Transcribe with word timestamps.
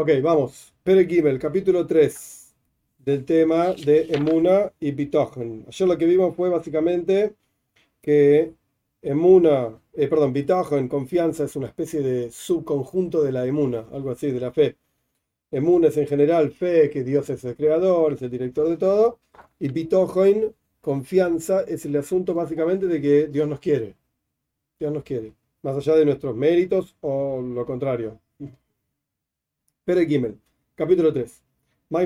Ok, 0.00 0.08
vamos. 0.22 0.72
Pere 0.82 1.04
Gimel, 1.06 1.38
capítulo 1.38 1.86
3 1.86 2.54
del 3.00 3.22
tema 3.26 3.74
de 3.74 4.06
Emuna 4.08 4.72
y 4.80 4.92
Bitochen. 4.92 5.66
Ayer 5.68 5.88
lo 5.88 5.98
que 5.98 6.06
vimos 6.06 6.34
fue 6.34 6.48
básicamente 6.48 7.34
que 8.00 8.54
Emuna, 9.02 9.78
eh, 9.92 10.08
perdón, 10.08 10.32
Bitochen, 10.32 10.88
confianza, 10.88 11.44
es 11.44 11.54
una 11.54 11.66
especie 11.66 12.00
de 12.00 12.30
subconjunto 12.30 13.22
de 13.22 13.32
la 13.32 13.44
Emuna, 13.44 13.84
algo 13.92 14.10
así, 14.10 14.30
de 14.30 14.40
la 14.40 14.50
fe. 14.52 14.78
Emuna 15.50 15.88
es 15.88 15.98
en 15.98 16.06
general 16.06 16.50
fe, 16.50 16.88
que 16.88 17.04
Dios 17.04 17.28
es 17.28 17.44
el 17.44 17.54
creador, 17.54 18.14
es 18.14 18.22
el 18.22 18.30
director 18.30 18.70
de 18.70 18.78
todo. 18.78 19.18
Y 19.58 19.68
Bitochen, 19.68 20.54
confianza, 20.80 21.64
es 21.64 21.84
el 21.84 21.94
asunto 21.96 22.32
básicamente 22.32 22.86
de 22.86 23.02
que 23.02 23.26
Dios 23.28 23.46
nos 23.46 23.60
quiere. 23.60 23.96
Dios 24.78 24.92
nos 24.94 25.04
quiere. 25.04 25.34
Más 25.62 25.76
allá 25.76 25.94
de 25.96 26.06
nuestros 26.06 26.34
méritos 26.34 26.96
o 27.02 27.42
lo 27.42 27.66
contrario. 27.66 28.18
Pere 29.90 30.06
Gimel, 30.06 30.38
capítulo 30.76 31.12
3. 31.12 31.42
Lo 31.90 31.98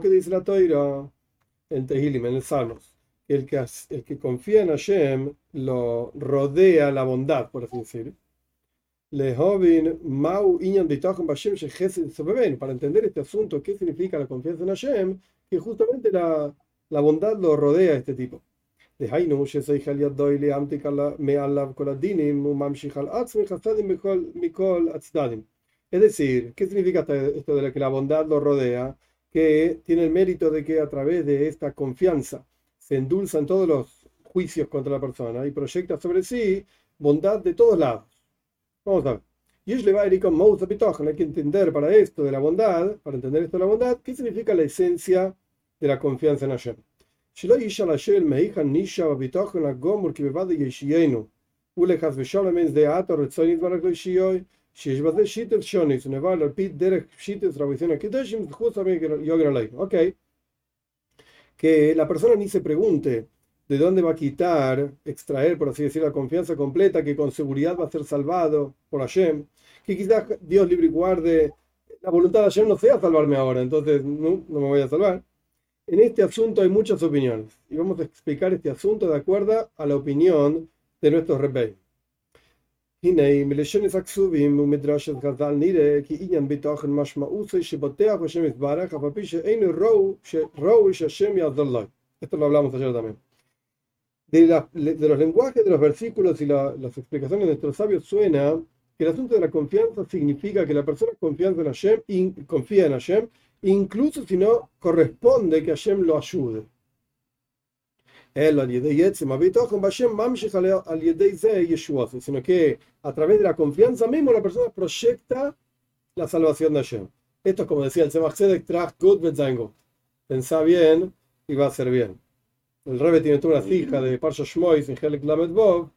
que 0.00 0.08
dice 0.08 0.28
la 0.28 0.42
Toira 0.42 1.08
en 1.70 1.86
Tehilim, 1.86 2.26
en 2.26 2.34
el 2.34 2.42
Salmos. 2.42 2.96
El 3.28 3.46
que, 3.46 3.64
el 3.90 4.02
que 4.02 4.18
confía 4.18 4.62
en 4.62 4.70
Hashem 4.70 5.32
lo 5.52 6.10
rodea 6.16 6.90
la 6.90 7.04
bondad, 7.04 7.48
por 7.52 7.62
así 7.62 7.78
decirlo. 7.78 8.12
Para 12.58 12.72
entender 12.72 13.04
este 13.04 13.20
asunto, 13.20 13.62
¿qué 13.62 13.76
significa 13.76 14.18
la 14.18 14.26
confianza 14.26 14.64
en 14.64 14.68
Hashem? 14.68 15.20
Que 15.48 15.60
justamente 15.60 16.10
la, 16.10 16.52
la 16.88 17.00
bondad 17.00 17.38
lo 17.38 17.54
rodea 17.54 17.92
a 17.92 17.98
este 17.98 18.14
tipo. 18.14 18.42
Es 25.90 26.00
decir, 26.00 26.52
¿qué 26.54 26.66
significa 26.66 27.00
esto 27.00 27.56
de 27.56 27.72
que 27.72 27.80
la 27.80 27.88
bondad 27.88 28.26
lo 28.26 28.40
rodea? 28.40 28.96
Que 29.30 29.80
tiene 29.84 30.04
el 30.04 30.10
mérito 30.10 30.50
de 30.50 30.64
que 30.64 30.80
a 30.80 30.88
través 30.88 31.24
de 31.26 31.48
esta 31.48 31.72
confianza 31.72 32.44
se 32.78 32.96
endulzan 32.96 33.46
todos 33.46 33.66
los 33.68 34.08
juicios 34.22 34.68
contra 34.68 34.92
la 34.92 35.00
persona 35.00 35.46
y 35.46 35.50
proyecta 35.50 35.98
sobre 35.98 36.22
sí 36.22 36.64
bondad 36.98 37.40
de 37.40 37.54
todos 37.54 37.78
lados. 37.78 38.22
Vamos 38.84 39.06
a 39.06 39.12
ver. 39.14 39.22
Hay 39.66 41.16
que 41.16 41.22
entender 41.22 41.72
para 41.72 41.94
esto 41.94 42.22
de 42.24 42.32
la 42.32 42.38
bondad, 42.38 42.96
para 43.02 43.16
entender 43.16 43.44
esto 43.44 43.56
de 43.56 43.64
la 43.64 43.70
bondad, 43.70 43.98
qué 44.02 44.14
significa 44.14 44.54
la 44.54 44.62
esencia 44.62 45.34
de 45.80 45.88
la 45.88 45.98
confianza 45.98 46.44
en 46.46 46.50
Hashem. 46.50 46.76
שלא 47.33 47.55
ישאל 47.55 47.91
השואל 47.91 48.23
מהיכן 48.23 48.67
נישה 48.67 49.07
בביטחון 49.07 49.65
הגומר 49.65 50.13
כי 50.13 50.23
בוודאי 50.23 50.55
ישיינו 50.55 51.27
ולחס 51.77 52.13
ושלום 52.15 52.57
אין 52.57 52.67
זה 52.67 52.97
עתה 52.97 53.13
רצון 53.13 53.49
יתברך 53.49 53.83
לישיוי 53.83 54.41
שיש 54.73 55.01
בזה 55.01 55.27
שיטת 55.27 55.63
שונית 55.63 56.05
ונבל 56.05 56.43
על 56.43 56.49
פי 56.49 56.67
דרך 56.67 57.03
שיטת 57.17 57.57
רביציון 57.57 57.91
הקדושים 57.91 58.51
חוץ 58.51 58.77
יוגן 59.21 59.47
עלי. 59.47 59.67
אוקיי. 59.73 60.11
Que 61.57 61.95
la 61.95 62.05
persona 62.05 62.35
ni 62.35 62.49
se 62.49 62.59
pregunte 62.59 63.27
de 63.69 63.77
dónde 63.77 64.01
va 64.01 64.11
a 64.11 64.15
quitar, 64.15 64.91
extraer, 65.05 65.57
por 65.57 65.69
así 65.69 65.83
decir, 65.83 66.01
la 66.01 66.11
confianza 66.11 66.55
completa 66.55 67.03
que 67.03 67.15
con 67.15 67.31
seguridad 67.31 67.77
va 67.79 67.85
a 67.85 67.89
ser 67.89 68.03
salvado 68.03 68.75
por 68.89 68.99
Hashem, 69.01 69.45
que 69.85 69.97
quizás 69.97 70.23
Dios 70.41 70.67
libre 70.67 70.87
y 70.87 70.89
guarde, 70.89 71.53
la 72.01 72.11
voluntad 72.11 72.41
de 72.41 72.45
Hashem 72.45 72.67
no 72.67 72.77
sea 72.77 72.99
salvarme 72.99 73.35
ahora, 73.37 73.61
entonces 73.61 74.03
no, 74.03 74.43
no 74.49 74.59
me 74.59 74.67
voy 74.67 74.81
a 74.81 74.87
salvar. 74.87 75.23
En 75.90 75.98
este 75.98 76.22
asunto 76.22 76.62
hay 76.62 76.68
muchas 76.68 77.02
opiniones 77.02 77.58
y 77.68 77.76
vamos 77.76 77.98
a 77.98 78.04
explicar 78.04 78.54
este 78.54 78.70
asunto 78.70 79.08
de 79.08 79.16
acuerdo 79.16 79.72
a 79.76 79.86
la 79.86 79.96
opinión 79.96 80.70
de 81.00 81.10
nuestros 81.10 81.40
rebeldes. 81.40 81.80
Esto 92.20 92.36
lo 92.36 92.44
hablamos 92.44 92.72
ayer 92.72 92.92
también. 92.92 93.16
De, 94.28 94.46
de, 94.46 95.08
los 95.08 95.18
lenguajes 95.18 95.64
de 95.64 95.70
los 95.72 95.80
versículos 95.80 96.40
y 96.40 96.46
la, 96.46 96.72
las 96.78 96.96
explicaciones 96.96 97.46
de 97.46 97.54
nuestros 97.54 97.76
sabios 97.76 98.04
suena 98.04 98.62
que 98.96 99.02
el 99.02 99.10
asunto 99.10 99.34
de 99.34 99.40
la 99.40 99.50
confianza 99.50 100.04
significa 100.04 100.64
que 100.64 100.74
la 100.74 100.84
persona 100.84 101.10
confía 101.18 101.48
en 101.48 101.64
Hashem, 101.64 102.00
confía 102.46 102.86
en 102.86 102.92
Hashem 102.92 103.28
incluso 103.62 104.26
si 104.26 104.36
no 104.36 104.70
corresponde 104.78 105.62
que 105.62 105.70
Hashem 105.70 106.02
lo 106.02 106.16
ayude. 106.18 106.64
Sino 112.20 112.42
que 112.42 112.78
a 113.02 113.12
través 113.12 113.38
de 113.38 113.44
la 113.44 113.56
confianza 113.56 114.06
mismo 114.06 114.32
la 114.32 114.42
persona 114.42 114.70
proyecta 114.70 115.56
la 116.14 116.28
salvación 116.28 116.72
de 116.74 116.80
Hashem. 116.80 117.08
Esto 117.42 117.62
es 117.62 117.68
como 117.68 117.82
decía 117.82 118.04
el 118.04 118.10
Tzemach 118.10 118.34
Tzedek, 118.34 118.64
Pensá 120.28 120.62
bien 120.62 121.12
y 121.48 121.54
va 121.54 121.66
a 121.66 121.70
ser 121.70 121.90
bien. 121.90 122.20
El 122.84 122.98
Rebbe 122.98 123.20
tiene 123.20 123.38
toda 123.38 123.54
una 123.58 123.62
fija 123.62 124.00
de 124.00 124.18
Parsha 124.18 124.44
Shmois 124.44 124.88
en 124.88 124.96
Helek 125.00 125.24
Lamed 125.24 125.50
Bov, 125.50 125.90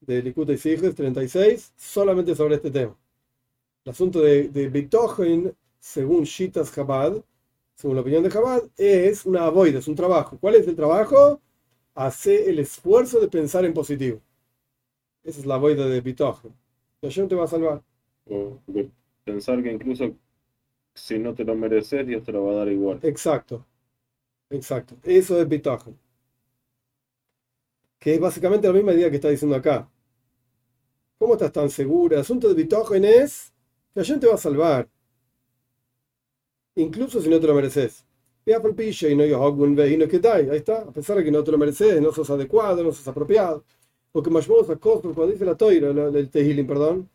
de 0.00 0.22
Likutei 0.22 0.56
Sijes 0.56 0.94
36, 0.94 1.72
solamente 1.76 2.34
sobre 2.34 2.56
este 2.56 2.70
tema. 2.70 2.96
El 3.84 3.90
asunto 3.90 4.20
de, 4.20 4.48
de 4.48 4.68
según 5.84 6.24
Shitas 6.24 6.72
Chabad, 6.74 7.22
según 7.74 7.96
la 7.96 8.00
opinión 8.00 8.22
de 8.22 8.30
Chabad, 8.30 8.62
es 8.78 9.26
una 9.26 9.44
avoida, 9.44 9.80
es 9.80 9.86
un 9.86 9.94
trabajo. 9.94 10.38
¿Cuál 10.40 10.54
es 10.54 10.66
el 10.66 10.74
trabajo? 10.74 11.42
Hace 11.94 12.48
el 12.48 12.58
esfuerzo 12.58 13.20
de 13.20 13.28
pensar 13.28 13.66
en 13.66 13.74
positivo. 13.74 14.18
Esa 15.22 15.40
es 15.40 15.46
la 15.46 15.56
avoida 15.56 15.86
de 15.86 16.00
Bitoch. 16.00 16.42
Y 17.02 17.06
Hashem 17.06 17.28
te 17.28 17.34
va 17.34 17.44
a 17.44 17.48
salvar. 17.48 17.82
pensar 19.24 19.62
que 19.62 19.72
incluso 19.72 20.16
si 20.94 21.18
no 21.18 21.34
te 21.34 21.44
lo 21.44 21.54
mereces, 21.54 22.06
Dios 22.06 22.24
te 22.24 22.32
lo 22.32 22.44
va 22.44 22.52
a 22.52 22.56
dar 22.56 22.68
igual. 22.68 23.00
Exacto. 23.02 23.66
Exacto. 24.48 24.96
Eso 25.02 25.38
es 25.38 25.46
Bitoch. 25.46 25.86
Que 27.98 28.14
es 28.14 28.20
básicamente 28.20 28.66
la 28.66 28.72
misma 28.72 28.94
idea 28.94 29.10
que 29.10 29.16
está 29.16 29.28
diciendo 29.28 29.54
acá. 29.54 29.86
¿Cómo 31.18 31.34
estás 31.34 31.52
tan 31.52 31.68
segura? 31.68 32.16
El 32.16 32.22
asunto 32.22 32.48
de 32.48 32.54
Bitochen 32.54 33.04
es 33.04 33.52
que 33.92 34.00
Hashem 34.00 34.18
te 34.18 34.26
va 34.26 34.34
a 34.34 34.38
salvar 34.38 34.88
incluso 36.76 37.20
si 37.20 37.28
no 37.28 37.40
te 37.40 37.46
lo 37.46 37.54
mereces. 37.54 38.04
Ahí 40.50 40.58
está, 40.58 40.82
a 40.82 40.92
pesar 40.92 41.16
de 41.16 41.24
que 41.24 41.30
no 41.30 41.42
te 41.42 41.50
lo 41.50 41.58
mereces, 41.58 42.00
no 42.00 42.12
sos 42.12 42.28
adecuado, 42.30 42.82
no 42.84 42.92
sos 42.92 43.08
apropiado. 43.08 43.64
Porque 44.12 44.30
más 44.30 44.48
a 44.48 44.76
cuando 44.76 45.26
dice 45.28 45.44
la 45.44 45.56
toira, 45.56 45.88
el 45.90 46.30
Tehilim, 46.30 46.66
perdón, 46.66 47.08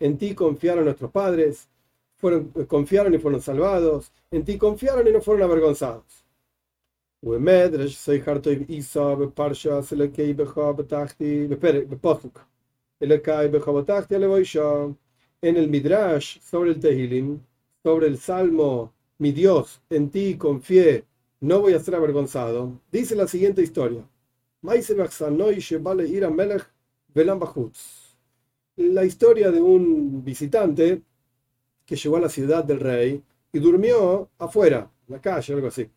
en 0.00 0.18
ti 0.18 0.34
confiaron 0.34 0.84
nuestros 0.84 1.10
padres, 1.10 1.68
fueron, 2.16 2.50
confiaron 2.66 3.14
y 3.14 3.18
fueron 3.18 3.40
salvados, 3.40 4.12
en 4.30 4.44
ti 4.44 4.58
confiaron 4.58 5.06
y 5.06 5.12
no 5.12 5.20
fueron 5.20 5.44
avergonzados. 5.44 6.24
En 15.42 15.56
el 15.56 15.68
Midrash 15.68 16.40
sobre 16.40 16.70
el 16.70 16.80
Tehilim, 16.80 17.40
sobre 17.82 18.06
el 18.08 18.18
Salmo, 18.18 18.92
mi 19.18 19.32
Dios, 19.32 19.80
en 19.90 20.10
ti 20.10 20.36
confié, 20.36 21.04
no 21.40 21.60
voy 21.60 21.74
a 21.74 21.80
ser 21.80 21.94
avergonzado, 21.94 22.80
dice 22.90 23.14
la 23.14 23.28
siguiente 23.28 23.62
historia. 23.62 24.04
La 28.76 29.04
historia 29.04 29.50
de 29.50 29.60
un 29.60 30.24
visitante 30.24 31.02
que 31.86 31.96
llegó 31.96 32.16
a 32.16 32.20
la 32.20 32.28
ciudad 32.28 32.64
del 32.64 32.80
rey 32.80 33.22
y 33.52 33.58
durmió 33.60 34.28
afuera, 34.38 34.90
en 35.06 35.14
la 35.14 35.20
calle, 35.20 35.54
algo 35.54 35.68
así. 35.68 35.88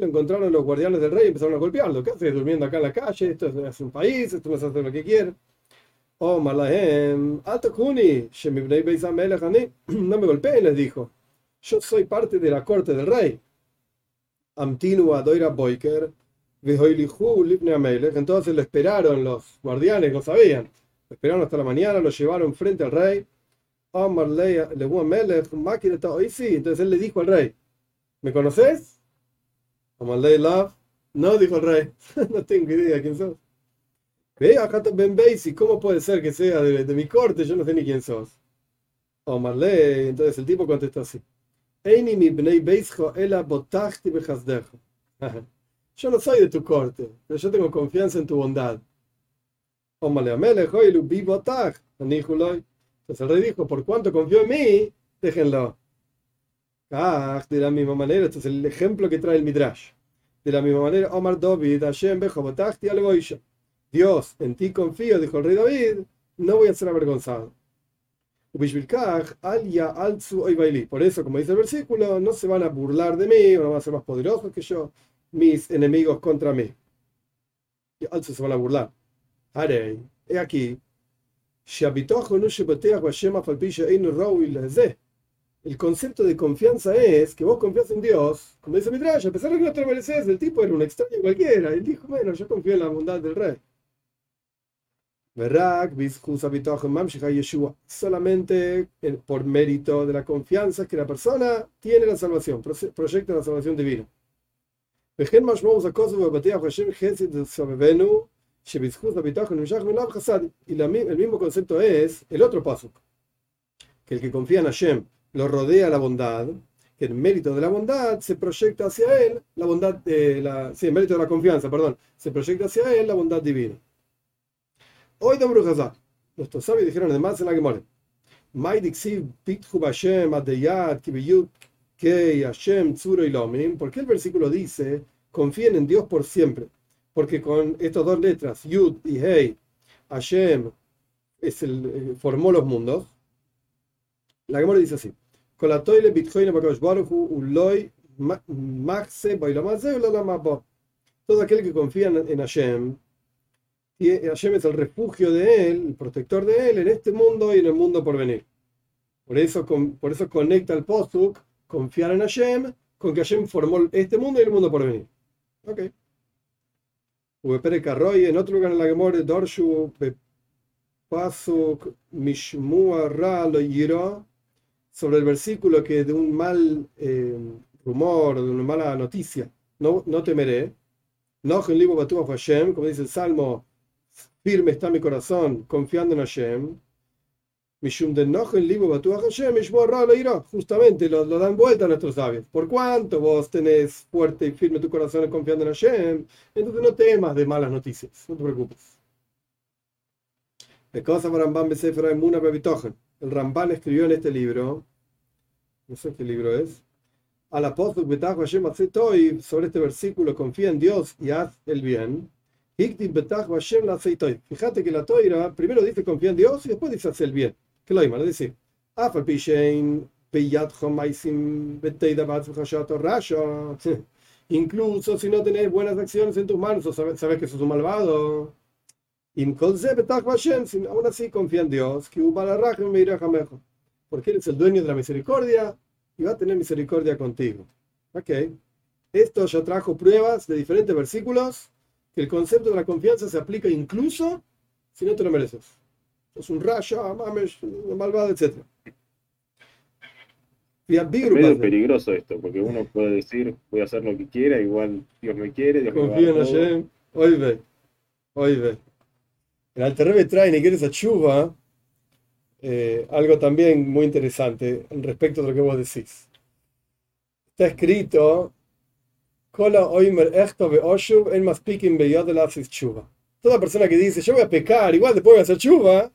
Lo 0.00 0.06
encontraron 0.06 0.52
los 0.52 0.64
guardianes 0.64 1.00
del 1.00 1.10
rey 1.10 1.24
y 1.24 1.28
empezaron 1.28 1.54
a 1.54 1.58
golpearlo. 1.58 2.02
¿Qué 2.02 2.10
haces 2.10 2.34
durmiendo 2.34 2.66
acá 2.66 2.78
en 2.78 2.82
la 2.84 2.92
calle? 2.92 3.30
Esto 3.30 3.66
es 3.66 3.80
un 3.80 3.90
país, 3.90 4.32
esto 4.32 4.50
no 4.50 4.56
se 4.56 4.66
hace 4.66 4.82
lo 4.82 4.92
que 4.92 5.04
quiere. 5.04 5.34
Oh, 6.18 6.38
Malahem, 6.38 7.40
alto 7.44 7.72
Kuni, 7.72 8.28
no 9.86 10.18
me 10.18 10.26
golpeen, 10.26 10.64
les 10.64 10.76
dijo. 10.76 11.10
Yo 11.62 11.80
soy 11.80 12.04
parte 12.04 12.38
de 12.38 12.50
la 12.50 12.64
corte 12.64 12.94
del 12.94 13.06
rey. 13.06 13.40
Amtinu 14.56 15.14
Adoira 15.14 15.48
Boiker, 15.48 16.12
entonces 16.62 18.54
lo 18.54 18.60
esperaron 18.60 19.24
los 19.24 19.58
guardianes, 19.62 20.12
lo 20.12 20.20
sabían. 20.20 20.70
Lo 21.08 21.14
esperaron 21.14 21.42
hasta 21.42 21.56
la 21.56 21.64
mañana, 21.64 22.00
lo 22.00 22.10
llevaron 22.10 22.54
frente 22.54 22.84
al 22.84 22.90
rey. 22.90 23.26
Entonces 23.92 24.80
él 26.80 26.90
le 26.90 26.98
dijo 26.98 27.20
al 27.20 27.26
rey, 27.26 27.54
¿me 28.22 28.32
conoces? 28.32 29.00
Love. 29.98 30.72
No, 31.12 31.36
dijo 31.38 31.56
el 31.56 31.62
rey, 31.62 31.92
no 32.30 32.44
tengo 32.44 32.70
idea 32.70 33.02
quién 33.02 33.16
sos. 33.16 33.36
Ve 34.38 34.56
acá 34.58 34.82
Ben 34.92 35.14
Basie, 35.14 35.54
¿cómo 35.54 35.78
puede 35.78 36.00
ser 36.00 36.22
que 36.22 36.32
sea 36.32 36.62
de, 36.62 36.94
mi 36.94 37.06
corte? 37.06 37.44
Yo 37.44 37.56
no 37.56 37.64
sé 37.64 37.74
ni 37.74 37.84
quién 37.84 38.00
sos. 38.00 38.38
Omar 39.24 39.56
le, 39.56 40.08
entonces 40.08 40.38
el 40.38 40.46
tipo 40.46 40.66
contestó 40.66 41.00
así. 41.00 41.20
yo 45.96 46.10
no 46.10 46.20
soy 46.20 46.40
de 46.40 46.48
tu 46.48 46.64
corte, 46.64 47.10
pero 47.26 47.38
yo 47.38 47.50
tengo 47.50 47.70
confianza 47.70 48.18
en 48.18 48.26
tu 48.26 48.36
bondad. 48.36 48.80
Entonces 50.00 50.30
el 53.20 53.28
rey 53.28 53.42
dijo, 53.42 53.66
por 53.66 53.84
cuanto 53.84 54.12
confío 54.12 54.42
en 54.42 54.48
mí, 54.48 54.92
déjenlo. 55.20 55.76
De 56.90 57.60
la 57.60 57.70
misma 57.70 57.94
manera, 57.94 58.26
este 58.26 58.40
es 58.40 58.46
el 58.46 58.64
ejemplo 58.66 59.08
que 59.08 59.18
trae 59.18 59.36
el 59.36 59.44
Midrash. 59.44 59.92
De 60.44 60.52
la 60.52 60.60
misma 60.60 60.82
manera, 60.82 61.08
Omar 61.12 61.38
David, 61.38 61.84
Hashem, 61.84 62.20
Dios, 63.92 64.36
en 64.38 64.54
ti 64.56 64.72
confío, 64.72 65.18
dijo 65.20 65.38
el 65.38 65.44
rey 65.44 65.56
David, 65.56 66.04
no 66.38 66.56
voy 66.56 66.68
a 66.68 66.74
ser 66.74 66.88
avergonzado. 66.88 67.52
Por 70.88 71.02
eso, 71.02 71.22
como 71.24 71.38
dice 71.38 71.52
el 71.52 71.58
versículo, 71.58 72.18
no 72.20 72.32
se 72.32 72.46
van 72.48 72.62
a 72.64 72.68
burlar 72.68 73.16
de 73.16 73.26
mí, 73.28 73.54
no 73.54 73.70
van 73.70 73.78
a 73.78 73.80
ser 73.80 73.92
más 73.92 74.02
poderosos 74.02 74.52
que 74.52 74.60
yo, 74.60 74.90
mis 75.30 75.70
enemigos 75.70 76.18
contra 76.20 76.52
mí. 76.52 76.72
Y 78.00 78.06
also 78.10 78.34
se 78.34 78.42
van 78.42 78.52
a 78.52 78.56
burlar. 78.56 78.90
Haré, 79.54 79.98
he 80.28 80.38
aquí. 80.38 80.78
El 85.62 85.76
concepto 85.76 86.22
de 86.24 86.36
confianza 86.36 86.94
es 86.96 87.34
que 87.34 87.44
vos 87.44 87.58
confías 87.58 87.90
en 87.90 88.00
Dios, 88.00 88.56
como 88.62 88.76
dice 88.76 88.90
Midrash, 88.90 89.26
a 89.26 89.30
pesar 89.30 89.50
de 89.52 89.58
que 89.58 89.64
no 89.64 89.72
te 89.72 89.84
mereces, 89.84 90.26
el 90.26 90.38
tipo 90.38 90.62
era 90.62 90.72
un 90.72 90.80
extraño 90.80 91.20
cualquiera. 91.20 91.72
Él 91.74 91.84
dijo, 91.84 92.06
bueno, 92.08 92.32
yo 92.32 92.48
confío 92.48 92.72
en 92.74 92.80
la 92.80 92.88
bondad 92.88 93.20
del 93.20 93.34
rey. 93.34 93.56
Solamente 97.86 98.88
por 99.26 99.44
mérito 99.44 100.06
de 100.06 100.12
la 100.12 100.24
confianza 100.24 100.86
que 100.88 100.96
la 100.96 101.06
persona 101.06 101.68
tiene 101.78 102.06
la 102.06 102.16
salvación, 102.16 102.62
proyecta 102.62 103.34
la 103.34 103.42
salvación 103.42 103.76
divina. 103.76 104.08
Y 105.18 105.22
el 110.82 111.16
mismo 111.16 111.38
concepto 111.38 111.80
es 111.80 112.24
el 112.30 112.42
otro 112.42 112.62
paso, 112.62 112.92
que 114.06 114.14
el 114.14 114.20
que 114.20 114.30
confía 114.30 114.60
en 114.60 114.66
Hashem 114.66 115.04
lo 115.32 115.48
rodea 115.48 115.88
la 115.90 115.98
bondad, 115.98 116.48
que 116.98 117.06
el 117.06 117.14
mérito 117.14 117.54
de 117.54 117.60
la 117.60 117.68
bondad 117.68 118.20
se 118.20 118.36
proyecta 118.36 118.86
hacia 118.86 119.18
él, 119.24 119.42
la 119.56 119.66
bondad, 119.66 119.94
de 119.94 120.42
la, 120.42 120.74
sí, 120.74 120.86
el 120.86 120.92
mérito 120.92 121.14
de 121.14 121.20
la 121.20 121.28
confianza, 121.28 121.70
perdón, 121.70 121.96
se 122.16 122.30
proyecta 122.30 122.66
hacia 122.66 122.92
él 122.94 123.06
la 123.06 123.14
bondad 123.14 123.42
divina. 123.42 123.76
Hoy 125.18 125.38
de 125.38 125.46
Brujazá, 125.46 125.94
nuestros 126.36 126.64
sabios 126.64 126.86
dijeron 126.86 127.10
además 127.10 127.40
en 127.40 127.46
la 127.46 127.54
Gemara, 127.54 127.82
¿Por 133.78 133.90
qué 133.90 134.00
el 134.00 134.06
versículo 134.06 134.50
dice 134.50 135.04
confíen 135.30 135.76
en 135.76 135.86
Dios 135.86 136.06
por 136.06 136.24
siempre? 136.24 136.66
Porque 137.12 137.40
con 137.40 137.76
estas 137.78 138.04
dos 138.04 138.18
letras, 138.18 138.64
Yud 138.64 138.96
y 139.04 139.18
Hei, 139.18 139.56
Hashem 140.08 140.70
es 141.40 141.62
el, 141.62 141.86
eh, 141.86 142.14
formó 142.18 142.50
los 142.52 142.64
mundos. 142.64 143.06
La 144.50 144.60
Gemara 144.60 144.78
dice 144.78 144.96
así: 144.96 145.12
Con 145.56 145.68
la 145.68 145.82
toile 145.82 146.10
Bitcoin 146.10 146.48
Uloy 146.50 147.92
Todo 151.26 151.42
aquel 151.42 151.62
que 151.62 151.72
confía 151.72 152.08
en 152.08 152.38
Hashem 152.38 152.96
y 154.00 154.18
Hashem 154.18 154.54
es 154.54 154.64
el 154.64 154.72
refugio 154.72 155.30
de 155.30 155.70
él, 155.70 155.88
el 155.88 155.94
protector 155.94 156.46
de 156.46 156.70
él 156.70 156.78
en 156.78 156.88
este 156.88 157.12
mundo 157.12 157.54
y 157.54 157.58
en 157.58 157.66
el 157.66 157.74
mundo 157.74 158.02
por 158.02 158.16
venir. 158.16 158.46
Por 159.26 159.36
eso, 159.36 159.66
por 159.66 160.12
eso 160.12 160.28
conecta 160.30 160.72
el 160.72 160.84
postuk, 160.84 161.38
confiar 161.66 162.12
en 162.12 162.20
Hashem, 162.20 162.72
con 162.96 163.12
que 163.12 163.20
Hashem 163.20 163.46
formó 163.46 163.90
este 163.92 164.16
mundo 164.16 164.40
y 164.40 164.44
el 164.44 164.50
mundo 164.50 164.70
por 164.70 164.86
venir. 164.86 165.06
Ok. 165.66 165.80
en 167.42 168.36
otro 168.38 168.54
lugar 168.56 168.72
en 168.72 168.78
la 168.78 168.86
Gemore, 168.86 169.22
Dorshu, 169.22 169.92
Pasuk, 171.10 171.94
Mishmua, 172.10 173.10
Ra, 173.10 173.46
lo 173.46 173.60
sobre 175.00 175.16
el 175.18 175.24
versículo 175.24 175.82
que 175.82 176.04
de 176.04 176.12
un 176.12 176.30
mal 176.32 176.86
eh, 176.98 177.34
rumor, 177.86 178.36
de 178.36 178.50
una 178.50 178.62
mala 178.62 178.94
noticia, 178.96 179.50
no, 179.78 180.02
no 180.06 180.22
temeré. 180.22 180.74
No, 181.42 181.62
Hashem, 181.62 182.74
como 182.74 182.86
dice 182.86 183.02
el 183.02 183.08
Salmo 183.08 183.64
firme 184.44 184.72
está 184.72 184.90
mi 184.90 185.00
corazón 185.00 185.64
confiando 185.64 186.14
en 186.14 186.20
Hashem. 186.20 186.78
Justamente 190.50 191.08
lo, 191.08 191.24
lo 191.24 191.38
dan 191.38 191.56
vuelta 191.56 191.86
a 191.86 191.88
nuestros 191.88 192.14
sabios. 192.16 192.44
Por 192.52 192.68
cuanto 192.68 193.20
vos 193.20 193.50
tenés 193.50 194.06
fuerte 194.10 194.46
y 194.48 194.52
firme 194.52 194.80
tu 194.80 194.90
corazón 194.90 195.30
confiando 195.30 195.64
en 195.64 195.68
Hashem, 195.72 196.26
entonces 196.54 196.82
no 196.82 196.94
temas 196.94 197.34
de 197.34 197.46
malas 197.46 197.70
noticias, 197.70 198.26
no 198.28 198.36
te 198.36 198.42
preocupes. 198.42 198.98
El 203.20 203.30
Ramban 203.30 203.70
escribió 203.70 204.06
en 204.06 204.12
este 204.12 204.30
libro, 204.30 204.84
no 205.90 205.96
sé 205.96 206.14
qué 206.14 206.22
libro 206.24 206.56
es, 206.56 206.82
al 207.50 207.64
apóstol 207.64 208.06
sobre 209.42 209.66
este 209.66 209.80
versículo, 209.80 210.36
confía 210.36 210.70
en 210.70 210.78
Dios 210.78 211.16
y 211.20 211.30
haz 211.30 211.60
el 211.66 211.82
bien. 211.82 212.30
Fíjate 214.48 214.84
que 214.84 214.90
la 214.92 215.04
toira 215.04 215.52
primero 215.54 215.82
dice 215.82 216.04
confía 216.04 216.30
en 216.30 216.36
Dios 216.36 216.64
y 216.66 216.68
después 216.70 216.92
dice 216.92 217.08
hacer 217.08 217.26
el 217.26 217.32
bien. 217.32 217.56
Que 217.84 217.92
lo 217.94 218.02
es 218.02 218.24
decir, 218.26 218.54
incluso 224.48 225.18
si 225.18 225.28
no 225.28 225.42
tenés 225.42 225.70
buenas 225.70 225.98
acciones 225.98 226.36
en 226.36 226.46
tus 226.46 226.58
manos 226.58 226.86
o 226.86 226.92
sabes, 226.92 227.18
que 227.40 227.48
sos 227.48 227.60
un 227.60 227.68
malvado. 227.68 228.54
Aún 230.88 231.06
así 231.06 231.30
confía 231.30 231.60
en 231.62 231.70
Dios, 231.70 232.10
porque 234.08 234.30
Él 234.32 234.36
es 234.38 234.46
el 234.48 234.58
dueño 234.58 234.82
de 234.82 234.88
la 234.88 234.94
misericordia 234.94 235.76
y 236.20 236.24
va 236.24 236.32
a 236.32 236.36
tener 236.36 236.54
misericordia 236.54 237.16
contigo. 237.16 237.66
Ok. 238.12 238.30
Esto 239.10 239.46
ya 239.46 239.64
trajo 239.64 239.96
pruebas 239.96 240.46
de 240.46 240.54
diferentes 240.54 240.94
versículos 240.94 241.70
que 242.14 242.20
el 242.20 242.28
concepto 242.28 242.68
de 242.68 242.76
la 242.76 242.84
confianza 242.84 243.26
se 243.26 243.38
aplica 243.38 243.68
incluso 243.68 244.42
si 244.92 245.06
no 245.06 245.16
te 245.16 245.24
lo 245.24 245.30
mereces. 245.30 245.64
Es 246.34 246.50
un 246.50 246.60
rayo, 246.60 247.14
mames, 247.14 247.56
malvado, 247.96 248.28
etc. 248.28 248.54
Es 250.86 251.10
medio 251.10 251.58
peligroso 251.58 252.12
esto, 252.12 252.38
porque 252.38 252.60
uno 252.60 252.84
puede 252.84 253.12
decir, 253.12 253.54
voy 253.70 253.80
a 253.80 253.84
hacer 253.84 254.04
lo 254.04 254.14
que 254.16 254.26
quiera, 254.26 254.60
igual 254.60 255.02
Dios 255.22 255.36
me 255.36 255.52
quiere, 255.52 255.80
Dios 255.80 255.94
Confío 255.94 256.30
en 256.30 256.36
Hashem. 256.36 256.88
Hoy 257.14 257.36
ve, 257.36 257.60
hoy 258.34 258.56
ve. 258.56 258.78
El 259.74 259.84
Alterrebe 259.84 260.26
trae 260.26 260.54
en 260.54 260.74
esa 260.74 260.90
chuva 260.90 261.54
eh, 262.62 263.06
algo 263.10 263.38
también 263.38 263.88
muy 263.88 264.04
interesante 264.06 264.86
respecto 264.90 265.42
de 265.42 265.48
lo 265.48 265.54
que 265.54 265.60
vos 265.60 265.76
decís. 265.76 266.28
Está 267.52 267.66
escrito 267.66 268.52
Toda 273.42 273.60
persona 273.60 273.88
que 273.88 273.96
dice, 273.96 274.20
yo 274.20 274.34
voy 274.34 274.42
a 274.42 274.48
pecar, 274.48 274.94
igual 274.94 275.14
después 275.14 275.34
voy 275.34 275.40
a 275.40 275.42
hacer 275.42 275.58
chuva, 275.58 276.12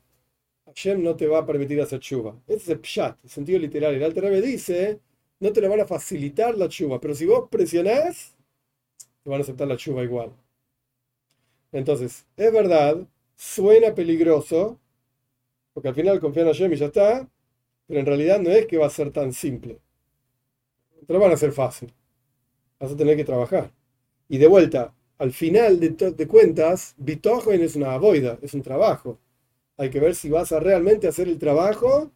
Hashem 0.66 1.02
no 1.02 1.16
te 1.16 1.28
va 1.28 1.40
a 1.40 1.46
permitir 1.46 1.80
hacer 1.82 2.00
chuva. 2.00 2.36
Ese 2.48 2.58
es 2.58 2.70
el 2.70 2.80
pshat, 2.80 3.18
el 3.24 3.30
sentido 3.30 3.60
literal. 3.60 3.96
El 3.96 4.04
Alter 4.04 4.42
dice, 4.42 5.00
no 5.40 5.52
te 5.52 5.62
lo 5.62 5.70
van 5.70 5.82
a 5.82 5.86
facilitar 5.86 6.58
la 6.58 6.68
chuva, 6.68 7.00
pero 7.00 7.16
si 7.16 7.26
vos 7.26 7.48
presionás, 7.50 8.36
te 9.24 9.30
van 9.30 9.40
a 9.40 9.44
aceptar 9.44 9.68
la 9.68 9.78
chuva 9.78 10.04
igual. 10.04 10.32
Entonces, 11.72 12.26
es 12.38 12.54
verdad, 12.54 13.08
suena 13.36 13.94
peligroso, 13.94 14.80
porque 15.76 15.90
al 15.90 15.96
final 15.96 16.20
confían 16.20 16.48
en 16.48 16.54
Hashem 16.54 16.74
y 16.74 16.78
ya 16.78 16.88
está, 16.88 17.30
pero 17.86 18.00
en 18.00 18.08
realidad 18.08 18.40
no 18.40 18.50
es 18.50 18.66
que 18.66 18.80
va 18.80 18.88
a 18.88 18.90
ser 18.90 19.12
tan 19.12 19.32
simple. 19.32 19.78
Te 21.06 21.14
lo 21.14 21.20
van 21.20 21.30
a 21.30 21.36
hacer 21.36 21.52
fácil 21.52 21.94
vas 22.80 22.92
a 22.92 22.98
tener 22.98 23.16
que 23.18 23.26
trabajar. 23.26 23.72
Y 24.28 24.38
de 24.38 24.48
vuelta, 24.48 24.94
al 25.18 25.32
final 25.32 25.80
de, 25.80 26.28
cuentas, 26.28 26.96
Bitogen 26.98 27.62
es 27.62 27.76
una 27.76 27.98
boida, 27.98 28.38
es 28.42 28.54
un 28.54 28.62
trabajo. 28.62 29.20
Hay 29.78 29.90
que 29.90 30.00
ver 30.00 30.16
si 30.16 30.30
vas 30.30 30.52
a 30.52 30.60
realmente 30.60 31.08
hacer 31.08 31.28
el 31.28 31.40
trabajo 31.40 32.12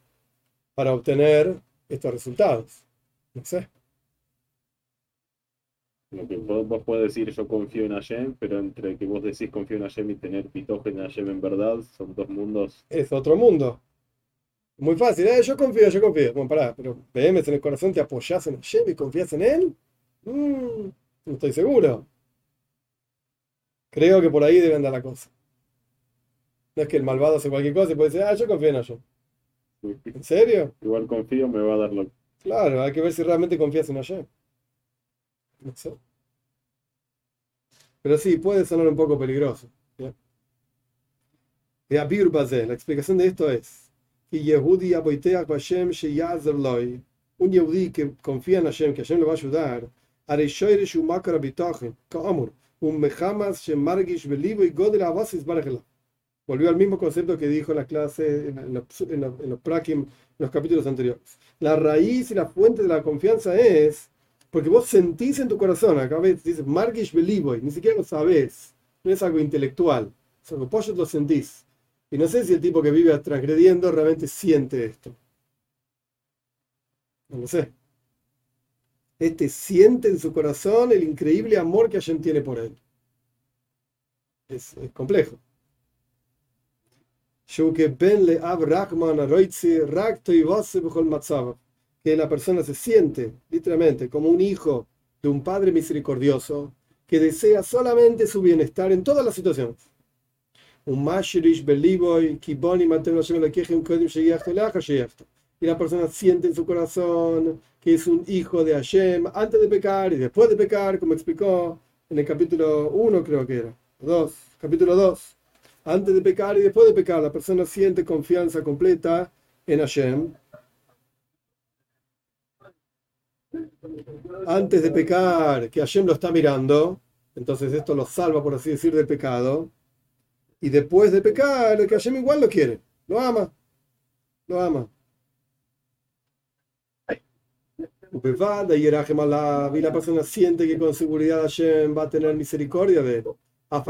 para 0.75 0.93
obtener 0.93 1.61
estos 1.89 2.11
resultados. 2.11 2.85
No 3.33 3.43
sé. 3.45 3.69
Lo 6.11 6.27
que 6.27 6.37
vos, 6.37 6.83
puedes 6.83 7.13
decir, 7.13 7.29
yo 7.29 7.47
confío 7.47 7.85
en 7.85 7.91
Hashem, 7.91 8.33
pero 8.39 8.57
entre 8.57 8.97
que 8.97 9.05
vos 9.05 9.21
decís 9.21 9.51
confío 9.51 9.77
en 9.77 9.83
Hashem 9.83 10.09
y 10.09 10.15
tener 10.15 10.49
Bitogen 10.51 10.97
en 10.97 11.03
Hashem 11.03 11.29
en 11.29 11.39
verdad, 11.39 11.81
son 11.95 12.15
dos 12.15 12.27
mundos. 12.29 12.83
Es 12.89 13.11
otro 13.11 13.35
mundo. 13.35 13.79
Muy 14.77 14.95
fácil, 14.95 15.27
¿eh? 15.27 15.41
yo 15.43 15.55
confío, 15.55 15.89
yo 15.89 16.01
confío. 16.01 16.33
Bueno, 16.33 16.49
pará, 16.49 16.73
pero 16.75 16.97
PM 17.11 17.39
en 17.39 17.53
el 17.53 17.61
corazón, 17.61 17.93
te 17.93 17.99
apoyas 18.01 18.47
en 18.47 18.55
Hashem 18.55 18.89
y 18.89 18.95
confías 18.95 19.33
en 19.33 19.41
él. 19.43 19.75
Mm, 20.23 20.89
no 21.25 21.33
estoy 21.33 21.53
seguro. 21.53 22.07
Creo 23.91 24.21
que 24.21 24.29
por 24.29 24.43
ahí 24.43 24.59
debe 24.59 24.75
andar 24.75 24.93
la 24.93 25.01
cosa. 25.01 25.29
No 26.75 26.83
es 26.83 26.89
que 26.89 26.97
el 26.97 27.03
malvado 27.03 27.37
hace 27.37 27.49
cualquier 27.49 27.73
cosa 27.73 27.91
y 27.91 27.95
puede 27.95 28.09
decir, 28.09 28.23
ah, 28.23 28.33
yo 28.33 28.47
confío 28.47 28.69
en 28.69 28.75
ello. 28.77 28.99
¿En 30.05 30.23
serio? 30.23 30.73
Igual 30.81 31.07
confío, 31.07 31.47
me 31.47 31.61
va 31.61 31.75
a 31.75 31.77
dar 31.77 31.93
lo 31.93 32.07
Claro, 32.41 32.81
hay 32.81 32.93
que 32.93 33.01
ver 33.01 33.11
si 33.11 33.21
realmente 33.21 33.57
confías 33.57 33.89
en 33.89 33.97
Hashem. 33.97 34.25
No 35.61 35.75
sé. 35.75 35.93
Pero 38.01 38.17
sí, 38.17 38.37
puede 38.37 38.65
sonar 38.65 38.87
un 38.87 38.95
poco 38.95 39.17
peligroso. 39.19 39.69
La 41.89 42.73
explicación 42.73 43.17
de 43.17 43.27
esto 43.27 43.49
es 43.49 43.89
un 44.31 44.39
Yehudi 47.51 47.91
que 47.91 48.13
confía 48.21 48.59
en 48.59 48.65
Hashem, 48.65 48.93
que 48.93 49.01
Hashem 49.01 49.19
lo 49.19 49.25
va 49.27 49.33
a 49.33 49.35
ayudar. 49.35 49.89
Volvió 56.47 56.69
al 56.69 56.75
mismo 56.75 56.97
concepto 56.97 57.37
que 57.37 57.47
dijo 57.47 57.71
en 57.71 57.77
la 57.77 57.85
clase, 57.85 58.49
en 58.49 58.73
los, 58.73 59.01
en 59.01 59.21
los, 59.21 59.39
en 59.39 59.49
los, 59.49 59.59
prakim, 59.59 60.01
en 60.01 60.07
los 60.37 60.51
capítulos 60.51 60.85
anteriores. 60.87 61.37
La 61.59 61.75
raíz 61.75 62.31
y 62.31 62.35
la 62.35 62.45
fuente 62.45 62.83
de 62.83 62.87
la 62.87 63.03
confianza 63.03 63.55
es 63.55 64.09
porque 64.49 64.69
vos 64.69 64.87
sentís 64.87 65.39
en 65.39 65.47
tu 65.47 65.57
corazón, 65.57 65.99
acá 65.99 66.19
ves, 66.19 66.43
dice 66.43 66.63
Margish 66.63 67.13
Beliboy, 67.13 67.61
ni 67.61 67.71
siquiera 67.71 67.97
lo 67.97 68.03
sabés, 68.03 68.73
no 69.03 69.11
es 69.11 69.21
algo 69.23 69.39
intelectual, 69.39 70.11
es 70.43 70.51
algo 70.51 70.69
pollo 70.69 70.93
lo 70.95 71.05
sentís. 71.05 71.65
Y 72.11 72.17
no 72.17 72.27
sé 72.27 72.43
si 72.45 72.53
el 72.53 72.61
tipo 72.61 72.81
que 72.81 72.91
vive 72.91 73.17
transgrediendo 73.19 73.91
realmente 73.91 74.27
siente 74.27 74.85
esto. 74.85 75.15
No 77.29 77.37
lo 77.39 77.47
sé. 77.47 77.71
Este 79.19 79.49
siente 79.49 80.07
en 80.07 80.19
su 80.19 80.33
corazón 80.33 80.91
el 80.91 81.03
increíble 81.03 81.57
amor 81.57 81.89
que 81.89 81.97
Hashem 81.97 82.21
tiene 82.21 82.41
por 82.41 82.57
él. 82.59 82.75
Es, 84.49 84.75
es 84.77 84.91
complejo 84.91 85.37
que 92.03 92.15
la 92.15 92.29
persona 92.29 92.63
se 92.63 92.73
siente 92.73 93.33
literalmente 93.49 94.09
como 94.09 94.29
un 94.29 94.41
hijo 94.41 94.87
de 95.21 95.29
un 95.29 95.43
padre 95.43 95.71
misericordioso 95.71 96.73
que 97.05 97.19
desea 97.19 97.63
solamente 97.63 98.27
su 98.27 98.41
bienestar 98.41 98.91
en 98.91 99.03
todas 99.03 99.25
las 99.25 99.35
situaciones. 99.35 99.75
Un 100.85 101.03
y 105.61 105.65
la 105.65 105.77
persona 105.77 106.07
siente 106.07 106.47
en 106.47 106.55
su 106.55 106.65
corazón 106.65 107.61
que 107.81 107.95
es 107.95 108.07
un 108.07 108.23
hijo 108.27 108.63
de 108.63 108.73
Hashem 108.73 109.25
antes 109.33 109.59
de 109.59 109.67
pecar 109.67 110.13
y 110.13 110.17
después 110.17 110.49
de 110.49 110.55
pecar, 110.55 110.99
como 110.99 111.13
explicó 111.13 111.79
en 112.09 112.19
el 112.19 112.25
capítulo 112.25 112.89
1 112.91 113.23
creo 113.23 113.45
que 113.45 113.57
era, 113.57 113.77
2, 113.99 114.33
capítulo 114.59 114.95
2 114.95 115.35
antes 115.85 116.13
de 116.13 116.21
pecar 116.21 116.57
y 116.57 116.61
después 116.61 116.87
de 116.87 116.93
pecar. 116.93 117.21
La 117.21 117.31
persona 117.31 117.65
siente 117.65 118.05
confianza 118.05 118.63
completa 118.63 119.31
en 119.65 119.79
Hashem. 119.79 120.33
Antes 124.45 124.83
de 124.83 124.91
pecar, 124.91 125.69
que 125.69 125.79
Hashem 125.79 126.05
lo 126.05 126.13
está 126.13 126.31
mirando, 126.31 126.99
entonces 127.35 127.73
esto 127.73 127.95
lo 127.95 128.05
salva, 128.05 128.43
por 128.43 128.53
así 128.53 128.71
decir, 128.71 128.93
del 128.93 129.07
pecado. 129.07 129.71
Y 130.61 130.69
después 130.69 131.11
de 131.11 131.21
pecar, 131.21 131.77
que 131.87 131.95
Hashem 131.95 132.17
igual 132.17 132.41
lo 132.41 132.49
quiere, 132.49 132.81
lo 133.07 133.19
ama, 133.19 133.53
lo 134.47 134.61
ama. 134.61 134.89
Y 138.11 139.81
la 139.81 139.93
persona 139.93 140.23
siente 140.23 140.67
que 140.67 140.77
con 140.77 140.93
seguridad 140.93 141.41
Hashem 141.43 141.95
va 141.97 142.03
a 142.03 142.09
tener 142.09 142.35
misericordia 142.35 143.01
de 143.01 143.17
él 143.19 143.25
a 143.71 143.83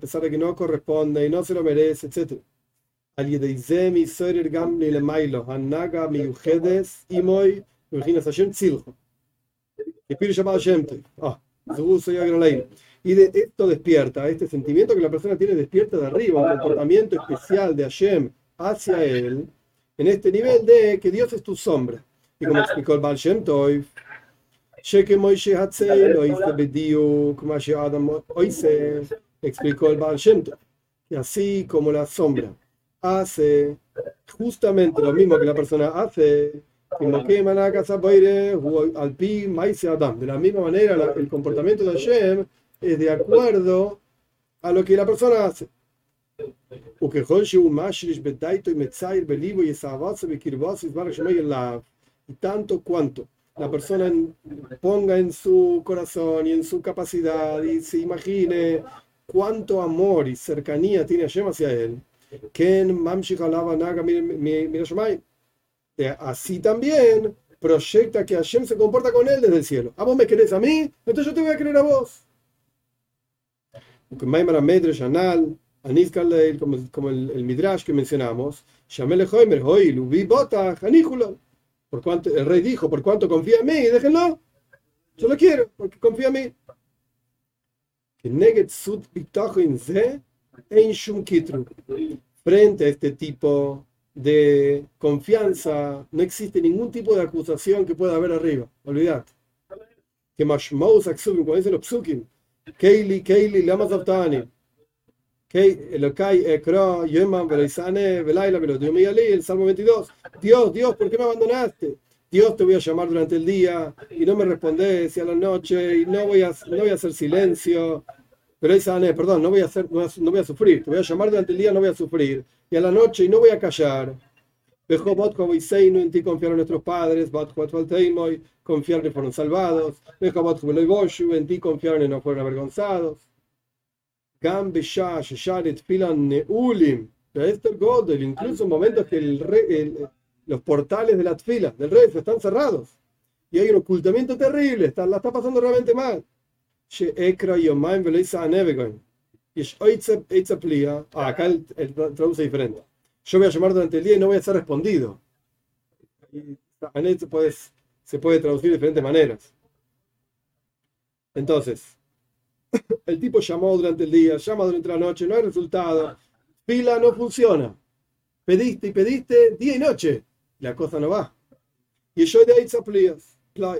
pesar 0.00 0.20
de 0.22 0.30
que 0.30 0.38
no 0.38 0.56
corresponde 0.56 1.26
y 1.26 1.30
no 1.30 1.44
se 1.44 1.54
lo 1.54 1.62
merece, 1.62 2.08
etc. 11.66 12.66
Y 13.04 13.14
de 13.14 13.30
esto 13.34 13.66
despierta, 13.68 14.28
este 14.28 14.48
sentimiento 14.48 14.94
que 14.94 15.00
la 15.00 15.10
persona 15.10 15.36
tiene 15.36 15.54
despierta 15.54 15.98
de 15.98 16.06
arriba, 16.06 16.40
un 16.40 16.58
comportamiento 16.58 17.16
especial 17.20 17.76
de 17.76 17.84
Hashem 17.84 18.30
hacia 18.58 19.04
él, 19.04 19.46
en 19.98 20.06
este 20.06 20.32
nivel 20.32 20.64
de 20.66 20.98
que 20.98 21.10
Dios 21.10 21.32
es 21.32 21.42
tu 21.42 21.54
sombra. 21.54 22.02
Y 22.40 22.46
como 22.46 22.60
explicó 22.60 22.94
el 22.94 23.00
Baal 23.00 23.16
Shem 23.16 23.44
Tov, 23.44 23.84
explicó 29.42 29.90
el 29.90 29.96
Baal 29.98 30.16
Shem 30.16 30.42
y 31.10 31.14
así 31.14 31.64
como 31.68 31.92
la 31.92 32.06
sombra 32.06 32.52
hace 33.04 33.76
justamente 34.38 35.02
lo 35.02 35.12
mismo 35.12 35.38
que 35.38 35.44
la 35.44 35.54
persona 35.54 35.88
hace, 35.88 36.62
de 40.18 40.26
la 40.26 40.38
misma 40.38 40.60
manera 40.62 41.12
el 41.14 41.28
comportamiento 41.28 41.84
de 41.84 41.92
Hashem 41.92 42.46
es 42.80 42.98
de 42.98 43.10
acuerdo 43.10 44.00
a 44.62 44.72
lo 44.72 44.84
que 44.84 44.96
la 44.96 45.04
persona 45.04 45.44
hace. 45.44 45.68
Y 52.26 52.32
tanto 52.34 52.80
cuanto 52.80 53.28
la 53.56 53.70
persona 53.70 54.10
ponga 54.80 55.18
en 55.18 55.30
su 55.30 55.82
corazón 55.84 56.46
y 56.46 56.52
en 56.52 56.64
su 56.64 56.80
capacidad 56.80 57.62
y 57.62 57.80
se 57.82 57.98
imagine 57.98 58.82
cuánto 59.26 59.82
amor 59.82 60.26
y 60.26 60.36
cercanía 60.36 61.04
tiene 61.04 61.24
Hashem 61.24 61.48
hacia 61.48 61.70
él. 61.70 62.00
Así 66.18 66.58
también 66.58 67.36
proyecta 67.60 68.26
que 68.26 68.34
Hashem 68.34 68.66
se 68.66 68.76
comporta 68.76 69.12
con 69.12 69.28
él 69.28 69.40
desde 69.40 69.56
el 69.56 69.64
cielo. 69.64 69.92
¿A 69.96 70.04
vos 70.04 70.16
me 70.16 70.26
querés 70.26 70.52
a 70.52 70.60
mí? 70.60 70.92
Entonces 71.06 71.26
yo 71.26 71.34
te 71.34 71.40
voy 71.40 71.50
a 71.50 71.56
querer 71.56 71.76
a 71.76 71.82
vos. 71.82 72.24
Como, 76.58 76.78
como 76.90 77.10
el, 77.10 77.30
el 77.30 77.44
Midrash 77.44 77.84
que 77.84 77.92
mencionamos, 77.92 78.64
por 81.90 82.02
cuanto, 82.02 82.34
el 82.36 82.46
rey 82.46 82.60
dijo, 82.60 82.90
por 82.90 83.02
cuanto 83.02 83.28
confía 83.28 83.58
en 83.60 83.66
mí, 83.66 83.80
déjenlo. 83.86 84.40
Yo 85.16 85.28
lo 85.28 85.36
quiero, 85.36 85.70
porque 85.76 85.98
confía 85.98 86.28
en 86.28 86.32
mí. 86.32 86.54
Frente 92.44 92.84
a 92.84 92.88
este 92.88 93.12
tipo 93.12 93.86
de 94.14 94.84
confianza, 94.98 96.06
no 96.10 96.22
existe 96.22 96.60
ningún 96.60 96.90
tipo 96.90 97.14
de 97.16 97.22
acusación 97.22 97.84
que 97.84 97.94
pueda 97.94 98.14
haber 98.14 98.32
arriba. 98.32 98.70
Olvidate. 98.84 99.32
Que 100.36 100.44
Mashmous 100.44 101.08
Aksubim, 101.08 101.44
como 101.44 101.56
dicen 101.56 101.72
los 101.72 101.86
Psukim, 101.86 102.24
Keili, 102.78 103.22
Keili, 103.22 103.62
Lama 103.62 103.88
Zaftani, 103.88 104.44
el 109.34 109.42
Salmo 109.42 109.66
22. 109.66 110.08
Dios, 110.42 110.72
Dios, 110.72 110.96
¿por 110.96 111.08
qué 111.08 111.16
me 111.16 111.24
abandonaste? 111.24 111.96
Dios 112.28 112.56
te 112.56 112.64
voy 112.64 112.74
a 112.74 112.78
llamar 112.78 113.08
durante 113.08 113.36
el 113.36 113.46
día 113.46 113.94
y 114.10 114.26
no 114.26 114.34
me 114.34 114.44
respondes 114.44 115.16
y 115.16 115.20
a 115.20 115.24
la 115.24 115.36
noche 115.36 115.98
y 115.98 116.06
no 116.06 116.26
voy 116.26 116.42
a, 116.42 116.50
no 116.68 116.78
voy 116.78 116.88
a 116.88 116.94
hacer 116.94 117.12
silencio. 117.12 118.04
Pero 118.58 118.76
Isané, 118.76 119.12
perdón, 119.14 119.42
no 119.42 119.50
voy, 119.50 119.60
a 119.60 119.66
hacer, 119.66 119.90
no, 119.90 120.30
voy 120.30 120.40
a 120.40 120.44
sufrir. 120.44 120.84
Te 120.84 120.90
voy 120.90 120.98
a 120.98 121.02
llamar 121.02 121.30
durante 121.30 121.52
el 121.52 121.58
día, 121.58 121.72
no 121.72 121.80
voy 121.80 121.90
a 121.90 121.94
sufrir. 121.94 122.44
Y 122.70 122.76
a 122.76 122.80
la 122.80 122.90
noche 122.90 123.24
y 123.24 123.28
no 123.28 123.40
voy 123.40 123.50
a 123.50 123.58
callar. 123.58 124.14
en 124.88 126.10
ti 126.10 126.22
confiaron 126.22 126.56
nuestros 126.56 126.82
padres, 126.82 127.30
confiaron 128.62 129.02
que 129.02 129.10
fueron 129.10 129.32
salvados, 129.32 130.02
en 130.20 131.46
ti 131.46 131.58
confiaron 131.58 132.02
y 132.02 132.08
no 132.08 132.20
fueron 132.20 132.40
avergonzados. 132.42 133.18
Gam 134.40 134.72
Beshash, 134.72 135.34
Sharet, 135.34 135.82
Filan, 135.82 136.28
Neulim, 136.28 137.08
Esther 137.32 137.76
Godel, 137.76 138.22
incluso 138.22 138.66
momentos 138.66 139.06
que 139.06 139.16
el 139.16 139.42
el, 139.68 140.08
los 140.46 140.60
portales 140.60 141.16
de 141.16 141.24
la 141.24 141.36
tfila 141.36 141.70
del 141.76 141.90
rey 141.90 142.10
están 142.14 142.40
cerrados 142.40 142.98
y 143.50 143.58
hay 143.58 143.70
un 143.70 143.76
ocultamiento 143.76 144.36
terrible, 144.36 144.86
está, 144.86 145.06
la 145.06 145.16
está 145.18 145.32
pasando 145.32 145.60
realmente 145.60 145.94
mal. 145.94 146.24
Ah, 151.14 151.28
acá 151.28 151.46
el, 151.46 151.64
el, 151.76 151.94
traduce 151.94 152.42
diferente. 152.42 152.82
Yo 153.24 153.38
voy 153.38 153.48
a 153.48 153.50
llamar 153.50 153.72
durante 153.74 153.98
el 153.98 154.04
día 154.04 154.16
y 154.16 154.18
no 154.18 154.26
voy 154.28 154.36
a 154.36 154.42
ser 154.42 154.54
respondido. 154.54 155.20
Se 156.80 157.26
puede, 157.26 157.52
se 158.04 158.18
puede 158.18 158.38
traducir 158.40 158.70
de 158.70 158.76
diferentes 158.76 159.02
maneras. 159.02 159.52
Entonces, 161.34 161.98
el 163.06 163.20
tipo 163.20 163.40
llamó 163.40 163.76
durante 163.76 164.04
el 164.04 164.10
día, 164.10 164.36
llama 164.36 164.64
durante 164.66 164.88
la 164.88 164.98
noche, 164.98 165.26
no 165.26 165.36
hay 165.36 165.42
resultado. 165.42 166.18
Pila 166.66 166.98
no 166.98 167.14
funciona. 167.14 167.76
Pediste 168.44 168.88
y 168.88 168.92
pediste 168.92 169.56
día 169.58 169.76
y 169.76 169.78
noche. 169.78 170.24
La 170.60 170.76
cosa 170.76 171.00
no 171.00 171.10
va. 171.10 171.34
Y 172.14 172.26
yo 172.26 172.44
de 172.44 172.54
ahí 172.54 172.68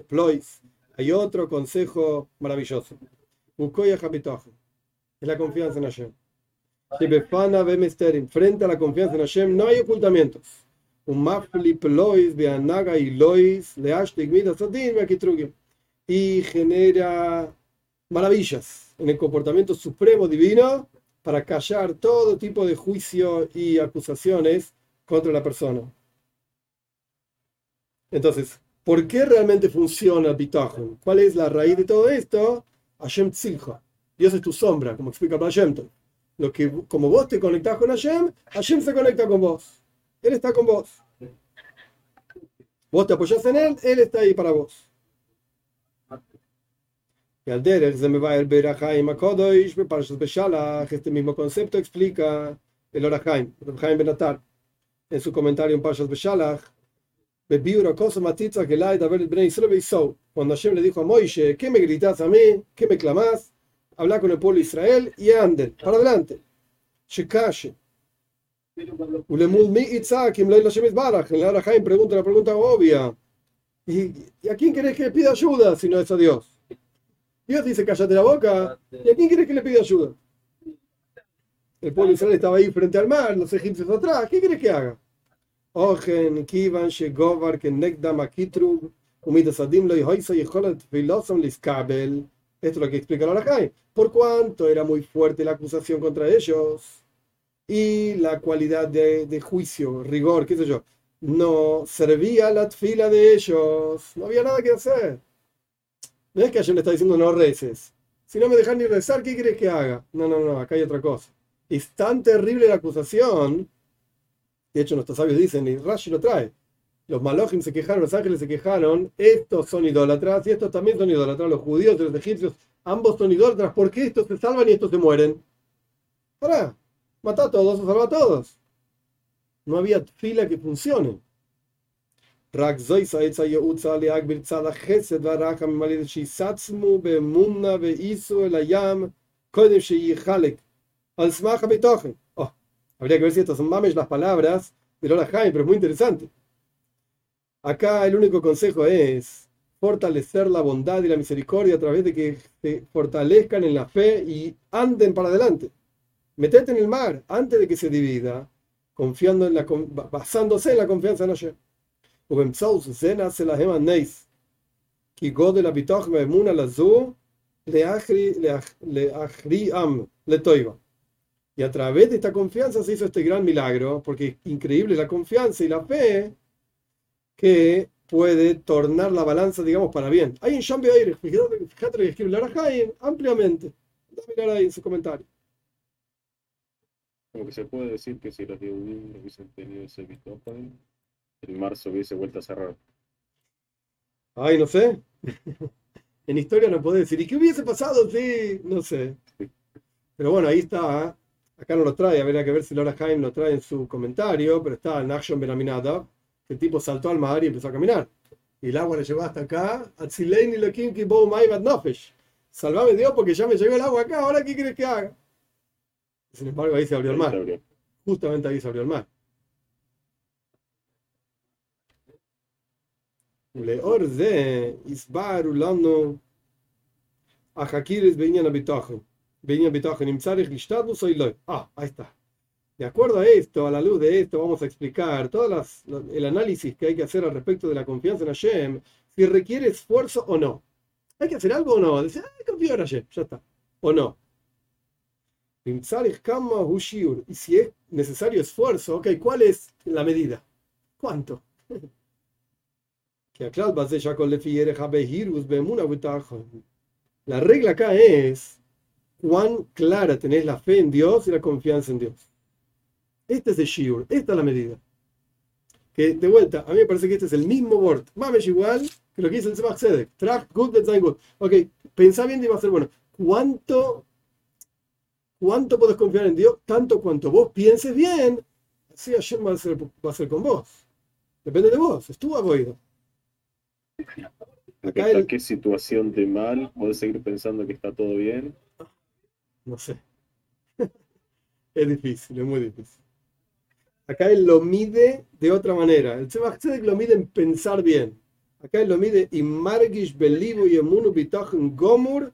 plois. 0.08 0.62
Hay 0.96 1.10
otro 1.12 1.48
consejo 1.48 2.28
maravilloso. 2.38 2.96
Buscoya 3.56 3.94
Es 3.94 5.28
la 5.28 5.36
confianza 5.36 5.78
en 5.78 5.84
Hashem. 5.84 6.12
Frente 8.28 8.64
a 8.64 8.68
la 8.68 8.78
confianza 8.78 9.14
en 9.14 9.20
Hashem 9.20 9.56
no 9.56 9.66
hay 9.66 9.80
ocultamientos. 9.80 10.64
Y 11.06 11.12
y 16.06 16.42
genera 16.42 17.54
maravillas 18.10 18.94
en 18.98 19.08
el 19.08 19.18
comportamiento 19.18 19.74
supremo 19.74 20.28
divino 20.28 20.88
para 21.22 21.44
callar 21.44 21.94
todo 21.94 22.38
tipo 22.38 22.66
de 22.66 22.76
juicio 22.76 23.48
y 23.54 23.78
acusaciones 23.78 24.74
contra 25.04 25.32
la 25.32 25.42
persona. 25.42 25.82
Entonces, 28.10 28.60
¿por 28.85 29.07
qué 29.07 29.25
realmente 29.25 29.69
funciona 29.69 30.33
el? 30.33 30.99
¿Cuál 31.03 31.19
es 31.21 31.35
la 31.35 31.49
raíz 31.49 31.76
de 31.76 31.85
todo 31.85 32.09
esto? 32.09 32.64
Hashem 33.00 33.31
Tzilcha. 33.31 33.81
Dios 34.17 34.33
es 34.35 34.41
tu 34.41 34.53
sombra, 34.53 34.97
como 34.97 35.11
explica 35.11 35.38
Hashem. 35.38 35.75
Lo 36.38 36.53
que, 36.53 36.71
como 36.88 37.09
vos 37.09 37.26
te 37.29 37.41
conectás 37.41 37.79
con 37.79 37.88
Hashem, 37.88 38.33
Hashem 38.50 38.81
se 38.81 38.95
conecta 38.95 39.26
con 39.26 39.41
vos. 39.41 39.83
Él 40.23 40.35
está 40.35 40.53
con 40.53 40.67
vos. 40.67 41.03
Vos 42.91 43.07
te 43.07 43.14
apoyás 43.14 43.45
en 43.47 43.57
él, 43.57 43.76
él 43.83 43.99
está 43.99 44.21
ahí 44.21 44.35
para 44.35 44.53
vos. 44.53 44.88
Y 47.47 47.50
al 47.50 47.62
derech 47.62 47.97
se 47.97 48.09
me 48.09 48.19
va 48.19 48.37
el 48.37 48.47
Beshalach, 50.17 50.91
este 50.91 51.11
mismo 51.11 51.35
concepto 51.35 51.76
explica 51.76 52.59
el 52.93 53.05
Orachaim, 53.05 53.53
Orachaim 53.67 53.99
Benatar, 53.99 54.41
en 55.11 55.21
su 55.21 55.31
comentario 55.31 55.76
en 55.76 55.83
Parshas 55.83 56.09
Beshalach, 56.09 56.62
cuando 60.32 60.54
Hashem 60.54 60.74
le 60.74 60.82
dijo 60.82 61.00
a 61.00 61.04
Moishe, 61.04 61.56
¿qué 61.56 61.70
me 61.70 61.78
gritas 61.78 62.20
a 62.20 62.28
mí? 62.28 62.62
¿Qué 62.74 62.86
me 62.86 62.96
clamás? 62.96 63.52
Habla 63.96 64.20
con 64.20 64.30
el 64.30 64.38
pueblo 64.38 64.56
de 64.56 64.62
Israel 64.62 65.14
y 65.16 65.30
anden, 65.30 65.76
para 65.82 65.96
adelante. 65.96 66.40
Shekash. 67.08 67.68
Ulemul 69.28 69.68
mi 69.70 69.82
Itzakim, 69.82 70.48
pregunta 71.84 72.16
la 72.16 72.24
pregunta 72.24 72.56
obvia. 72.56 73.16
¿Y, 73.86 74.48
a 74.50 74.56
quién 74.56 74.72
querés 74.72 74.96
que 74.96 75.04
le 75.04 75.10
pida 75.10 75.30
ayuda 75.30 75.76
si 75.76 75.88
no 75.88 76.00
es 76.00 76.10
a 76.10 76.16
Dios? 76.16 76.58
Dios 77.46 77.64
dice, 77.64 77.84
cállate 77.84 78.14
la 78.14 78.22
boca. 78.22 78.78
¿Y 78.90 79.10
a 79.10 79.14
quién 79.14 79.28
quieres 79.28 79.46
que 79.46 79.54
le 79.54 79.62
pida 79.62 79.80
ayuda? 79.80 80.14
El 81.80 81.92
pueblo 81.92 82.08
de 82.08 82.14
Israel 82.14 82.32
estaba 82.32 82.56
ahí 82.56 82.70
frente 82.70 82.96
al 82.96 83.06
mar, 83.06 83.36
los 83.36 83.52
egipcios 83.52 83.88
atrás. 83.90 84.28
¿Qué 84.30 84.40
quieres 84.40 84.58
que 84.58 84.70
haga? 84.70 84.98
Hoysa, 90.04 90.35
Yeholat, 90.35 90.81
Filosam, 90.90 91.40
Liskabel. 91.40 92.28
Esto 92.62 92.78
es 92.78 92.87
lo 92.87 92.90
que 92.90 92.97
explica 92.99 93.26
la. 93.26 93.71
Por 93.93 94.12
cuanto 94.12 94.69
era 94.69 94.85
muy 94.85 95.02
fuerte 95.02 95.45
la 95.45 95.52
acusación 95.52 96.00
contra 96.00 96.28
ellos 96.28 97.04
y 97.69 98.14
la 98.16 98.40
cualidad 98.40 98.88
de, 98.88 99.26
de 99.26 99.40
juicio, 99.40 100.02
rigor, 100.04 100.47
qué 100.47 100.57
sé 100.57 100.66
yo, 100.66 100.85
no 101.21 101.85
servía 101.87 102.50
la 102.50 102.71
fila 102.71 103.09
de 103.11 103.35
ellos. 103.35 104.12
No 104.16 104.26
había 104.26 104.43
nada 104.45 104.62
que 104.62 104.71
hacer. 104.73 105.21
No 106.35 106.45
es 106.45 106.50
que 106.50 106.59
ayer 106.59 106.75
le 106.75 106.81
está 106.81 106.90
diciendo 106.90 107.16
no 107.16 107.33
reces. 107.33 107.93
Si 108.26 108.38
no 108.38 108.49
me 108.49 108.57
dejan 108.57 108.78
ni 108.78 108.87
rezar, 108.87 109.23
¿qué 109.23 109.35
quieres 109.35 109.57
que 109.57 109.69
haga? 109.69 110.04
No, 110.12 110.28
no, 110.28 110.40
no, 110.40 110.59
acá 110.61 110.75
hay 110.75 110.83
otra 110.83 111.00
cosa. 111.00 111.31
Es 111.69 111.90
tan 111.90 112.23
terrible 112.23 112.69
la 112.69 112.75
acusación. 112.75 113.69
De 114.75 114.81
hecho, 114.83 114.97
nuestros 114.97 115.16
sabios 115.16 115.38
dicen, 115.38 115.66
y 115.69 115.76
Rashi 115.76 116.11
lo 116.11 116.21
trae. 116.21 116.52
Los 117.07 117.23
malojim 117.23 117.62
se 117.62 117.73
quejaron, 117.73 118.02
los 118.02 118.14
ángeles 118.14 118.40
se 118.40 118.49
quejaron. 118.49 119.12
Estos 119.16 119.69
son 119.69 119.85
idólatras 119.85 120.47
y 120.47 120.50
estos 120.50 120.71
también 120.71 120.99
son 120.99 121.09
idólatras. 121.11 121.49
Los 121.49 121.61
judíos 121.61 121.97
y 121.99 122.02
los 122.02 122.14
egipcios, 122.14 122.54
ambos 122.85 123.16
son 123.16 123.31
idólatras. 123.31 123.73
¿Por 123.73 123.90
qué 123.90 124.07
estos 124.07 124.26
se 124.26 124.37
salvan 124.37 124.69
y 124.69 124.73
estos 124.73 124.90
se 124.90 124.99
mueren? 124.99 125.43
Para, 126.38 126.76
mata 127.23 127.45
a 127.45 127.50
todos 127.50 127.81
o 127.81 127.87
salva 127.87 128.04
a 128.04 128.09
todos. 128.09 128.59
No 129.64 129.78
había 129.78 130.04
fila 130.16 130.49
que 130.49 130.59
funcione. 130.59 131.21
Habría 143.05 143.19
que 143.19 143.25
ver 143.25 143.33
si 143.33 143.40
estas 143.40 143.59
son 143.59 143.69
mames 143.69 143.95
las 143.95 144.07
palabras 144.07 144.73
de 144.99 145.11
Lola 145.11 145.27
Jaime, 145.27 145.51
pero 145.53 145.64
es 145.64 145.67
muy 145.67 145.75
interesante. 145.75 146.31
Acá 147.61 148.07
el 148.07 148.17
único 148.17 148.40
consejo 148.40 148.87
es 148.87 149.47
fortalecer 149.79 150.51
la 150.51 150.62
bondad 150.62 151.03
y 151.03 151.09
la 151.09 151.19
misericordia 151.19 151.75
a 151.75 151.79
través 151.79 152.03
de 152.03 152.14
que 152.14 152.38
se 152.62 152.83
fortalezcan 152.95 153.62
en 153.62 153.75
la 153.75 153.85
fe 153.85 154.25
y 154.27 154.57
anden 154.71 155.12
para 155.12 155.29
adelante. 155.29 155.71
Metete 156.37 156.73
en 156.73 156.79
el 156.79 156.88
mar 156.88 157.23
antes 157.29 157.61
de 157.61 157.69
que 157.69 157.77
se 157.77 157.90
divida, 157.90 158.49
confiando 158.95 159.49
en 159.49 159.53
la, 159.53 159.67
basándose 160.11 160.71
en 160.71 160.79
la 160.79 160.87
confianza 160.87 161.25
en 161.25 161.31
Hashem. 161.31 161.55
la 170.25 170.83
y 171.57 171.62
a 171.62 171.71
través 171.71 172.11
de 172.11 172.17
esta 172.17 172.33
confianza 172.33 172.83
se 172.83 172.95
hizo 172.95 173.05
este 173.05 173.23
gran 173.23 173.45
milagro, 173.45 174.03
porque 174.03 174.27
es 174.27 174.37
increíble 174.45 174.97
la 174.97 175.07
confianza 175.07 175.64
y 175.64 175.69
la 175.69 175.85
fe 175.85 176.35
que 177.37 177.88
puede 178.09 178.57
tornar 178.57 179.12
la 179.12 179.25
balanza, 179.25 179.62
digamos, 179.62 179.93
para 179.93 180.09
bien. 180.09 180.35
Hay 180.40 180.55
un 180.55 180.62
cambio 180.62 180.93
aire, 180.93 181.14
fíjate, 181.14 181.99
que 181.99 182.09
escribe 182.09 182.31
Lara 182.31 182.51
Haim 182.62 182.93
ampliamente. 183.01 183.69
a 183.69 184.21
mirar 184.29 184.57
ahí 184.57 184.64
en 184.64 184.73
su 184.73 184.83
comentario. 184.83 185.27
Como 187.33 187.47
que 187.47 187.53
se 187.53 187.64
puede 187.64 187.90
decir 187.90 188.19
que 188.21 188.31
si 188.31 188.47
los 188.47 188.61
no 188.61 189.19
hubiesen 189.19 189.49
tenido 189.49 189.83
ese 189.83 190.05
bitófano, 190.05 190.71
el 191.43 191.59
marzo 191.59 191.90
hubiese 191.90 192.14
vuelto 192.14 192.38
a 192.38 192.43
cerrar. 192.43 192.77
Ay, 194.37 194.59
no 194.59 194.67
sé. 194.67 195.01
en 196.27 196.38
historia 196.38 196.69
no 196.69 196.83
puedo 196.83 196.97
decir. 196.97 197.21
¿Y 197.21 197.27
qué 197.27 197.37
hubiese 197.37 197.62
pasado? 197.62 198.09
Sí, 198.09 198.61
no 198.64 198.83
sé. 198.83 199.17
Pero 200.17 200.31
bueno, 200.31 200.49
ahí 200.49 200.61
está 200.61 201.17
acá 201.64 201.77
no 201.77 201.85
lo 201.85 201.94
trae, 201.94 202.20
habría 202.20 202.44
que 202.44 202.53
ver 202.53 202.62
si 202.62 202.74
Laura 202.74 202.94
Haim 202.98 203.20
lo 203.20 203.33
trae 203.33 203.53
en 203.53 203.61
su 203.61 203.88
comentario, 203.88 204.62
pero 204.62 204.77
está 204.77 205.00
en 205.00 205.11
Action 205.11 205.40
Beraminada, 205.40 206.07
que 206.46 206.55
el 206.55 206.59
tipo 206.61 206.79
saltó 206.79 207.11
al 207.11 207.18
mar 207.18 207.42
y 207.42 207.48
empezó 207.48 207.68
a 207.68 207.72
caminar. 207.72 208.09
Y 208.61 208.68
el 208.68 208.77
agua 208.77 208.96
le 208.96 209.05
llevó 209.05 209.22
hasta 209.22 209.40
acá. 209.40 209.92
Salvame 212.50 212.94
Dios 212.94 213.12
porque 213.14 213.35
ya 213.35 213.46
me 213.46 213.57
llegó 213.57 213.74
el 213.74 213.81
agua 213.81 214.03
acá, 214.03 214.20
ahora 214.20 214.44
¿qué 214.44 214.55
crees 214.55 214.74
que 214.77 214.85
haga? 214.85 215.16
Sin 216.33 216.48
embargo, 216.48 216.77
ahí 216.77 216.87
se 216.87 216.94
abrió 216.94 217.11
el 217.11 217.16
mar. 217.16 217.35
Justamente 218.05 218.48
ahí 218.48 218.61
se 218.61 218.68
abrió 218.68 218.83
el 218.83 218.88
mar. 218.88 219.07
Leor 223.55 224.09
de 224.09 224.79
Isbarulano. 224.87 226.20
Ajaquires 227.55 228.16
venían 228.16 228.46
a 228.46 228.50
venía 229.44 229.68
invitado 229.68 229.96
Ah, 231.46 231.70
ahí 231.76 231.87
está. 231.87 232.14
De 232.76 232.85
acuerdo 232.85 233.20
a 233.20 233.26
esto, 233.26 233.66
a 233.66 233.70
la 233.70 233.80
luz 233.80 234.00
de 234.00 234.20
esto, 234.20 234.40
vamos 234.40 234.61
a 234.62 234.66
explicar 234.66 235.28
todo 235.28 235.64
el 236.12 236.24
análisis 236.24 236.76
que 236.76 236.87
hay 236.87 236.96
que 236.96 237.04
hacer 237.04 237.24
al 237.24 237.33
respecto 237.33 237.68
de 237.68 237.74
la 237.74 237.85
confianza 237.85 238.24
en 238.24 238.28
Hashem, 238.28 238.80
si 239.14 239.26
requiere 239.26 239.68
esfuerzo 239.68 240.24
o 240.26 240.37
no. 240.37 240.62
¿Hay 241.18 241.28
que 241.28 241.37
hacer 241.37 241.52
algo 241.52 241.74
o 241.74 241.80
no? 241.80 242.02
Decir, 242.02 242.22
ah, 242.24 242.44
confío 242.46 242.74
en 242.74 242.80
Hashem, 242.80 243.07
ya 243.11 243.22
está. 243.22 243.40
O 243.80 243.92
no. 243.92 244.18
Y 247.26 247.35
si 247.35 247.57
es 247.59 247.70
necesario 247.90 248.40
esfuerzo, 248.40 248.96
ok, 248.96 249.09
¿cuál 249.20 249.42
es 249.42 249.72
la 249.85 250.04
medida? 250.04 250.44
¿Cuánto? 250.96 251.42
La 257.26 257.40
regla 257.40 257.72
acá 257.72 257.94
es 257.94 258.61
cuán 259.20 259.64
clara 259.74 260.18
tenés 260.18 260.44
la 260.44 260.59
fe 260.59 260.79
en 260.79 260.90
Dios 260.90 261.27
y 261.29 261.31
la 261.31 261.40
confianza 261.40 261.92
en 261.92 261.98
Dios. 261.98 262.31
Este 263.27 263.53
es 263.53 263.59
el 263.59 263.66
shiur, 263.66 264.07
esta 264.09 264.33
es 264.33 264.37
la 264.37 264.42
medida. 264.42 264.79
Que 265.92 266.14
de 266.14 266.29
vuelta, 266.29 266.64
a 266.66 266.72
mí 266.72 266.81
me 266.81 266.87
parece 266.87 267.09
que 267.09 267.14
este 267.14 267.27
es 267.27 267.33
el 267.33 267.46
mismo 267.46 267.77
word, 267.77 268.05
mames 268.14 268.46
igual 268.46 268.88
que 269.14 269.22
lo 269.22 269.31
que 269.31 269.37
dice 269.37 269.48
el 269.48 269.55
Tzemach 269.55 269.77
Tzedek. 269.77 270.11
Track 270.16 270.53
good, 270.53 270.72
design 270.72 271.00
good. 271.00 271.16
Ok, 271.38 271.53
pensá 271.94 272.27
bien 272.27 272.42
y 272.42 272.46
va 272.48 272.57
a 272.57 272.61
ser 272.61 272.70
bueno. 272.70 272.90
¿Cuánto, 273.12 274.05
¿Cuánto 275.38 275.79
puedes 275.79 275.96
confiar 275.96 276.27
en 276.27 276.35
Dios? 276.35 276.59
Tanto 276.64 277.00
cuanto 277.00 277.31
vos 277.31 277.53
pienses 277.53 277.94
bien, 277.94 278.44
así 278.92 279.12
Hashem 279.12 279.46
va 279.46 279.53
a 279.53 279.57
ser, 279.57 279.77
va 279.81 280.11
a 280.11 280.14
ser 280.14 280.29
con 280.29 280.42
vos. 280.42 280.68
Depende 281.44 281.70
de 281.70 281.77
vos, 281.77 282.11
es 282.11 282.18
tu 282.18 282.35
aboido. 282.37 282.77
Acá 284.83 285.11
el... 285.11 285.27
qué 285.27 285.38
situación 285.38 286.12
de 286.12 286.27
mal 286.27 286.72
puedes 286.74 286.98
seguir 286.98 287.22
pensando 287.22 287.66
que 287.66 287.72
está 287.72 287.92
todo 287.92 288.16
bien? 288.16 288.55
No 289.64 289.79
sé. 289.79 289.96
es 291.74 291.88
difícil, 291.88 292.38
es 292.38 292.44
muy 292.44 292.61
difícil. 292.61 293.05
Acá 294.07 294.31
él 294.31 294.44
lo 294.44 294.61
mide 294.61 295.24
de 295.40 295.50
otra 295.50 295.74
manera. 295.74 296.18
El 296.18 296.29
Tzemach 296.29 296.62
lo 296.83 296.94
mide 296.94 297.14
en 297.14 297.27
pensar 297.27 297.83
bien. 297.83 298.20
Acá 298.62 298.81
él 298.81 298.88
lo 298.88 298.98
mide 298.98 299.29
en 299.31 299.46
margish 299.46 300.16
belivo 300.16 300.66
y 300.66 300.77
emunu 300.77 301.12
bitochen 301.12 301.74
gomur 301.74 302.33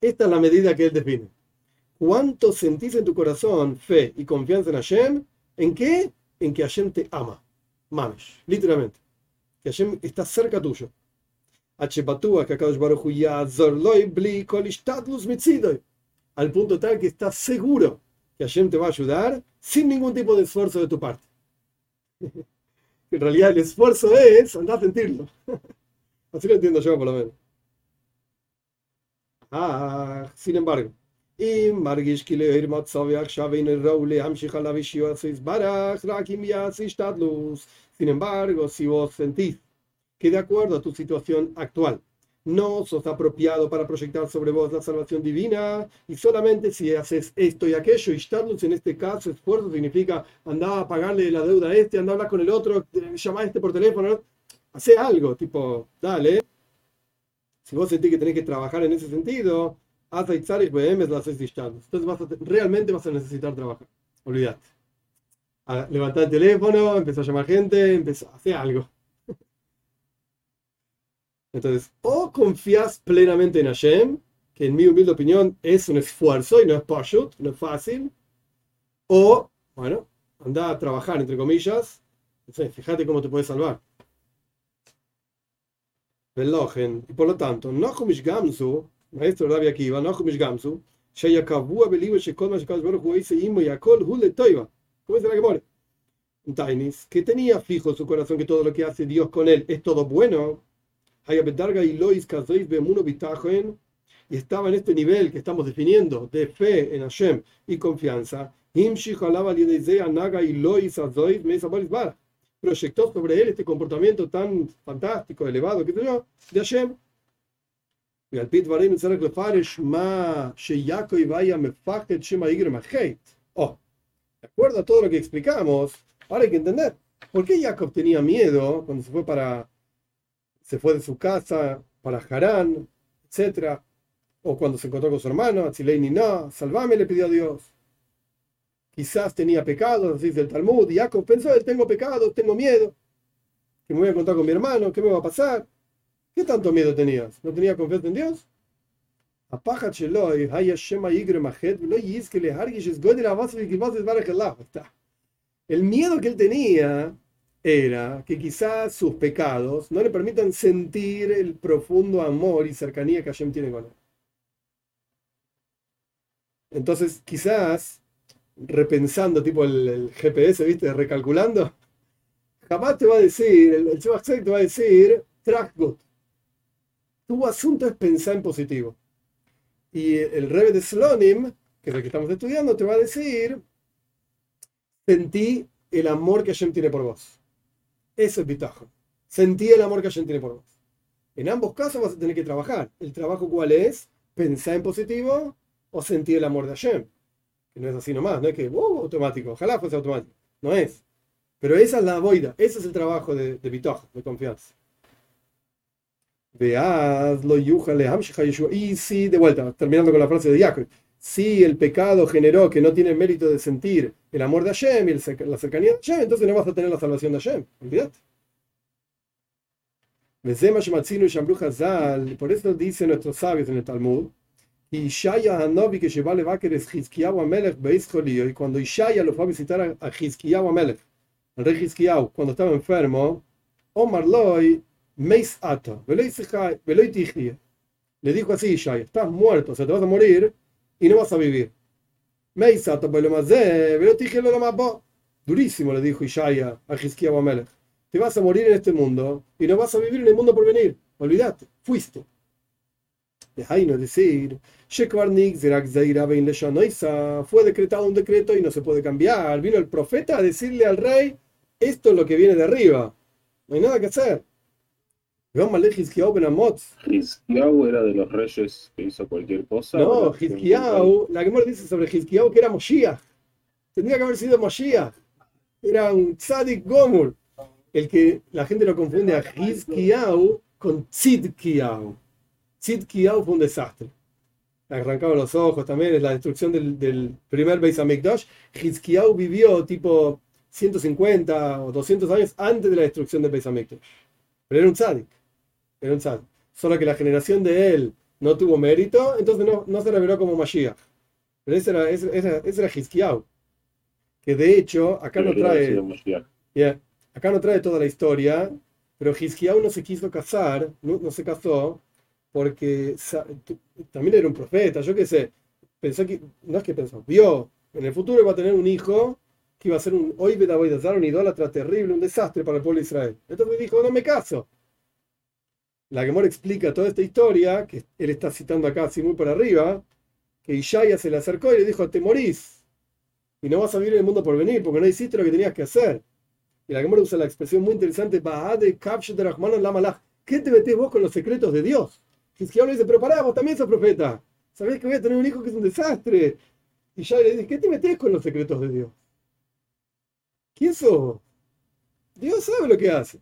Esta 0.00 0.24
es 0.24 0.30
la 0.30 0.40
medida 0.40 0.74
que 0.74 0.86
él 0.86 0.92
define. 0.92 1.28
¿Cuánto 1.98 2.52
sentís 2.52 2.94
en 2.96 3.04
tu 3.04 3.14
corazón 3.14 3.76
fe 3.76 4.12
y 4.16 4.24
confianza 4.24 4.70
en 4.70 4.76
Hashem? 4.76 5.24
¿En 5.56 5.74
qué? 5.74 6.12
En 6.40 6.52
que 6.52 6.62
Hashem 6.62 6.90
te 6.92 7.08
ama. 7.10 7.42
Mamesh, 7.90 8.42
literalmente. 8.46 9.00
Que 9.62 9.70
Hashem 9.70 9.98
está 10.02 10.24
cerca 10.26 10.60
tuyo. 10.60 10.90
Al 16.35 16.51
punto 16.51 16.79
tal 16.79 16.99
que 16.99 17.07
estás 17.07 17.35
seguro 17.35 17.99
que 18.37 18.43
Hashem 18.45 18.69
te 18.69 18.77
va 18.77 18.85
a 18.85 18.89
ayudar 18.89 19.43
sin 19.59 19.87
ningún 19.87 20.13
tipo 20.13 20.35
de 20.35 20.43
esfuerzo 20.43 20.79
de 20.79 20.87
tu 20.87 20.99
parte. 20.99 21.23
en 23.11 23.21
realidad 23.21 23.51
el 23.51 23.59
esfuerzo 23.59 24.15
es 24.17 24.55
andar 24.55 24.77
a 24.77 24.81
sentirlo. 24.81 25.27
Así 26.31 26.47
lo 26.47 26.55
entiendo 26.55 26.79
yo 26.79 26.97
por 26.97 27.07
lo 27.07 27.13
menos. 27.13 27.33
Ah, 29.51 30.31
sin 30.35 30.55
embargo, 30.57 30.91
y 31.39 31.71
מרגיש 31.71 32.23
כי 32.23 32.35
לעיר 32.35 32.67
מצב 32.69 33.09
עכשיו 33.09 33.53
אין 33.53 33.67
ראו 33.67 34.05
להמשיך 34.05 34.55
עליו 34.55 34.75
אישיות 34.75 35.23
יתברך 35.23 36.05
רק 36.05 36.29
אם 36.31 36.43
יעשה 36.43 36.83
השתדלוס. 36.83 37.67
Sin 38.01 38.07
embargo, 38.07 38.69
si 38.69 38.87
vos 38.87 39.13
sentís 39.13 39.55
que 40.18 40.30
de 40.30 40.38
acuerdo 40.38 40.76
a 40.76 40.82
tu 40.82 40.92
situación 40.92 41.52
actual 41.56 42.00
no 42.44 42.84
sos 42.84 43.06
apropiado 43.06 43.70
para 43.70 43.86
proyectar 43.86 44.28
sobre 44.28 44.50
vos 44.50 44.72
la 44.72 44.82
salvación 44.82 45.22
divina 45.22 45.88
y 46.06 46.16
solamente 46.16 46.70
si 46.70 46.94
haces 46.94 47.32
esto 47.36 47.66
y 47.66 47.74
aquello, 47.74 48.12
y 48.12 48.66
en 48.66 48.72
este 48.72 48.96
caso, 48.96 49.30
esfuerzo 49.30 49.72
significa 49.72 50.24
andar 50.44 50.80
a 50.80 50.88
pagarle 50.88 51.30
la 51.30 51.40
deuda 51.40 51.70
a 51.70 51.74
este, 51.74 51.98
andar 51.98 52.12
a 52.12 52.16
hablar 52.16 52.30
con 52.30 52.40
el 52.40 52.50
otro, 52.50 52.86
llamar 53.14 53.44
a 53.44 53.46
este 53.46 53.60
por 53.60 53.72
teléfono, 53.72 54.22
hace 54.72 54.96
algo, 54.96 55.34
tipo, 55.36 55.88
dale. 56.00 56.40
Si 57.62 57.74
vos 57.76 57.88
sentís 57.88 58.10
que 58.10 58.18
tenés 58.18 58.34
que 58.34 58.42
trabajar 58.42 58.84
en 58.84 58.92
ese 58.92 59.08
sentido, 59.08 59.78
entonces 60.10 62.04
vas 62.04 62.18
realmente 62.40 62.92
vas 62.92 63.06
a 63.06 63.10
necesitar 63.10 63.54
trabajar. 63.54 63.88
Olvídate. 64.24 64.60
Levantar 65.90 66.24
el 66.24 66.30
teléfono, 66.30 66.96
empezar 66.96 67.24
a 67.24 67.26
llamar 67.26 67.46
gente, 67.46 67.94
empezar 67.94 68.28
a 68.32 68.36
hacer 68.36 68.54
algo. 68.54 68.88
Entonces, 71.54 71.92
o 72.02 72.32
confías 72.32 72.98
plenamente 72.98 73.60
en 73.60 73.66
Hashem, 73.66 74.18
que 74.54 74.66
en 74.66 74.74
mi 74.74 74.86
humilde 74.86 75.12
opinión 75.12 75.56
es 75.62 75.88
un 75.88 75.98
esfuerzo 75.98 76.60
y 76.60 76.66
no 76.66 76.74
es 76.74 76.82
pashut, 76.82 77.32
no 77.38 77.50
es 77.50 77.56
fácil, 77.56 78.10
o, 79.06 79.48
bueno, 79.76 80.08
anda 80.40 80.70
a 80.70 80.78
trabajar, 80.78 81.20
entre 81.20 81.36
comillas, 81.36 82.02
fíjate 82.52 83.06
cómo 83.06 83.22
te 83.22 83.28
puedes 83.28 83.46
salvar. 83.46 83.80
Y 86.36 87.12
por 87.12 87.28
lo 87.28 87.36
tanto, 87.36 87.70
no 87.70 87.94
Gamsu, 87.94 88.90
maestro 89.12 89.48
Rabbi 89.48 89.68
Akiva, 89.68 90.00
no 90.00 90.12
Gamsu, 90.12 90.82
¿Cómo 91.14 93.14
dice 93.14 93.36
la 95.28 95.34
Gemore? 95.34 95.62
Tainis, 96.52 97.06
que 97.06 97.22
tenía 97.22 97.60
fijo 97.60 97.94
su 97.94 98.04
corazón 98.04 98.38
que 98.38 98.44
todo 98.44 98.64
lo 98.64 98.72
que 98.72 98.84
hace 98.84 99.06
Dios 99.06 99.30
con 99.30 99.48
él 99.48 99.64
es 99.68 99.84
todo 99.84 100.04
bueno 100.04 100.73
y 104.28 104.36
estaba 104.36 104.68
en 104.68 104.74
este 104.74 104.94
nivel 104.94 105.30
que 105.30 105.38
estamos 105.38 105.66
definiendo 105.66 106.28
de 106.32 106.46
fe 106.46 106.94
en 106.94 107.02
Hashem 107.02 107.42
y 107.66 107.76
confianza, 107.78 108.52
proyectó 112.60 113.12
sobre 113.12 113.40
él 113.40 113.48
este 113.48 113.64
comportamiento 113.64 114.28
tan 114.28 114.68
fantástico, 114.84 115.46
elevado, 115.46 115.84
que 115.84 115.92
yo, 115.92 116.26
de 116.50 116.60
Hashem. 116.60 116.96
Y 118.32 118.38
al 118.38 118.48
pit 118.48 118.66
varim 118.66 118.96
tzarek 118.96 119.20
lefarish 119.20 119.78
ma 119.78 120.52
sheyako 120.56 121.16
vaya 121.28 121.56
mefachet 121.56 122.20
shema 122.20 122.50
igrem 122.50 122.80
Oh, 123.52 123.78
de 124.40 124.48
acuerdo 124.48 124.80
a 124.80 124.84
todo 124.84 125.02
lo 125.02 125.10
que 125.10 125.18
explicamos, 125.18 125.92
ahora 126.28 126.44
hay 126.44 126.50
que 126.50 126.56
entender 126.56 126.96
por 127.30 127.44
qué 127.44 127.60
Jacob 127.60 127.92
tenía 127.92 128.20
miedo 128.22 128.82
cuando 128.84 129.04
se 129.04 129.10
fue 129.12 129.24
para 129.24 129.68
se 130.64 130.78
fue 130.78 130.94
de 130.94 131.00
su 131.00 131.16
casa 131.18 131.82
para 132.02 132.18
Harán, 132.18 132.88
etc. 133.30 133.80
O 134.42 134.56
cuando 134.56 134.78
se 134.78 134.88
encontró 134.88 135.10
con 135.10 135.20
su 135.20 135.28
hermano, 135.28 135.70
ni 135.78 136.10
no, 136.10 136.50
salvame, 136.50 136.96
le 136.96 137.06
pidió 137.06 137.26
a 137.26 137.28
Dios. 137.28 137.62
Quizás 138.90 139.34
tenía 139.34 139.64
pecados, 139.64 140.22
dice 140.22 140.40
el 140.40 140.48
Talmud, 140.48 140.90
y 140.90 140.96
Jacob 140.96 141.24
pensó, 141.24 141.50
tengo 141.60 141.86
pecados, 141.86 142.32
tengo 142.34 142.54
miedo, 142.54 142.94
que 143.86 143.92
me 143.92 144.00
voy 144.00 144.08
a 144.08 144.12
encontrar 144.12 144.36
con 144.36 144.46
mi 144.46 144.52
hermano, 144.52 144.90
¿qué 144.90 145.02
me 145.02 145.10
va 145.10 145.18
a 145.18 145.22
pasar? 145.22 145.66
¿Qué 146.34 146.44
tanto 146.44 146.72
miedo 146.72 146.94
tenías? 146.94 147.38
¿No 147.42 147.52
tenía 147.52 147.76
confianza 147.76 148.08
en 148.08 148.14
Dios? 148.14 148.48
El 155.68 155.82
miedo 155.84 156.20
que 156.20 156.28
él 156.28 156.36
tenía 156.36 157.14
era 157.64 158.22
que 158.26 158.38
quizás 158.38 158.94
sus 158.94 159.14
pecados 159.14 159.90
no 159.90 160.02
le 160.02 160.10
permitan 160.10 160.52
sentir 160.52 161.32
el 161.32 161.54
profundo 161.56 162.20
amor 162.22 162.66
y 162.66 162.74
cercanía 162.74 163.24
que 163.24 163.30
Hashem 163.30 163.52
tiene 163.52 163.70
con 163.70 163.86
él. 163.86 163.92
Entonces, 166.70 167.22
quizás, 167.24 168.02
repensando, 168.56 169.42
tipo 169.42 169.64
el, 169.64 170.10
GPS, 170.14 170.64
¿viste? 170.64 170.92
Recalculando, 170.92 171.72
jamás 172.68 172.98
te 172.98 173.06
va 173.06 173.16
a 173.16 173.20
decir, 173.20 173.74
el, 173.74 173.88
el 173.88 173.98
te 174.00 174.50
va 174.50 174.58
a 174.58 174.60
decir, 174.60 175.24
good. 175.76 175.96
Tu 177.26 177.46
asunto 177.46 177.86
es 177.86 177.94
pensar 177.96 178.36
en 178.36 178.42
positivo. 178.42 178.96
Y 179.92 180.16
el 180.18 180.50
Rebbe 180.50 180.72
de 180.72 180.82
Slonim, 180.82 181.52
que 181.80 181.90
es 181.90 181.96
el 181.96 182.02
que 182.02 182.08
estamos 182.08 182.28
estudiando, 182.30 182.76
te 182.76 182.84
va 182.84 182.94
a 182.94 182.98
decir, 182.98 183.62
sentí 185.06 185.66
el 185.90 186.08
amor 186.08 186.42
que 186.44 186.52
Hashem 186.52 186.72
tiene 186.72 186.90
por 186.90 187.02
vos. 187.04 187.43
Eso 188.16 188.40
es 188.40 188.46
bitajo. 188.46 188.90
Sentí 189.28 189.68
el 189.68 189.82
amor 189.82 190.00
que 190.00 190.08
Hashem 190.08 190.24
tiene 190.26 190.40
por 190.40 190.54
vos. 190.54 190.64
En 191.36 191.48
ambos 191.48 191.74
casos 191.74 192.00
vas 192.00 192.12
a 192.12 192.18
tener 192.18 192.34
que 192.34 192.44
trabajar. 192.44 192.90
¿El 193.00 193.12
trabajo 193.12 193.48
cuál 193.48 193.72
es? 193.72 194.08
¿Pensar 194.34 194.76
en 194.76 194.82
positivo 194.82 195.56
o 195.90 196.02
sentir 196.02 196.38
el 196.38 196.44
amor 196.44 196.66
de 196.66 196.70
Hashem? 196.70 197.06
Que 197.74 197.80
no 197.80 197.88
es 197.88 197.96
así 197.96 198.14
nomás, 198.14 198.40
no 198.40 198.48
es 198.48 198.54
que, 198.54 198.68
uh, 198.68 198.98
automático. 199.00 199.52
Ojalá 199.52 199.80
fuese 199.80 199.96
automático. 199.96 200.34
No 200.62 200.72
es. 200.72 201.04
Pero 201.58 201.76
esa 201.76 201.98
es 201.98 202.04
la 202.04 202.18
boida. 202.20 202.54
Ese 202.58 202.78
es 202.78 202.84
el 202.84 202.92
trabajo 202.92 203.34
de, 203.34 203.58
de 203.58 203.70
de 203.70 204.22
confianza. 204.22 204.74
Veaz 206.52 207.44
lo 207.44 207.58
Y 207.58 208.96
si, 208.96 209.28
de 209.28 209.38
vuelta, 209.38 209.72
terminando 209.72 210.12
con 210.12 210.20
la 210.20 210.28
frase 210.28 210.50
de 210.52 210.58
Jacob, 210.60 210.86
si 211.24 211.64
el 211.64 211.78
pecado 211.78 212.26
generó 212.26 212.68
que 212.68 212.82
no 212.82 212.92
tiene 212.92 213.14
mérito 213.14 213.48
de 213.48 213.58
sentir 213.58 214.12
el 214.30 214.42
amor 214.42 214.62
de 214.62 214.74
Hashem 214.74 215.08
y 215.08 215.14
la 215.14 215.56
cercanía 215.56 215.92
de 215.92 215.96
Hashem, 215.96 216.20
entonces 216.20 216.46
no 216.46 216.54
vas 216.54 216.68
a 216.68 216.74
tener 216.74 216.90
la 216.90 217.00
salvación 217.00 217.32
de 217.32 217.38
Hashem. 217.38 217.64
Olvídate. 217.80 218.18
Por 222.36 222.52
eso 222.52 222.74
dicen 222.74 223.08
nuestros 223.08 223.38
sabios 223.38 223.70
en 223.70 223.78
el 223.78 223.84
Talmud, 223.84 224.28
y 224.90 225.08
cuando 228.52 228.78
Ishaya 228.78 229.24
lo 229.24 229.32
fue 229.32 229.44
a 229.44 229.48
visitar 229.48 229.96
a 229.98 230.10
Hizkiyahu 230.10 230.68
Amelech, 230.68 230.98
el 231.56 231.64
rey 231.64 231.84
Hizkiyahu, 231.84 232.32
cuando 232.32 232.52
estaba 232.52 232.72
enfermo, 232.72 233.42
Omar 233.94 234.28
Loy, 234.28 234.84
Meis 235.16 235.56
Ato, 235.62 236.04
le 236.06 236.24
dijo 238.34 238.52
así 238.52 238.74
Ishaya, 238.74 239.04
estás 239.04 239.30
muerto, 239.30 239.72
o 239.72 239.74
sea, 239.74 239.86
te 239.86 239.92
vas 239.92 240.02
a 240.02 240.06
morir, 240.06 240.52
y 240.98 241.08
no 241.08 241.16
vas 241.16 241.32
a 241.32 241.36
vivir. 241.36 241.72
Durísimo 245.46 245.92
le 245.92 246.00
dijo 246.00 246.24
Ishaya 246.24 246.80
a 246.88 246.94
Hizkiyahu 246.94 247.36
Amelech. 247.36 247.68
Te 248.10 248.18
vas 248.18 248.36
a 248.36 248.40
morir 248.40 248.66
en 248.66 248.74
este 248.74 248.92
mundo 248.92 249.44
y 249.58 249.66
no 249.66 249.76
vas 249.76 249.94
a 249.94 249.98
vivir 249.98 250.20
en 250.20 250.28
el 250.28 250.34
mundo 250.34 250.54
por 250.54 250.64
venir. 250.64 250.96
Olvídate, 251.18 251.66
fuiste. 251.82 252.24
ahí 253.68 253.86
no 253.86 253.98
decir, 253.98 254.58
fue 257.46 257.64
decretado 257.64 258.06
un 258.06 258.14
decreto 258.14 258.56
y 258.56 258.62
no 258.62 258.70
se 258.70 258.82
puede 258.82 259.02
cambiar. 259.02 259.60
Vino 259.60 259.76
el 259.76 259.88
profeta 259.88 260.38
a 260.38 260.42
decirle 260.42 260.86
al 260.86 260.96
rey, 260.96 261.36
esto 261.80 262.10
es 262.10 262.16
lo 262.16 262.24
que 262.24 262.36
viene 262.36 262.54
de 262.54 262.62
arriba. 262.62 263.14
No 263.66 263.74
hay 263.74 263.80
nada 263.82 264.00
que 264.00 264.06
hacer. 264.06 264.44
Hizkiyahu 267.06 267.86
era 267.86 268.02
de 268.02 268.12
los 268.12 268.30
reyes 268.32 268.92
que 268.96 269.04
hizo 269.04 269.28
cualquier 269.28 269.64
cosa. 269.66 269.98
No, 269.98 270.34
Hizkiyahu, 270.34 271.28
la 271.30 271.44
que 271.44 271.50
me 271.52 271.62
dice 271.62 271.86
sobre 271.86 272.06
Hizkiyahu 272.06 272.50
que 272.50 272.58
era 272.58 272.68
Moshiach. 272.68 273.20
Tendría 273.94 274.16
que 274.16 274.24
haber 274.24 274.36
sido 274.36 274.58
Moshiach. 274.58 275.14
Era 275.80 276.12
un 276.12 276.36
Tzadik 276.36 276.84
Gomur. 276.84 277.36
El 277.92 278.08
que 278.08 278.42
la 278.50 278.66
gente 278.66 278.84
lo 278.84 278.96
confunde 278.96 279.32
a 279.32 279.44
Hizkiyahu 279.56 280.60
con 280.76 281.06
Tzidkiyahu. 281.06 282.16
Tzidkiyahu 282.80 283.44
fue 283.44 283.54
un 283.54 283.60
desastre. 283.60 284.08
Arrancaba 284.88 285.36
los 285.36 285.54
ojos 285.54 285.86
también, 285.86 286.16
es 286.16 286.22
la 286.22 286.32
destrucción 286.32 286.72
del, 286.72 286.98
del 286.98 287.32
primer 287.48 287.78
Beis 287.78 288.00
Hamikdash. 288.00 288.44
Hizkiyahu 288.74 289.34
vivió 289.34 289.84
tipo 289.84 290.40
150 290.70 291.84
o 291.84 291.92
200 291.92 292.28
años 292.32 292.54
antes 292.56 292.90
de 292.90 292.96
la 292.96 293.02
destrucción 293.02 293.40
del 293.40 293.52
Beis 293.52 293.68
Hamikdash. 293.68 294.00
Pero 294.66 294.80
era 294.80 294.88
un 294.88 294.94
tzadik. 294.94 295.28
Solo 296.72 296.98
que 296.98 297.04
la 297.04 297.14
generación 297.14 297.62
de 297.62 297.94
él 297.94 298.12
no 298.40 298.56
tuvo 298.56 298.76
mérito, 298.76 299.38
entonces 299.38 299.64
no, 299.66 299.84
no 299.86 300.02
se 300.02 300.10
reveló 300.10 300.38
como 300.38 300.56
Mashiach. 300.56 300.98
Pero 301.64 301.76
ese 301.76 301.90
era, 301.90 302.10
ese, 302.10 302.36
ese 302.36 302.82
era 302.84 302.90
Hizkiyahu. 302.94 303.44
Que 304.42 304.54
de 304.54 304.78
hecho, 304.78 305.18
acá 305.22 305.40
no 305.40 305.54
trae. 305.54 305.98
acá 307.32 307.50
no 307.50 307.60
trae 307.60 307.80
toda 307.80 307.98
la 307.98 308.06
historia, 308.06 308.70
Pero 309.18 309.32
Hizkiyahu 309.38 309.80
no 309.80 309.90
se 309.90 310.02
quiso 310.02 310.30
casar, 310.30 310.90
no, 311.02 311.18
no 311.22 311.30
se 311.30 311.44
casó, 311.44 312.00
porque 312.52 313.16
también 314.12 314.36
era 314.36 314.46
un 314.46 314.54
profeta, 314.54 315.00
yo 315.00 315.14
qué 315.14 315.26
sé, 315.26 315.52
pensó 316.00 316.26
que, 316.26 316.40
no 316.62 316.78
es 316.78 316.84
que 316.84 316.94
pensó, 316.94 317.24
vio, 317.26 317.70
en 317.92 318.04
el 318.04 318.12
futuro 318.12 318.40
iba 318.40 318.52
a 318.52 318.54
tener 318.54 318.74
un 318.74 318.86
hijo 318.86 319.38
que 319.78 319.88
iba 319.88 319.96
a 319.96 320.00
ser 320.00 320.14
un 320.14 320.34
hoy 320.38 320.56
dar 320.56 321.16
un 321.16 321.24
idólatra 321.24 321.70
terrible, 321.70 322.14
un 322.14 322.20
desastre 322.20 322.62
para 322.64 322.76
el 322.78 322.82
pueblo 322.82 323.00
de 323.00 323.04
Israel. 323.04 323.36
Entonces 323.48 323.78
dijo, 323.78 324.02
no 324.02 324.10
me 324.10 324.22
caso. 324.22 324.68
La 326.14 326.24
Gemora 326.24 326.46
explica 326.46 326.94
toda 326.94 327.08
esta 327.08 327.22
historia, 327.22 327.88
que 327.88 328.04
él 328.18 328.30
está 328.30 328.48
citando 328.52 328.86
acá 328.86 329.02
así 329.02 329.20
muy 329.20 329.34
por 329.34 329.48
arriba, 329.48 330.00
que 330.62 330.72
Ishaya 330.72 331.18
se 331.18 331.28
le 331.28 331.38
acercó 331.38 331.74
y 331.74 331.78
le 331.78 331.84
dijo, 331.84 332.08
te 332.08 332.20
morís, 332.20 332.84
y 333.60 333.68
no 333.68 333.80
vas 333.80 333.96
a 333.96 333.98
vivir 333.98 334.12
en 334.12 334.20
el 334.20 334.24
mundo 334.24 334.40
por 334.40 334.56
venir, 334.56 334.80
porque 334.80 335.00
no 335.00 335.08
hiciste 335.08 335.36
lo 335.36 335.42
que 335.42 335.50
tenías 335.50 335.74
que 335.74 335.82
hacer. 335.82 336.22
Y 336.86 336.92
la 336.92 337.02
Gemora 337.02 337.20
usa 337.20 337.36
la 337.36 337.46
expresión 337.46 337.82
muy 337.82 337.94
interesante, 337.94 338.40
¿qué 340.44 340.60
te 340.60 340.70
metes 340.70 340.96
vos 340.96 341.10
con 341.10 341.20
los 341.20 341.32
secretos 341.32 341.72
de 341.72 341.82
Dios? 341.82 342.22
Hizkiyahu 342.60 342.86
le 342.86 342.92
dice, 342.92 343.06
pero 343.06 343.18
pará, 343.18 343.42
vos 343.42 343.52
también 343.52 343.76
sos 343.76 343.88
profeta. 343.88 344.40
Sabés 344.72 345.00
que 345.00 345.08
voy 345.08 345.16
a 345.16 345.20
tener 345.20 345.36
un 345.36 345.44
hijo 345.44 345.64
que 345.64 345.70
es 345.70 345.74
un 345.74 345.82
desastre. 345.82 346.56
Y 347.16 347.24
ya 347.24 347.38
le 347.38 347.50
dice, 347.50 347.66
¿qué 347.66 347.78
te 347.78 347.88
metes 347.88 348.16
con 348.16 348.30
los 348.30 348.40
secretos 348.40 348.80
de 348.80 348.88
Dios? 348.88 349.10
¿Quién 350.76 350.94
sos? 350.94 351.40
Dios 352.36 352.62
sabe 352.62 352.86
lo 352.86 352.96
que 352.96 353.10
hace. 353.10 353.40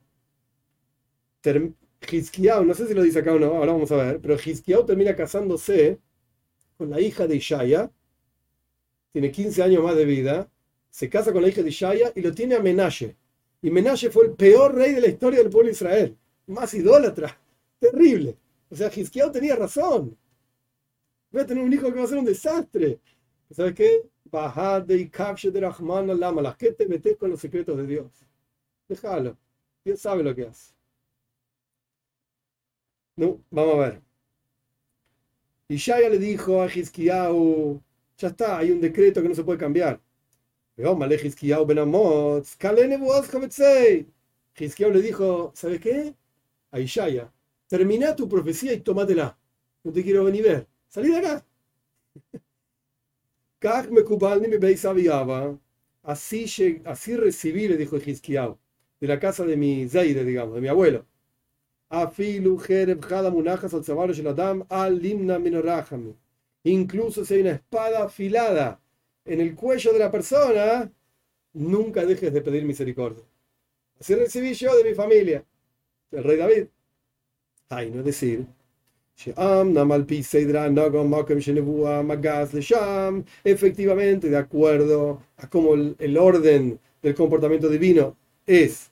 Hizkiyahu, 2.11 2.65
no 2.65 2.75
sé 2.75 2.87
si 2.87 2.95
lo 2.95 3.03
dice 3.03 3.21
acá 3.21 3.33
o 3.35 3.39
no, 3.39 3.47
ahora 3.47 3.73
vamos 3.73 3.91
a 3.93 3.97
ver, 3.97 4.21
pero 4.21 4.35
Hizkiyahu 4.35 4.85
termina 4.85 5.15
casándose 5.15 5.99
con 6.77 6.91
la 6.91 7.01
hija 7.01 7.27
de 7.27 7.37
Ishaya, 7.37 7.91
tiene 9.13 9.31
15 9.31 9.63
años 9.63 9.85
más 9.85 9.97
de 9.97 10.05
vida, 10.05 10.51
se 10.91 11.09
casa 11.09 11.33
con 11.33 11.43
la 11.43 11.49
hija 11.49 11.63
de 11.63 11.69
Ishaya 11.69 12.13
y 12.15 12.21
lo 12.21 12.33
tiene 12.33 12.55
a 12.55 12.61
Menashe. 12.61 13.17
Y 13.63 13.71
Menashe 13.71 14.11
fue 14.11 14.27
el 14.27 14.33
peor 14.33 14.75
rey 14.75 14.95
de 14.95 15.01
la 15.01 15.09
historia 15.09 15.41
del 15.41 15.51
pueblo 15.51 15.69
de 15.69 15.73
Israel, 15.73 16.17
más 16.47 16.75
idólatra, 16.75 17.39
terrible. 17.79 18.37
O 18.71 18.77
sea, 18.77 18.91
Hizkiyahu 18.95 19.31
tenía 19.31 19.57
razón. 19.57 20.17
Voy 21.31 21.43
a 21.43 21.47
tener 21.47 21.65
un 21.65 21.73
hijo 21.73 21.93
que 21.93 21.99
va 21.99 22.05
a 22.05 22.09
ser 22.09 22.19
un 22.19 22.25
desastre. 22.25 23.01
¿Sabes 23.51 23.75
qué? 23.75 24.03
Bajade 24.25 24.97
y 24.97 25.51
de 25.51 25.61
Rahman 25.61 26.11
al 26.11 26.57
¿Qué 26.57 26.73
te 26.73 26.87
metes 26.87 27.17
con 27.17 27.31
los 27.31 27.41
secretos 27.41 27.77
de 27.77 27.87
Dios? 27.87 28.11
Déjalo. 28.89 29.37
Dios 29.85 30.01
sabe 30.01 30.23
lo 30.23 30.35
que 30.35 30.47
hace. 30.47 30.73
No, 33.17 33.43
vamos 33.51 33.75
a 33.77 33.79
ver. 33.79 34.03
Y 35.69 35.77
le 36.09 36.19
dijo 36.19 36.63
a 36.63 36.67
Hizkiyahu, 36.73 37.81
ya 38.19 38.29
está, 38.29 38.59
hay 38.59 38.71
un 38.71 38.81
decreto 38.81 39.23
que 39.23 39.29
no 39.29 39.35
se 39.35 39.45
puede 39.45 39.59
cambiar. 39.59 40.01
Hizkiyahu 44.59 44.93
le 44.93 45.03
dijo, 45.03 45.53
¿sabes 45.55 45.81
qué? 45.81 46.15
A 46.73 46.81
Ishaya, 46.81 47.33
termina 47.69 48.17
tu 48.17 48.29
profecía 48.29 48.73
y 48.75 48.81
tómatela. 48.81 49.39
No 49.85 49.93
te 49.93 50.03
quiero 50.05 50.25
venir 50.25 50.49
a 50.49 50.53
ver. 50.53 50.69
Salí 50.89 51.11
de 51.11 51.19
acá. 51.19 51.47
Así, 56.03 56.47
así 56.85 57.17
recibí, 57.17 57.69
le 57.69 57.77
dijo 57.77 57.97
Hizkiyahu, 57.97 58.59
de 59.01 59.07
la 59.09 59.19
casa 59.21 59.45
de 59.45 59.57
mi 59.57 59.89
Zaide, 59.89 60.25
digamos, 60.25 60.55
de 60.57 60.61
mi 60.61 60.69
abuelo. 60.69 61.07
Incluso 66.65 67.25
si 67.25 67.35
hay 67.35 67.41
una 67.41 67.51
espada 67.53 68.05
afilada 68.05 68.81
en 69.25 69.41
el 69.41 69.55
cuello 69.55 69.93
de 69.93 69.99
la 69.99 70.11
persona, 70.11 70.91
nunca 71.53 72.05
dejes 72.05 72.33
de 72.33 72.41
pedir 72.41 72.65
misericordia. 72.65 73.25
Así 74.01 74.15
recibí 74.15 74.55
yo 74.55 74.77
de 74.77 74.85
mi 74.85 74.95
familia, 74.95 75.45
el 76.11 76.25
rey 76.25 76.37
David. 76.37 76.67
Ay, 77.69 77.91
no 77.91 78.03
decir, 78.03 78.47
efectivamente, 83.45 84.29
de 84.31 84.37
acuerdo 84.37 85.23
a 85.37 85.49
cómo 85.49 85.75
el, 85.75 86.19
orden 86.19 86.79
del 87.03 87.15
comportamiento 87.15 87.69
divino 87.69 88.17
es. 88.47 88.92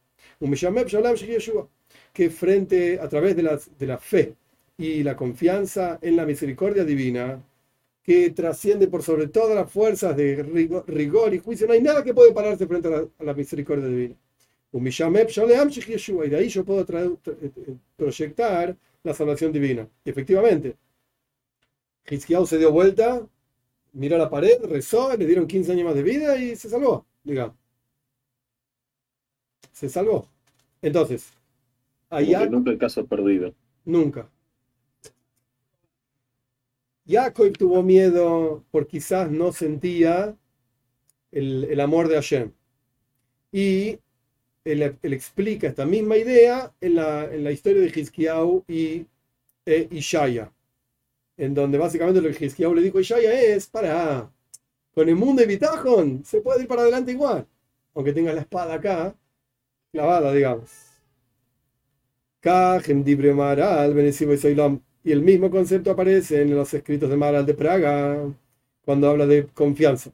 Que 2.13 2.29
frente 2.29 2.99
a 2.99 3.07
través 3.07 3.35
de 3.35 3.43
la, 3.43 3.59
de 3.79 3.87
la 3.87 3.97
fe 3.97 4.35
y 4.77 5.03
la 5.03 5.15
confianza 5.15 5.99
en 6.01 6.15
la 6.15 6.25
misericordia 6.25 6.83
divina, 6.83 7.41
que 8.03 8.31
trasciende 8.31 8.87
por 8.87 9.03
sobre 9.03 9.27
todas 9.27 9.55
las 9.55 9.71
fuerzas 9.71 10.15
de 10.17 10.43
rigor, 10.87 11.33
y 11.33 11.39
juicio, 11.39 11.67
no 11.67 11.73
hay 11.73 11.81
nada 11.81 12.03
que 12.03 12.13
puede 12.13 12.31
pararse 12.33 12.65
frente 12.67 12.87
a 12.87 13.23
la, 13.23 13.33
misericordia 13.33 13.85
divina. 13.87 14.15
Y 14.73 16.29
de 16.29 16.37
ahí 16.37 16.49
yo 16.49 16.65
puedo 16.65 16.85
proyectar 17.95 18.75
la 19.03 19.13
salvación 19.13 19.51
divina. 19.51 19.87
Efectivamente, 20.05 20.75
Hizkiyahu 22.09 22.47
se 22.47 22.57
dio 22.57 22.71
vuelta, 22.71 23.27
miró 23.93 24.15
a 24.15 24.19
la 24.19 24.29
pared, 24.29 24.63
rezó, 24.63 25.15
le 25.15 25.25
dieron 25.25 25.45
15 25.47 25.73
años 25.73 25.85
más 25.85 25.95
de 25.95 26.03
vida 26.03 26.37
y 26.37 26.55
se 26.55 26.69
salvó, 26.69 27.05
digamos. 27.23 27.60
Se 29.81 29.89
salvó. 29.89 30.27
Entonces, 30.83 31.33
allá. 32.11 32.45
Nunca 32.45 32.69
el 32.69 32.77
caso 32.77 33.03
perdido. 33.07 33.55
Nunca. 33.83 34.29
Jacob 37.07 37.51
tuvo 37.57 37.81
miedo 37.81 38.63
porque 38.69 38.99
quizás 38.99 39.31
no 39.31 39.51
sentía 39.51 40.37
el, 41.31 41.63
el 41.63 41.79
amor 41.79 42.09
de 42.09 42.13
Hashem. 42.13 42.51
Y 43.51 43.97
él, 44.65 44.83
explica 45.01 45.69
esta 45.69 45.87
misma 45.87 46.15
idea 46.15 46.71
en 46.79 46.93
la, 46.93 47.25
en 47.33 47.43
la 47.43 47.51
historia 47.51 47.81
de 47.81 47.99
Hizkiyahu 47.99 48.63
y 48.67 49.07
e 49.65 49.87
Ishaya, 49.89 50.53
en 51.37 51.55
donde 51.55 51.79
básicamente 51.79 52.21
lo 52.21 52.29
que 52.29 52.53
le 52.75 52.81
dijo 52.83 52.99
a 52.99 53.01
Ishaya 53.01 53.41
es, 53.41 53.65
para, 53.65 54.31
con 54.93 55.09
el 55.09 55.15
mundo 55.15 55.41
de 55.41 55.47
Bitajón 55.47 56.23
se 56.23 56.39
puede 56.41 56.61
ir 56.61 56.67
para 56.67 56.83
adelante 56.83 57.13
igual, 57.13 57.47
aunque 57.95 58.13
tenga 58.13 58.31
la 58.31 58.41
espada 58.41 58.75
acá, 58.75 59.15
clavada, 59.91 60.31
digamos. 60.33 60.71
Y 65.03 65.11
el 65.11 65.21
mismo 65.21 65.49
concepto 65.51 65.91
aparece 65.91 66.41
en 66.41 66.55
los 66.55 66.73
escritos 66.73 67.09
de 67.09 67.17
Maral 67.17 67.45
de 67.45 67.53
Praga, 67.53 68.33
cuando 68.85 69.09
habla 69.09 69.27
de 69.27 69.47
confianza. 69.47 70.11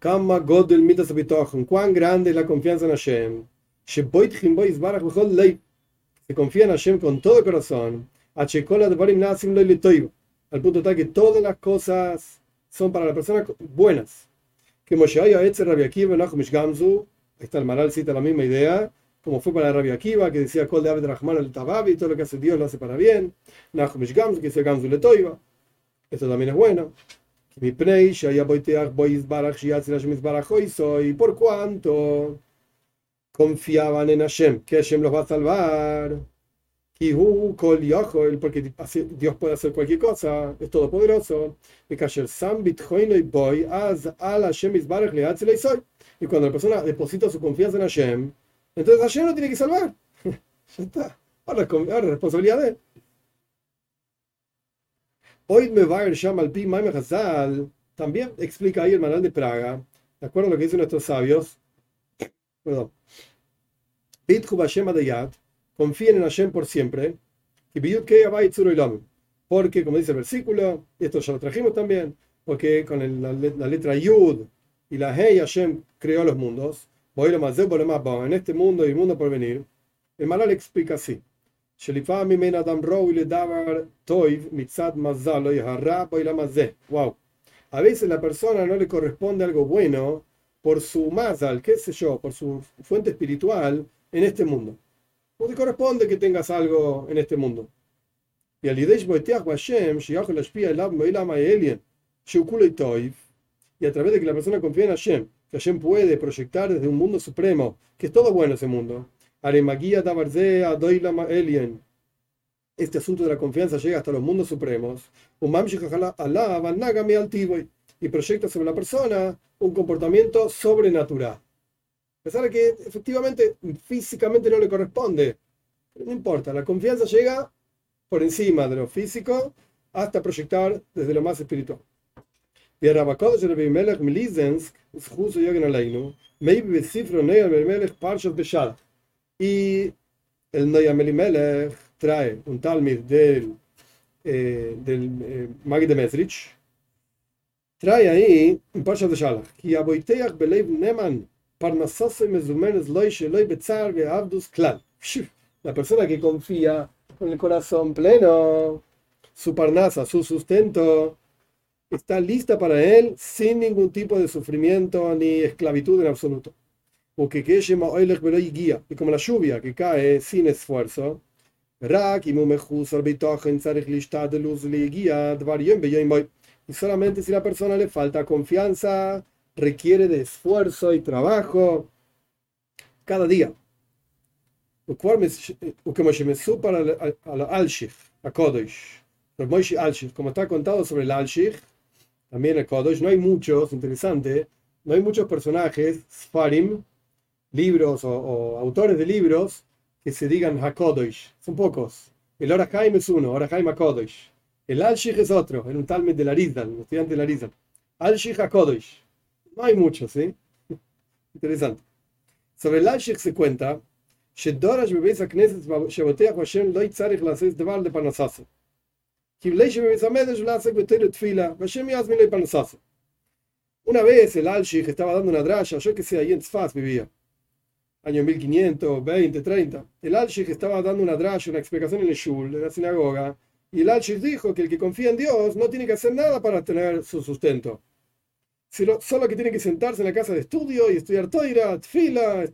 Cuán 0.00 1.92
grande 1.94 2.30
es 2.30 2.36
la 2.36 2.46
confianza 2.46 2.84
en 2.84 2.90
Hashem. 2.90 3.44
Se 3.84 4.04
confía 6.34 6.64
en 6.64 6.70
Hashem 6.70 6.98
con 6.98 7.20
todo 7.20 7.44
corazón. 7.44 8.08
Al 8.34 8.46
punto 10.60 10.82
tal 10.82 10.96
que 10.96 11.04
todas 11.06 11.42
las 11.42 11.56
cosas 11.56 12.40
son 12.68 12.92
para 12.92 13.06
la 13.06 13.14
persona 13.14 13.44
buenas. 13.74 14.28
Que 14.84 14.96
Moshe 14.96 15.20
Rabbi 15.20 15.82
Akiva 15.84 16.16
Nachumish 16.16 16.50
Gamzu, 16.50 17.06
está 17.46 17.58
el 17.58 17.64
Maral 17.64 17.92
cita 17.92 18.12
la 18.12 18.20
misma 18.20 18.44
idea, 18.44 18.92
como 19.22 19.40
fue 19.40 19.52
para 19.54 19.72
Rabbi 19.72 19.90
Akiva, 19.90 20.30
que 20.30 20.40
decía 20.40 20.66
Kol 20.66 20.82
de 20.82 20.90
Abed 20.90 21.04
Rahman 21.06 21.36
el 21.38 21.52
Tababi, 21.52 21.96
todo 21.96 22.10
lo 22.10 22.16
que 22.16 22.22
hace 22.22 22.38
Dios 22.38 22.58
lo 22.58 22.64
hace 22.64 22.78
para 22.78 22.96
bien. 22.96 23.34
Nachumish 23.72 24.14
Gamzu, 24.14 24.40
que 24.40 24.48
dice 24.48 24.62
Gamzu 24.62 24.88
Letoiva. 24.88 25.38
Esto 26.10 26.28
también 26.28 26.50
es 26.50 26.56
bueno. 26.56 26.92
Y 27.60 27.72
por 31.12 31.34
cuanto 31.36 32.38
confiaban 33.32 34.10
en 34.10 34.20
Hashem, 34.20 34.60
que 34.64 34.76
Hashem 34.76 35.02
los 35.02 35.12
va 35.14 35.20
a 35.20 35.26
salvar. 35.26 36.20
Y 36.98 37.12
porque 37.14 38.72
Dios 39.18 39.36
puede 39.36 39.54
hacer 39.54 39.72
cualquier 39.72 39.98
cosa, 39.98 40.54
es 40.60 40.70
todopoderoso. 40.70 41.56
Y 41.88 41.96
cuando 46.26 46.48
la 46.48 46.52
persona 46.52 46.82
deposita 46.82 47.30
su 47.30 47.40
confianza 47.40 47.76
en 47.78 47.82
Hashem, 47.82 48.32
entonces 48.76 49.02
Hashem 49.02 49.26
lo 49.26 49.34
tiene 49.34 49.50
que 49.50 49.56
salvar. 49.56 49.94
ya 50.24 50.84
está. 50.84 51.18
Ahora, 51.46 51.66
ahora 51.70 52.00
responsabilidad 52.02 52.60
de 52.60 52.68
él. 52.68 52.78
Hoy 55.46 55.70
me 55.70 55.84
va 55.84 56.00
a 56.00 56.02
al 56.02 56.50
Pi 56.50 56.66
también 57.94 58.32
explica 58.38 58.82
ahí 58.82 58.92
el 58.92 59.00
manual 59.00 59.22
de 59.22 59.30
Praga, 59.30 59.84
de 60.20 60.26
acuerdo 60.26 60.48
a 60.48 60.50
lo 60.52 60.58
que 60.58 60.64
dicen 60.64 60.78
nuestros 60.78 61.04
sabios. 61.04 61.58
Perdón. 62.64 62.90
Bithu 64.26 64.56
Hashem 64.56 64.88
Adayat, 64.88 65.34
confíen 65.76 66.16
en 66.16 66.22
Hashem 66.22 66.50
por 66.50 66.66
siempre, 66.66 67.16
y 67.74 67.80
Biyut 67.80 68.04
Tzuro 68.50 69.00
porque, 69.48 69.84
como 69.84 69.98
dice 69.98 70.12
el 70.12 70.16
versículo, 70.16 70.86
y 70.98 71.04
esto 71.04 71.20
ya 71.20 71.34
lo 71.34 71.38
trajimos 71.38 71.74
también, 71.74 72.16
porque 72.44 72.84
con 72.84 73.02
el- 73.02 73.20
la, 73.20 73.32
la 73.32 73.66
letra 73.66 73.94
Yud 73.94 74.46
y 74.92 74.98
la 74.98 75.14
Hey 75.14 75.38
Hashem 75.38 75.82
creó 75.98 76.22
los 76.22 76.36
mundos, 76.36 76.86
en 77.16 78.32
este 78.34 78.52
mundo 78.52 78.86
y 78.86 78.90
el 78.90 78.94
mundo 78.94 79.16
por 79.16 79.30
venir, 79.30 79.64
el 80.18 80.26
Maral 80.26 80.50
explica 80.50 80.96
así. 80.96 81.18
Wow. 86.90 87.16
A 87.70 87.80
veces 87.80 88.06
la 88.06 88.20
persona 88.20 88.66
no 88.66 88.76
le 88.76 88.86
corresponde 88.86 89.44
algo 89.44 89.64
bueno 89.64 90.26
por 90.60 90.82
su 90.82 91.10
mazal, 91.10 91.62
qué 91.62 91.78
sé 91.78 91.92
yo, 91.92 92.18
por 92.18 92.34
su 92.34 92.62
fuente 92.82 93.08
espiritual 93.08 93.86
en 94.12 94.24
este 94.24 94.44
mundo. 94.44 94.76
No 95.38 95.46
te 95.46 95.54
corresponde 95.54 96.06
que 96.06 96.18
tengas 96.18 96.50
algo 96.50 97.06
en 97.08 97.16
este 97.16 97.38
mundo. 97.38 97.66
Y 98.60 98.68
al 98.68 98.76
Hashem, 98.76 99.98
y 103.82 103.86
a 103.86 103.92
través 103.92 104.12
de 104.12 104.20
que 104.20 104.26
la 104.26 104.32
persona 104.32 104.60
confía 104.60 104.84
en 104.84 104.90
Hashem, 104.90 105.28
que 105.50 105.58
Hashem 105.58 105.80
puede 105.80 106.16
proyectar 106.16 106.72
desde 106.72 106.86
un 106.86 106.94
mundo 106.94 107.18
supremo, 107.18 107.76
que 107.98 108.06
es 108.06 108.12
todo 108.12 108.32
bueno 108.32 108.54
ese 108.54 108.68
mundo. 108.68 109.08
Este 112.76 112.98
asunto 112.98 113.24
de 113.24 113.28
la 113.28 113.36
confianza 113.36 113.78
llega 113.78 113.98
hasta 113.98 114.12
los 114.12 114.22
mundos 114.22 114.46
supremos. 114.46 115.10
Y 118.00 118.08
proyecta 118.08 118.48
sobre 118.48 118.66
la 118.66 118.72
persona 118.72 119.36
un 119.58 119.74
comportamiento 119.74 120.48
sobrenatural. 120.48 121.32
A 121.32 122.22
pesar 122.22 122.42
de 122.42 122.50
que 122.50 122.68
efectivamente 122.86 123.56
físicamente 123.84 124.48
no 124.48 124.60
le 124.60 124.68
corresponde. 124.68 125.38
No 125.96 126.12
importa, 126.12 126.52
la 126.52 126.64
confianza 126.64 127.04
llega 127.04 127.52
por 128.08 128.22
encima 128.22 128.68
de 128.68 128.76
lo 128.76 128.86
físico 128.86 129.52
hasta 129.92 130.22
proyectar 130.22 130.80
desde 130.94 131.14
lo 131.14 131.20
más 131.20 131.40
espiritual. 131.40 131.80
Jer 132.82 132.96
Rabakodesh 132.96 133.44
Melech 133.70 134.00
Milizensk, 134.00 134.74
Aleinu, 135.64 136.14
Meib 136.40 136.66
Besifro 136.66 137.22
Neyam 137.22 137.50
Melech 137.50 137.94
Beshal. 138.34 138.76
Y 139.38 139.92
el 140.52 140.72
Neyam 140.72 140.96
Melech 140.96 141.72
trae 141.98 142.42
un 142.44 142.60
del, 143.06 143.54
eh, 144.24 144.76
eh 144.84 145.48
de 145.86 145.94
Mesrich, 145.94 146.56
trae 147.78 148.08
ahí. 148.08 148.60
La 155.62 155.72
persona 155.74 156.08
que 156.08 156.18
confía 156.18 156.90
con 157.16 157.28
el 157.28 157.38
corazón 157.38 157.94
pleno, 157.94 158.82
su 159.32 159.54
parnasa, 159.54 160.04
su 160.04 160.24
sustento, 160.24 161.18
está 161.96 162.20
lista 162.20 162.58
para 162.58 162.82
él 162.82 163.14
sin 163.18 163.60
ningún 163.60 163.90
tipo 163.90 164.18
de 164.18 164.28
sufrimiento 164.28 165.14
ni 165.14 165.40
esclavitud 165.40 166.00
en 166.00 166.08
absoluto. 166.08 166.54
Porque 167.14 167.44
que 167.44 167.60
guía, 168.50 168.82
y 168.88 168.94
como 168.94 169.10
la 169.10 169.18
lluvia 169.18 169.60
que 169.60 169.74
cae 169.74 170.20
sin 170.20 170.46
esfuerzo, 170.46 171.20
y 176.68 176.72
solamente 176.72 177.22
si 177.22 177.32
la 177.32 177.42
persona 177.42 177.76
le 177.76 177.88
falta 177.88 178.24
confianza, 178.24 179.24
requiere 179.56 180.08
de 180.08 180.22
esfuerzo 180.22 180.92
y 180.94 181.00
trabajo 181.00 181.88
cada 183.04 183.26
día. 183.26 183.52
Como 190.14 190.28
está 190.28 190.48
contado 190.48 190.84
sobre 190.84 191.02
el 191.02 191.10
Alshich, 191.10 191.60
también 192.32 192.56
el 192.56 192.66
Kodosh, 192.66 193.02
no 193.02 193.10
hay 193.10 193.18
muchos, 193.18 193.74
interesante, 193.74 194.48
no 194.84 194.94
hay 194.94 195.02
muchos 195.02 195.28
personajes, 195.28 196.00
Sfarim, 196.10 196.82
libros 197.52 198.04
o, 198.04 198.58
autores 198.58 198.96
de 198.96 199.04
libros 199.04 199.64
que 200.02 200.12
se 200.12 200.28
digan 200.28 200.58
Hakodosh, 200.64 201.26
son 201.40 201.54
pocos. 201.54 202.10
El 202.38 202.50
Orahaim 202.50 202.96
es 202.96 203.10
uno, 203.10 203.32
Orahaim 203.32 203.68
Hakodosh. 203.68 204.30
El 204.66 204.80
alshich 204.80 205.18
es 205.18 205.30
otro, 205.30 205.68
el 205.68 205.76
un 205.76 205.84
Talmud 205.84 206.14
de 206.14 206.24
Larizal, 206.24 206.70
un 206.70 206.80
estudiante 206.80 207.10
de 207.10 207.16
Larizal. 207.18 207.52
Al-Shih 207.98 208.32
Hakodosh. 208.40 209.02
No 209.54 209.64
hay 209.64 209.76
muchos, 209.76 210.16
¿eh? 210.16 210.34
¿sí? 210.68 210.74
Interesante. 211.34 211.82
Sobre 212.56 212.78
el 212.78 212.88
alshich 212.88 213.18
se 213.18 213.34
cuenta, 213.34 213.78
Shedorash 214.34 214.90
Bebeza 214.90 215.28
Knesset 215.28 215.66
Sheboteach 215.66 216.36
Hashem 216.36 216.72
Loitzarech 216.72 217.20
Lases 217.20 217.54
Debar 217.54 217.82
de 217.82 217.90
Panasasa. 217.90 218.46
Una 223.84 224.02
vez 224.02 224.36
el 224.36 224.46
Alshich 224.46 224.86
estaba 224.86 225.14
dando 225.14 225.30
una 225.30 225.42
draya, 225.42 225.78
yo 225.78 225.94
que 225.96 226.04
sé, 226.04 226.18
ahí 226.18 226.32
en 226.32 226.38
Tzfaz 226.38 226.72
vivía, 226.72 227.10
año 228.04 228.22
1520, 228.22 229.42
30. 229.42 229.84
El 230.00 230.14
Alshich 230.14 230.48
estaba 230.48 230.80
dando 230.80 231.02
una 231.02 231.16
draya, 231.16 231.50
una 231.50 231.58
explicación 231.58 232.02
en 232.02 232.08
el 232.10 232.14
Shul, 232.14 232.54
en 232.54 232.62
la 232.62 232.70
sinagoga, 232.70 233.36
y 233.72 233.80
el 233.80 233.90
Alshich 233.90 234.20
dijo 234.20 234.54
que 234.54 234.62
el 234.62 234.68
que 234.68 234.78
confía 234.78 235.10
en 235.10 235.16
Dios 235.16 235.56
no 235.56 235.68
tiene 235.68 235.86
que 235.88 235.94
hacer 235.94 236.14
nada 236.14 236.40
para 236.40 236.62
tener 236.62 237.02
su 237.02 237.20
sustento. 237.20 237.82
Solo 238.70 239.26
que 239.26 239.34
tiene 239.34 239.50
que 239.50 239.58
sentarse 239.58 240.02
en 240.02 240.06
la 240.06 240.14
casa 240.14 240.34
de 240.34 240.40
estudio 240.40 240.88
y 240.88 240.98
estudiar 240.98 241.28
toira, 241.28 241.80
tfila, 241.80 242.46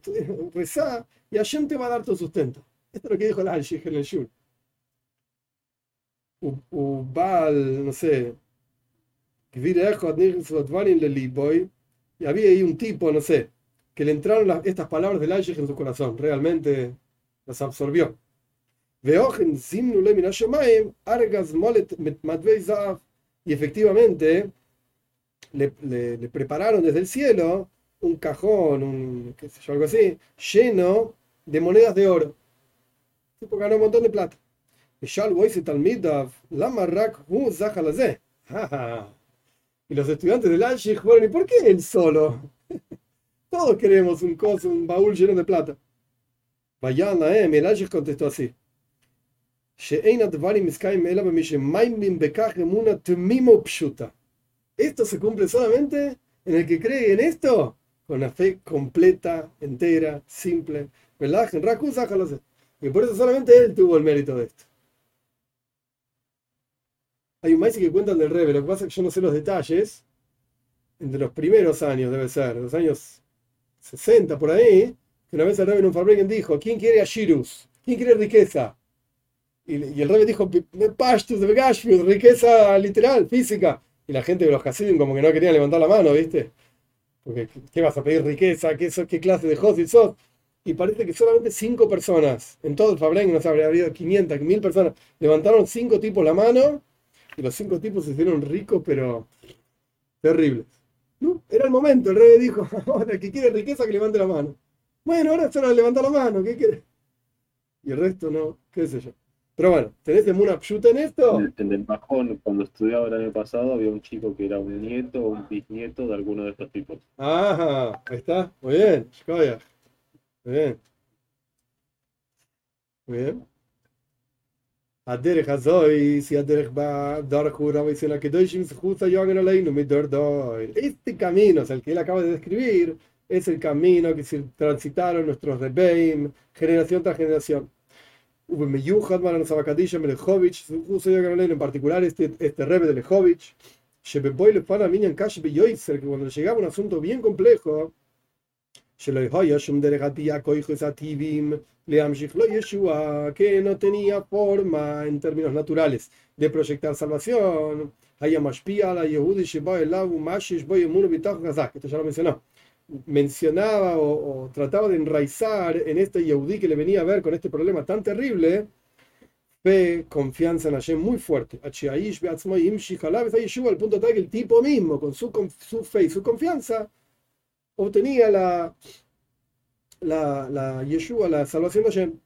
rezar, 0.55 1.07
y 1.31 1.37
Hashem 1.37 1.69
te 1.69 1.77
va 1.77 1.87
a 1.87 1.91
dar 1.91 2.03
tu 2.03 2.17
sustento. 2.17 2.65
Esto 2.91 3.09
es 3.09 3.13
lo 3.13 3.19
que 3.19 3.27
dijo 3.27 3.43
el 3.43 3.49
Alshich 3.49 3.85
en 3.85 3.95
el 3.95 4.05
Shul. 4.05 4.31
Ubal, 6.41 7.85
no 7.85 7.93
sé, 7.93 8.35
y 12.19 12.27
había 12.27 12.51
ahí 12.51 12.63
un 12.63 12.77
tipo, 12.77 13.13
no 13.13 13.21
sé, 13.21 13.51
que 13.95 14.05
le 14.05 14.13
entraron 14.13 14.63
estas 14.65 14.89
palabras 14.89 15.21
del 15.21 15.33
Alshich 15.33 15.59
en 15.59 15.67
su 15.67 15.75
corazón, 15.75 16.17
realmente 16.19 16.95
las 17.47 17.63
absorbió. 17.63 18.17
Y 23.45 23.53
efectivamente 23.53 24.51
le, 25.53 26.29
prepararon 26.29 26.83
desde 26.83 26.99
el 26.99 27.07
cielo 27.07 27.69
un 28.01 28.17
cajón, 28.17 28.83
un, 28.83 29.35
qué 29.37 29.49
sé 29.49 29.61
yo, 29.63 29.73
algo 29.73 29.85
así, 29.87 30.19
lleno 30.53 31.15
de 31.47 31.61
monedas 31.61 31.95
de 31.95 32.09
oro. 32.09 32.35
El 33.41 33.49
tipo 33.49 33.57
ganó 33.57 33.77
un 33.77 33.83
montón 33.83 34.03
de 34.03 34.11
plata. 34.11 34.37
Y 39.89 39.95
los 39.95 40.09
estudiantes 40.09 40.51
del 40.51 40.63
Alshich 40.63 41.01
fueron, 41.01 41.25
¿y 41.25 41.29
por 41.29 41.47
qué 41.47 41.55
él 41.65 41.83
solo? 41.83 42.41
Todos 43.51 43.77
queremos 43.77 44.23
un 44.23 44.35
coso, 44.35 44.69
un 44.69 44.87
baúl 44.87 45.15
lleno 45.15 45.35
de 45.35 45.45
plata. 45.45 45.77
Vayan 46.81 47.23
a 47.23 47.37
el 47.37 47.67
Alshich 47.67 47.89
contestó 47.89 48.27
así. 48.27 48.55
Esto 54.77 55.05
se 55.05 55.19
cumple 55.19 55.49
solamente 55.49 56.19
en 56.45 56.55
el 56.55 56.67
que 56.67 56.81
cree 56.81 57.13
en 57.13 57.21
esto 57.21 57.77
con 58.07 58.17
una 58.17 58.31
fe 58.31 58.59
completa, 58.65 59.51
entera, 59.61 60.23
simple. 60.27 60.89
Y 62.81 62.91
por 62.91 63.05
eso 63.05 63.15
solamente 63.17 63.57
él 63.57 63.75
tuvo 63.75 63.97
el 63.97 64.05
mérito 64.05 64.37
de 64.37 64.45
esto. 64.45 64.68
Hay 67.41 67.55
un 67.55 67.61
maíz 67.61 67.77
que 67.77 67.91
cuentan 67.91 68.19
del 68.19 68.31
Rebe, 68.31 68.53
lo 68.53 68.63
que 68.63 68.67
pasa 68.67 68.85
es 68.85 68.93
que 68.93 68.97
yo 68.97 69.03
no 69.05 69.11
sé 69.11 69.21
los 69.21 69.33
detalles. 69.33 70.05
Entre 70.99 71.21
los 71.21 71.31
primeros 71.31 71.83
años, 71.83 72.11
debe 72.11 72.29
ser, 72.29 72.57
los 72.57 72.75
años 72.75 73.23
60 73.81 74.39
por 74.39 74.51
ahí, 74.51 74.97
que 75.31 75.37
una 75.37 75.45
vez 75.45 75.59
el 75.61 75.67
Rebe 75.67 75.81
en 75.81 75.87
un 75.87 75.93
Fabregan 75.93 76.27
dijo: 76.27 76.59
¿Quién 76.59 76.79
quiere 76.81 77.01
a 77.01 77.05
Shirus? 77.05 77.69
¿Quién 77.85 77.97
quiere 77.97 78.15
riqueza? 78.15 78.77
Y, 79.67 80.03
el 80.03 80.09
Rebe 80.09 80.27
dijo: 80.27 80.51
Pashtus 80.97 81.41
de 81.41 82.03
riqueza 82.05 82.77
literal, 82.79 83.29
física. 83.29 83.81
Y 84.09 84.13
la 84.13 84.23
gente 84.23 84.47
de 84.47 84.51
los 84.53 84.67
Hasidim 84.67 84.99
como 84.99 85.15
que 85.15 85.23
no 85.23 85.33
querían 85.33 85.53
levantar 85.53 85.81
la 85.81 85.89
mano, 85.89 86.13
¿viste? 86.13 86.51
Porque, 87.25 87.49
¿qué 87.73 87.83
vas 87.83 87.97
a 87.99 88.03
pedir 88.03 88.25
riqueza? 88.25 88.77
¿Qué, 88.77 89.21
clase 89.21 89.47
de 89.47 89.57
Hosid 89.57 89.87
sos? 89.87 90.17
Y 90.65 90.75
parece 90.75 91.07
que 91.07 91.13
solamente 91.13 91.51
cinco 91.51 91.89
personas, 91.89 92.59
en 92.63 92.77
todo 92.77 92.93
el 92.93 92.99
Fabregan, 92.99 93.33
no 93.33 93.41
sé, 93.41 93.49
habría 93.49 93.67
habido 93.67 93.93
500, 93.93 94.41
1000 94.41 94.61
personas, 94.61 94.95
levantaron 95.21 95.67
cinco 95.67 96.01
tipos 96.01 96.25
la 96.25 96.35
mano 96.35 96.83
y 97.39 97.43
los 97.43 97.55
cinco 97.55 97.79
tipos 97.79 98.05
se 98.05 98.11
hicieron 98.11 98.43
ricos, 98.43 98.83
pero 98.85 99.29
terribles. 100.21 100.67
¿No? 101.21 101.43
Era 101.49 101.65
el 101.67 101.71
momento, 101.71 102.11
el 102.11 102.17
rey 102.17 102.39
dijo, 102.39 102.67
ahora 102.87 103.13
el 103.15 103.21
que 103.21 103.31
quiere 103.31 103.51
riqueza 103.51 103.87
que 103.87 103.93
levante 103.93 104.19
la 104.19 104.27
mano. 104.27 104.57
Bueno, 105.05 105.31
ahora 105.31 105.47
es 105.47 105.57
hora 105.57 105.69
de 105.69 105.75
levantar 105.77 106.05
la 106.05 106.11
mano, 106.11 106.43
¿qué 106.43 106.57
quiere? 106.57 106.85
Y 107.83 107.93
el 107.93 107.99
resto 107.99 108.31
no, 108.31 108.59
qué 108.73 108.87
sé 108.87 109.01
yo. 109.01 109.13
Pero 109.55 109.71
bueno, 109.71 109.93
¿tenés 110.03 110.27
una 110.29 110.61
pshuta 110.61 110.91
en 110.91 110.99
esto? 110.99 111.41
En 111.41 111.73
el 111.73 111.83
bajón, 111.83 112.41
cuando 112.43 112.65
estudiaba 112.65 113.09
el 113.09 113.15
año 113.15 113.33
pasado, 113.33 113.73
había 113.73 113.91
un 113.91 114.01
chico 114.01 114.37
que 114.37 114.47
era 114.47 114.59
un 114.59 114.83
nieto 114.83 115.21
o 115.21 115.29
un 115.31 115.49
bisnieto 115.49 116.07
de 116.07 116.15
alguno 116.15 116.45
de 116.45 116.51
estos 116.51 116.71
tipos. 116.71 116.99
Ajá, 117.17 118.03
ahí 118.07 118.19
está, 118.19 118.53
muy 118.61 118.75
bien, 118.75 119.09
Shkoya. 119.11 119.59
Muy 120.45 120.55
bien. 120.55 120.81
Muy 123.07 123.19
bien. 123.19 123.49
Azoy, 125.49 126.21
si 126.21 126.37
Aderech 126.37 126.71
va 126.77 127.23
dar 127.23 127.51
juraba 127.51 127.91
y 127.91 127.97
Este 130.77 131.17
camino, 131.17 131.63
el 131.71 131.81
que 131.81 131.93
él 131.93 131.99
acaba 131.99 132.23
de 132.23 132.33
describir, 132.33 132.99
es 133.27 133.49
el 133.49 133.59
camino 133.59 134.15
que 134.15 134.23
transitaron 134.55 135.25
nuestros 135.25 135.61
rebeim, 135.61 136.31
generación 136.53 137.03
tras 137.03 137.17
generación. 137.17 137.71
En 138.49 138.71
particular 141.59 142.05
este, 142.05 142.33
este 142.39 142.67
rebe 142.67 142.87
de 142.87 142.93
Lechovich, 142.93 143.57
Shebeboy 144.05 144.53
le 144.53 144.61
llegaba 146.31 146.59
un 146.59 146.67
asunto 146.67 147.01
bien 147.01 147.23
complejo, 147.23 147.95
que 153.35 153.61
no 153.63 153.79
tenía 153.79 154.23
forma 154.23 155.07
en 155.07 155.21
términos 155.21 155.53
naturales 155.53 156.11
de 156.37 156.51
proyectar 156.51 156.95
salvación. 156.95 157.93
Esto 161.75 161.89
ya 161.89 161.99
lo 161.99 162.05
mencionó. 162.05 162.43
Mencionaba 163.07 163.99
o, 163.99 164.51
trataba 164.53 164.89
de 164.89 164.97
enraizar 164.97 165.77
en 165.77 165.99
este 165.99 166.25
Yehudi 166.25 166.59
que 166.59 166.69
le 166.69 166.75
venía 166.75 167.03
a 167.03 167.05
ver 167.05 167.23
con 167.23 167.35
este 167.35 167.51
problema 167.51 167.85
tan 167.85 168.03
terrible 168.03 168.67
fe, 169.63 170.07
confianza 170.09 170.69
en 170.69 170.75
Hashem 170.75 170.99
muy 170.99 171.19
fuerte. 171.19 171.61
Al 171.63 171.71
punto 173.77 174.01
tal 174.01 174.13
que 174.13 174.19
el 174.19 174.31
tipo 174.31 174.63
mismo, 174.63 174.99
con 174.99 175.15
su, 175.15 175.31
su 175.59 175.85
fe 175.85 176.05
y 176.05 176.11
su 176.11 176.23
confianza, 176.23 176.91
obtenía 177.79 178.31
la, 178.31 178.75
la, 180.01 180.49
la 180.51 180.83
Yeshua, 180.85 181.29
la 181.29 181.47
salvación 181.47 181.85
de 181.85 181.91
Hashem. 181.91 182.21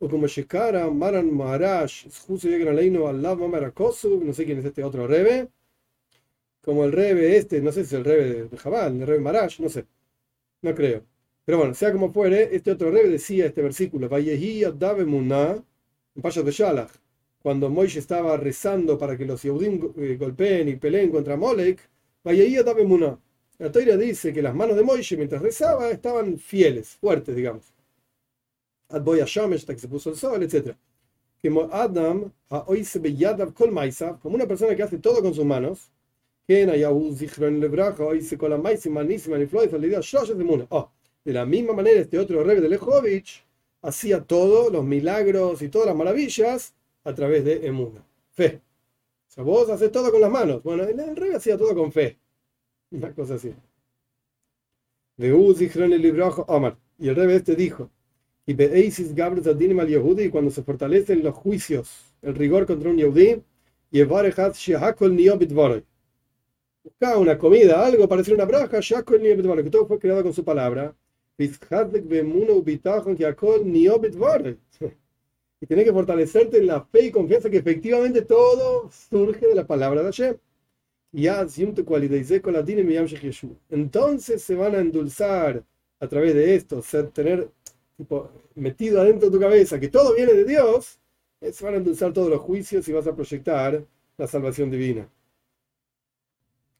O 0.00 0.08
como 0.08 0.28
Shekara, 0.28 0.88
Maran 0.90 1.26
llegan 2.42 2.68
a 2.68 3.08
Allah 3.10 3.34
Mamarakosu, 3.34 4.22
no 4.24 4.32
sé 4.32 4.44
quién 4.44 4.58
es 4.60 4.64
este 4.64 4.84
otro 4.84 5.08
rebe, 5.08 5.48
como 6.62 6.84
el 6.84 6.92
rebe 6.92 7.36
este, 7.36 7.60
no 7.60 7.72
sé 7.72 7.84
si 7.84 7.86
es 7.88 7.92
el 7.94 8.04
rebe 8.04 8.48
de 8.48 8.56
Jabal, 8.56 9.00
el 9.00 9.06
rebe 9.06 9.20
Marash, 9.20 9.60
no 9.60 9.68
sé, 9.68 9.86
no 10.62 10.74
creo. 10.74 11.04
Pero 11.44 11.58
bueno, 11.58 11.74
sea 11.74 11.92
como 11.92 12.12
fuere, 12.12 12.54
este 12.54 12.70
otro 12.72 12.90
rebe 12.92 13.08
decía 13.08 13.46
este 13.46 13.62
versículo, 13.62 14.08
Vayehi 14.08 14.64
Dave 14.78 15.04
Munah, 15.04 15.56
en 16.14 16.22
Payas 16.22 16.44
de 16.44 16.52
Shalach, 16.52 16.92
cuando 17.42 17.68
Moishe 17.70 17.98
estaba 17.98 18.36
rezando 18.36 18.98
para 18.98 19.16
que 19.16 19.24
los 19.26 19.42
Yehudim 19.42 19.92
eh, 19.96 20.16
golpeen 20.16 20.68
y 20.68 20.76
peleen 20.76 21.10
contra 21.10 21.36
Molek, 21.36 21.80
Vayehi 22.22 22.56
Dave 22.62 22.84
Munah 22.84 23.18
la 23.58 23.72
Toira 23.72 23.96
dice 23.96 24.32
que 24.32 24.40
las 24.40 24.54
manos 24.54 24.76
de 24.76 24.84
Moishe 24.84 25.16
mientras 25.16 25.42
rezaba 25.42 25.90
estaban 25.90 26.38
fieles, 26.38 26.90
fuertes, 26.90 27.34
digamos. 27.34 27.74
Adboya 28.88 29.24
Shamesh, 29.26 29.60
hasta 29.60 29.74
que 29.74 29.80
se 29.80 29.88
puso 29.88 30.10
el 30.10 30.16
sol, 30.16 30.42
etc. 30.42 30.76
Como 31.42 31.68
Adam, 31.72 32.32
como 34.20 34.34
una 34.36 34.46
persona 34.46 34.76
que 34.76 34.82
hace 34.82 34.98
todo 34.98 35.22
con 35.22 35.34
sus 35.34 35.44
manos, 35.44 35.90
que 36.46 36.64
oh, 40.70 40.90
de 41.24 41.32
la 41.32 41.44
misma 41.44 41.72
manera, 41.74 42.00
este 42.00 42.18
otro 42.18 42.42
rey 42.44 42.60
de 42.60 42.68
Lehovich 42.68 43.44
hacía 43.82 44.22
todo, 44.22 44.70
los 44.70 44.84
milagros 44.84 45.60
y 45.62 45.68
todas 45.68 45.88
las 45.88 45.96
maravillas 45.96 46.74
a 47.04 47.14
través 47.14 47.44
de 47.44 47.66
Emuna, 47.66 48.02
fe. 48.30 48.62
O 49.28 49.30
sea, 49.30 49.44
vos 49.44 49.68
haces 49.68 49.92
todo 49.92 50.10
con 50.10 50.20
las 50.20 50.30
manos. 50.30 50.62
Bueno, 50.62 50.84
el 50.84 51.16
rey 51.16 51.32
hacía 51.32 51.58
todo 51.58 51.74
con 51.74 51.92
fe. 51.92 52.18
Una 52.90 53.12
cosa 53.14 53.34
así. 53.34 53.54
Y 56.98 57.08
el 57.08 57.16
rey 57.16 57.36
este 57.36 57.54
dijo, 57.56 57.90
y 58.46 58.54
cuando 60.30 60.50
se 60.50 60.62
fortalecen 60.62 61.22
los 61.22 61.34
juicios, 61.34 62.14
el 62.22 62.34
rigor 62.34 62.66
contra 62.66 62.90
un 62.90 62.96
Yehudi, 62.96 63.42
y 63.90 64.00
buscaba 66.82 67.18
una 67.18 67.38
comida, 67.38 67.84
algo 67.84 68.08
para 68.08 68.22
una 68.34 68.44
braja, 68.44 68.80
que 68.80 69.70
todo 69.70 69.86
fue 69.86 69.98
creado 69.98 70.22
con 70.22 70.32
su 70.32 70.44
palabra. 70.44 70.94
Y 75.60 75.66
tiene 75.66 75.84
que 75.84 75.92
fortalecerte 75.92 76.58
en 76.58 76.68
la 76.68 76.82
fe 76.82 77.06
y 77.06 77.10
confianza 77.10 77.50
que 77.50 77.56
efectivamente 77.56 78.22
todo 78.22 78.88
surge 78.92 79.44
de 79.48 79.56
la 79.56 79.66
palabra 79.66 80.02
de 80.02 80.06
Hashem. 80.06 80.36
Entonces 83.70 84.42
se 84.42 84.54
van 84.54 84.74
a 84.74 84.78
endulzar 84.78 85.64
a 86.00 86.06
través 86.08 86.34
de 86.34 86.54
esto, 86.54 86.82
ser, 86.82 87.10
tener 87.10 87.50
tipo, 87.96 88.30
metido 88.54 89.00
adentro 89.00 89.28
de 89.28 89.36
tu 89.36 89.40
cabeza 89.40 89.80
que 89.80 89.88
todo 89.88 90.14
viene 90.14 90.32
de 90.32 90.44
Dios, 90.44 90.98
eh, 91.40 91.52
se 91.52 91.64
van 91.64 91.74
a 91.74 91.76
endulzar 91.78 92.12
todos 92.12 92.28
los 92.30 92.40
juicios 92.40 92.86
y 92.88 92.92
vas 92.92 93.06
a 93.06 93.14
proyectar 93.14 93.84
la 94.16 94.26
salvación 94.26 94.70
divina. 94.70 95.08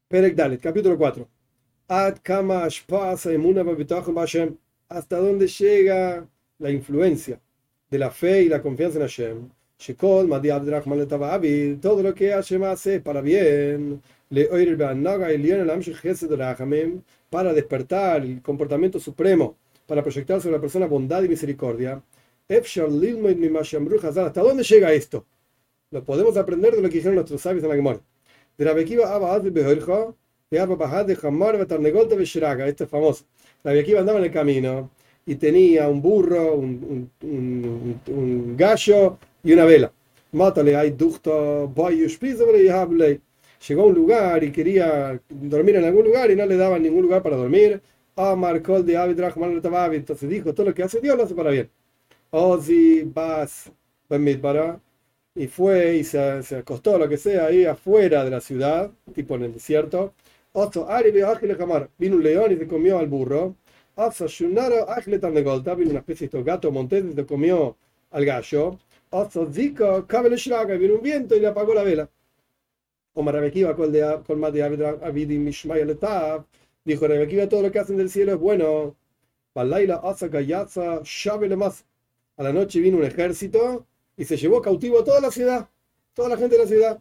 Perek 0.09 0.35
Dalet, 0.35 0.61
capítulo 0.61 0.97
4. 0.97 1.29
Hasta 4.89 5.19
dónde 5.19 5.47
llega 5.47 6.29
la 6.59 6.71
influencia 6.71 7.41
de 7.91 7.99
la 7.99 8.11
fe 8.11 8.43
y 8.43 8.49
la 8.49 8.63
confianza 8.63 8.99
en 8.99 9.03
Hashem. 9.03 9.49
Todo 11.81 12.03
lo 12.03 12.15
que 12.15 12.31
Hashem 12.33 12.65
hace 12.65 13.01
para 13.01 13.21
bien 13.21 14.03
para 17.31 17.53
despertar 17.53 18.23
el 18.23 18.43
comportamiento 18.43 18.99
supremo, 18.99 19.57
para 19.87 20.03
proyectar 20.03 20.41
sobre 20.41 20.57
la 20.57 20.61
persona 20.61 20.87
bondad 20.87 21.23
y 21.23 21.29
misericordia. 21.29 22.03
¿Hasta 22.49 24.41
dónde 24.43 24.65
llega 24.65 24.93
esto? 24.93 25.25
Lo 25.91 26.05
podemos 26.05 26.37
aprender 26.37 26.75
de 26.75 26.83
lo 26.83 26.89
que 26.89 26.97
dijeron 26.97 27.15
nuestros 27.15 27.41
sabios 27.41 27.63
en 27.63 27.71
la 27.71 27.77
Gemara. 27.77 28.01
De 28.57 28.65
la 28.65 28.73
Bekiva 28.73 29.15
Esto 32.67 32.85
es 32.85 32.91
famoso. 32.91 33.25
La 33.63 33.73
Bekiva 33.73 34.01
andaba 34.01 34.19
en 34.19 34.25
el 34.25 34.33
camino 34.33 34.91
y 35.25 35.35
tenía 35.37 35.89
un 35.89 36.01
burro, 36.01 36.55
un, 36.55 37.11
un, 37.23 38.01
un, 38.07 38.57
gallo 38.57 39.19
y 39.49 39.53
una 39.55 39.65
vela. 39.65 39.91
Mátale, 40.33 40.77
hay 40.77 40.91
ducto, 40.91 41.73
llegó 43.67 43.83
a 43.83 43.87
un 43.87 43.95
lugar 43.95 44.45
y 44.45 44.53
quería 44.53 45.19
dormir 45.31 45.77
en 45.77 45.85
algún 45.85 46.05
lugar 46.05 46.31
y 46.31 46.37
no 46.37 46.45
le 46.45 46.57
daban 46.59 46.83
ningún 46.83 47.03
lugar 47.03 47.23
para 47.23 47.37
dormir. 47.37 47.81
de 48.85 48.99
Entonces 49.97 50.29
dijo, 50.29 50.53
todo 50.53 50.67
lo 50.67 50.75
que 50.75 50.83
hace 50.83 51.01
Dios 51.01 51.17
lo 51.17 51.23
hace 51.23 51.35
para 51.35 51.51
bien. 51.51 51.71
Ozi 52.31 53.05
Bas 53.05 53.73
para 54.07 54.81
y 55.35 55.47
fue 55.47 55.97
y 55.97 56.05
se, 56.05 56.43
se, 56.43 56.57
acostó, 56.57 56.99
lo 56.99 57.09
que 57.09 57.17
sea, 57.17 57.47
ahí 57.47 57.65
afuera 57.65 58.25
de 58.25 58.31
la 58.31 58.43
ciudad, 58.43 58.91
tipo 59.15 59.35
en 59.37 59.45
el 59.45 59.55
desierto. 59.55 60.13
Vino 61.99 62.17
un 62.17 62.23
león 62.23 62.53
y 62.53 62.57
se 62.57 62.67
comió 62.67 62.99
al 62.99 63.07
burro. 63.07 63.55
Vino 63.97 65.91
una 65.91 66.01
especie 66.01 66.29
de 66.29 66.43
gato 66.43 66.71
montés 66.71 67.05
y 67.07 67.13
se 67.15 67.25
comió 67.25 67.77
al 68.11 68.25
gallo. 68.27 68.79
Vino 69.11 70.95
un 70.95 71.03
viento 71.03 71.35
y 71.37 71.41
le 71.41 71.47
apagó 71.47 71.73
la 71.75 71.83
vela. 71.83 72.09
Como 73.13 73.33
Rebekiva 73.33 73.75
con 73.75 74.41
más 74.41 74.53
de 74.53 74.63
Avidim 74.63 75.45
Mishmay 75.45 75.85
Letav, 75.85 76.45
dijo 76.85 77.09
Rebekiva, 77.09 77.49
todo 77.49 77.63
lo 77.63 77.73
que 77.73 77.79
hacen 77.79 77.97
del 77.97 78.11
cielo 78.11 78.33
es 78.33 78.39
bueno. 78.39 78.95
A 79.55 79.65
la 79.65 79.81
noche 82.53 82.81
vino 82.81 82.99
un 82.99 83.05
ejército 83.05 83.87
y 84.17 84.25
se 84.25 84.37
llevó 84.37 84.63
cautivo 84.63 85.01
a 85.01 85.05
toda 85.05 85.21
la 85.21 85.33
ciudad, 85.33 85.69
toda 86.15 86.29
la 86.29 86.37
gente 86.37 86.57
de 86.57 86.63
la 86.63 86.69
ciudad. 86.69 87.01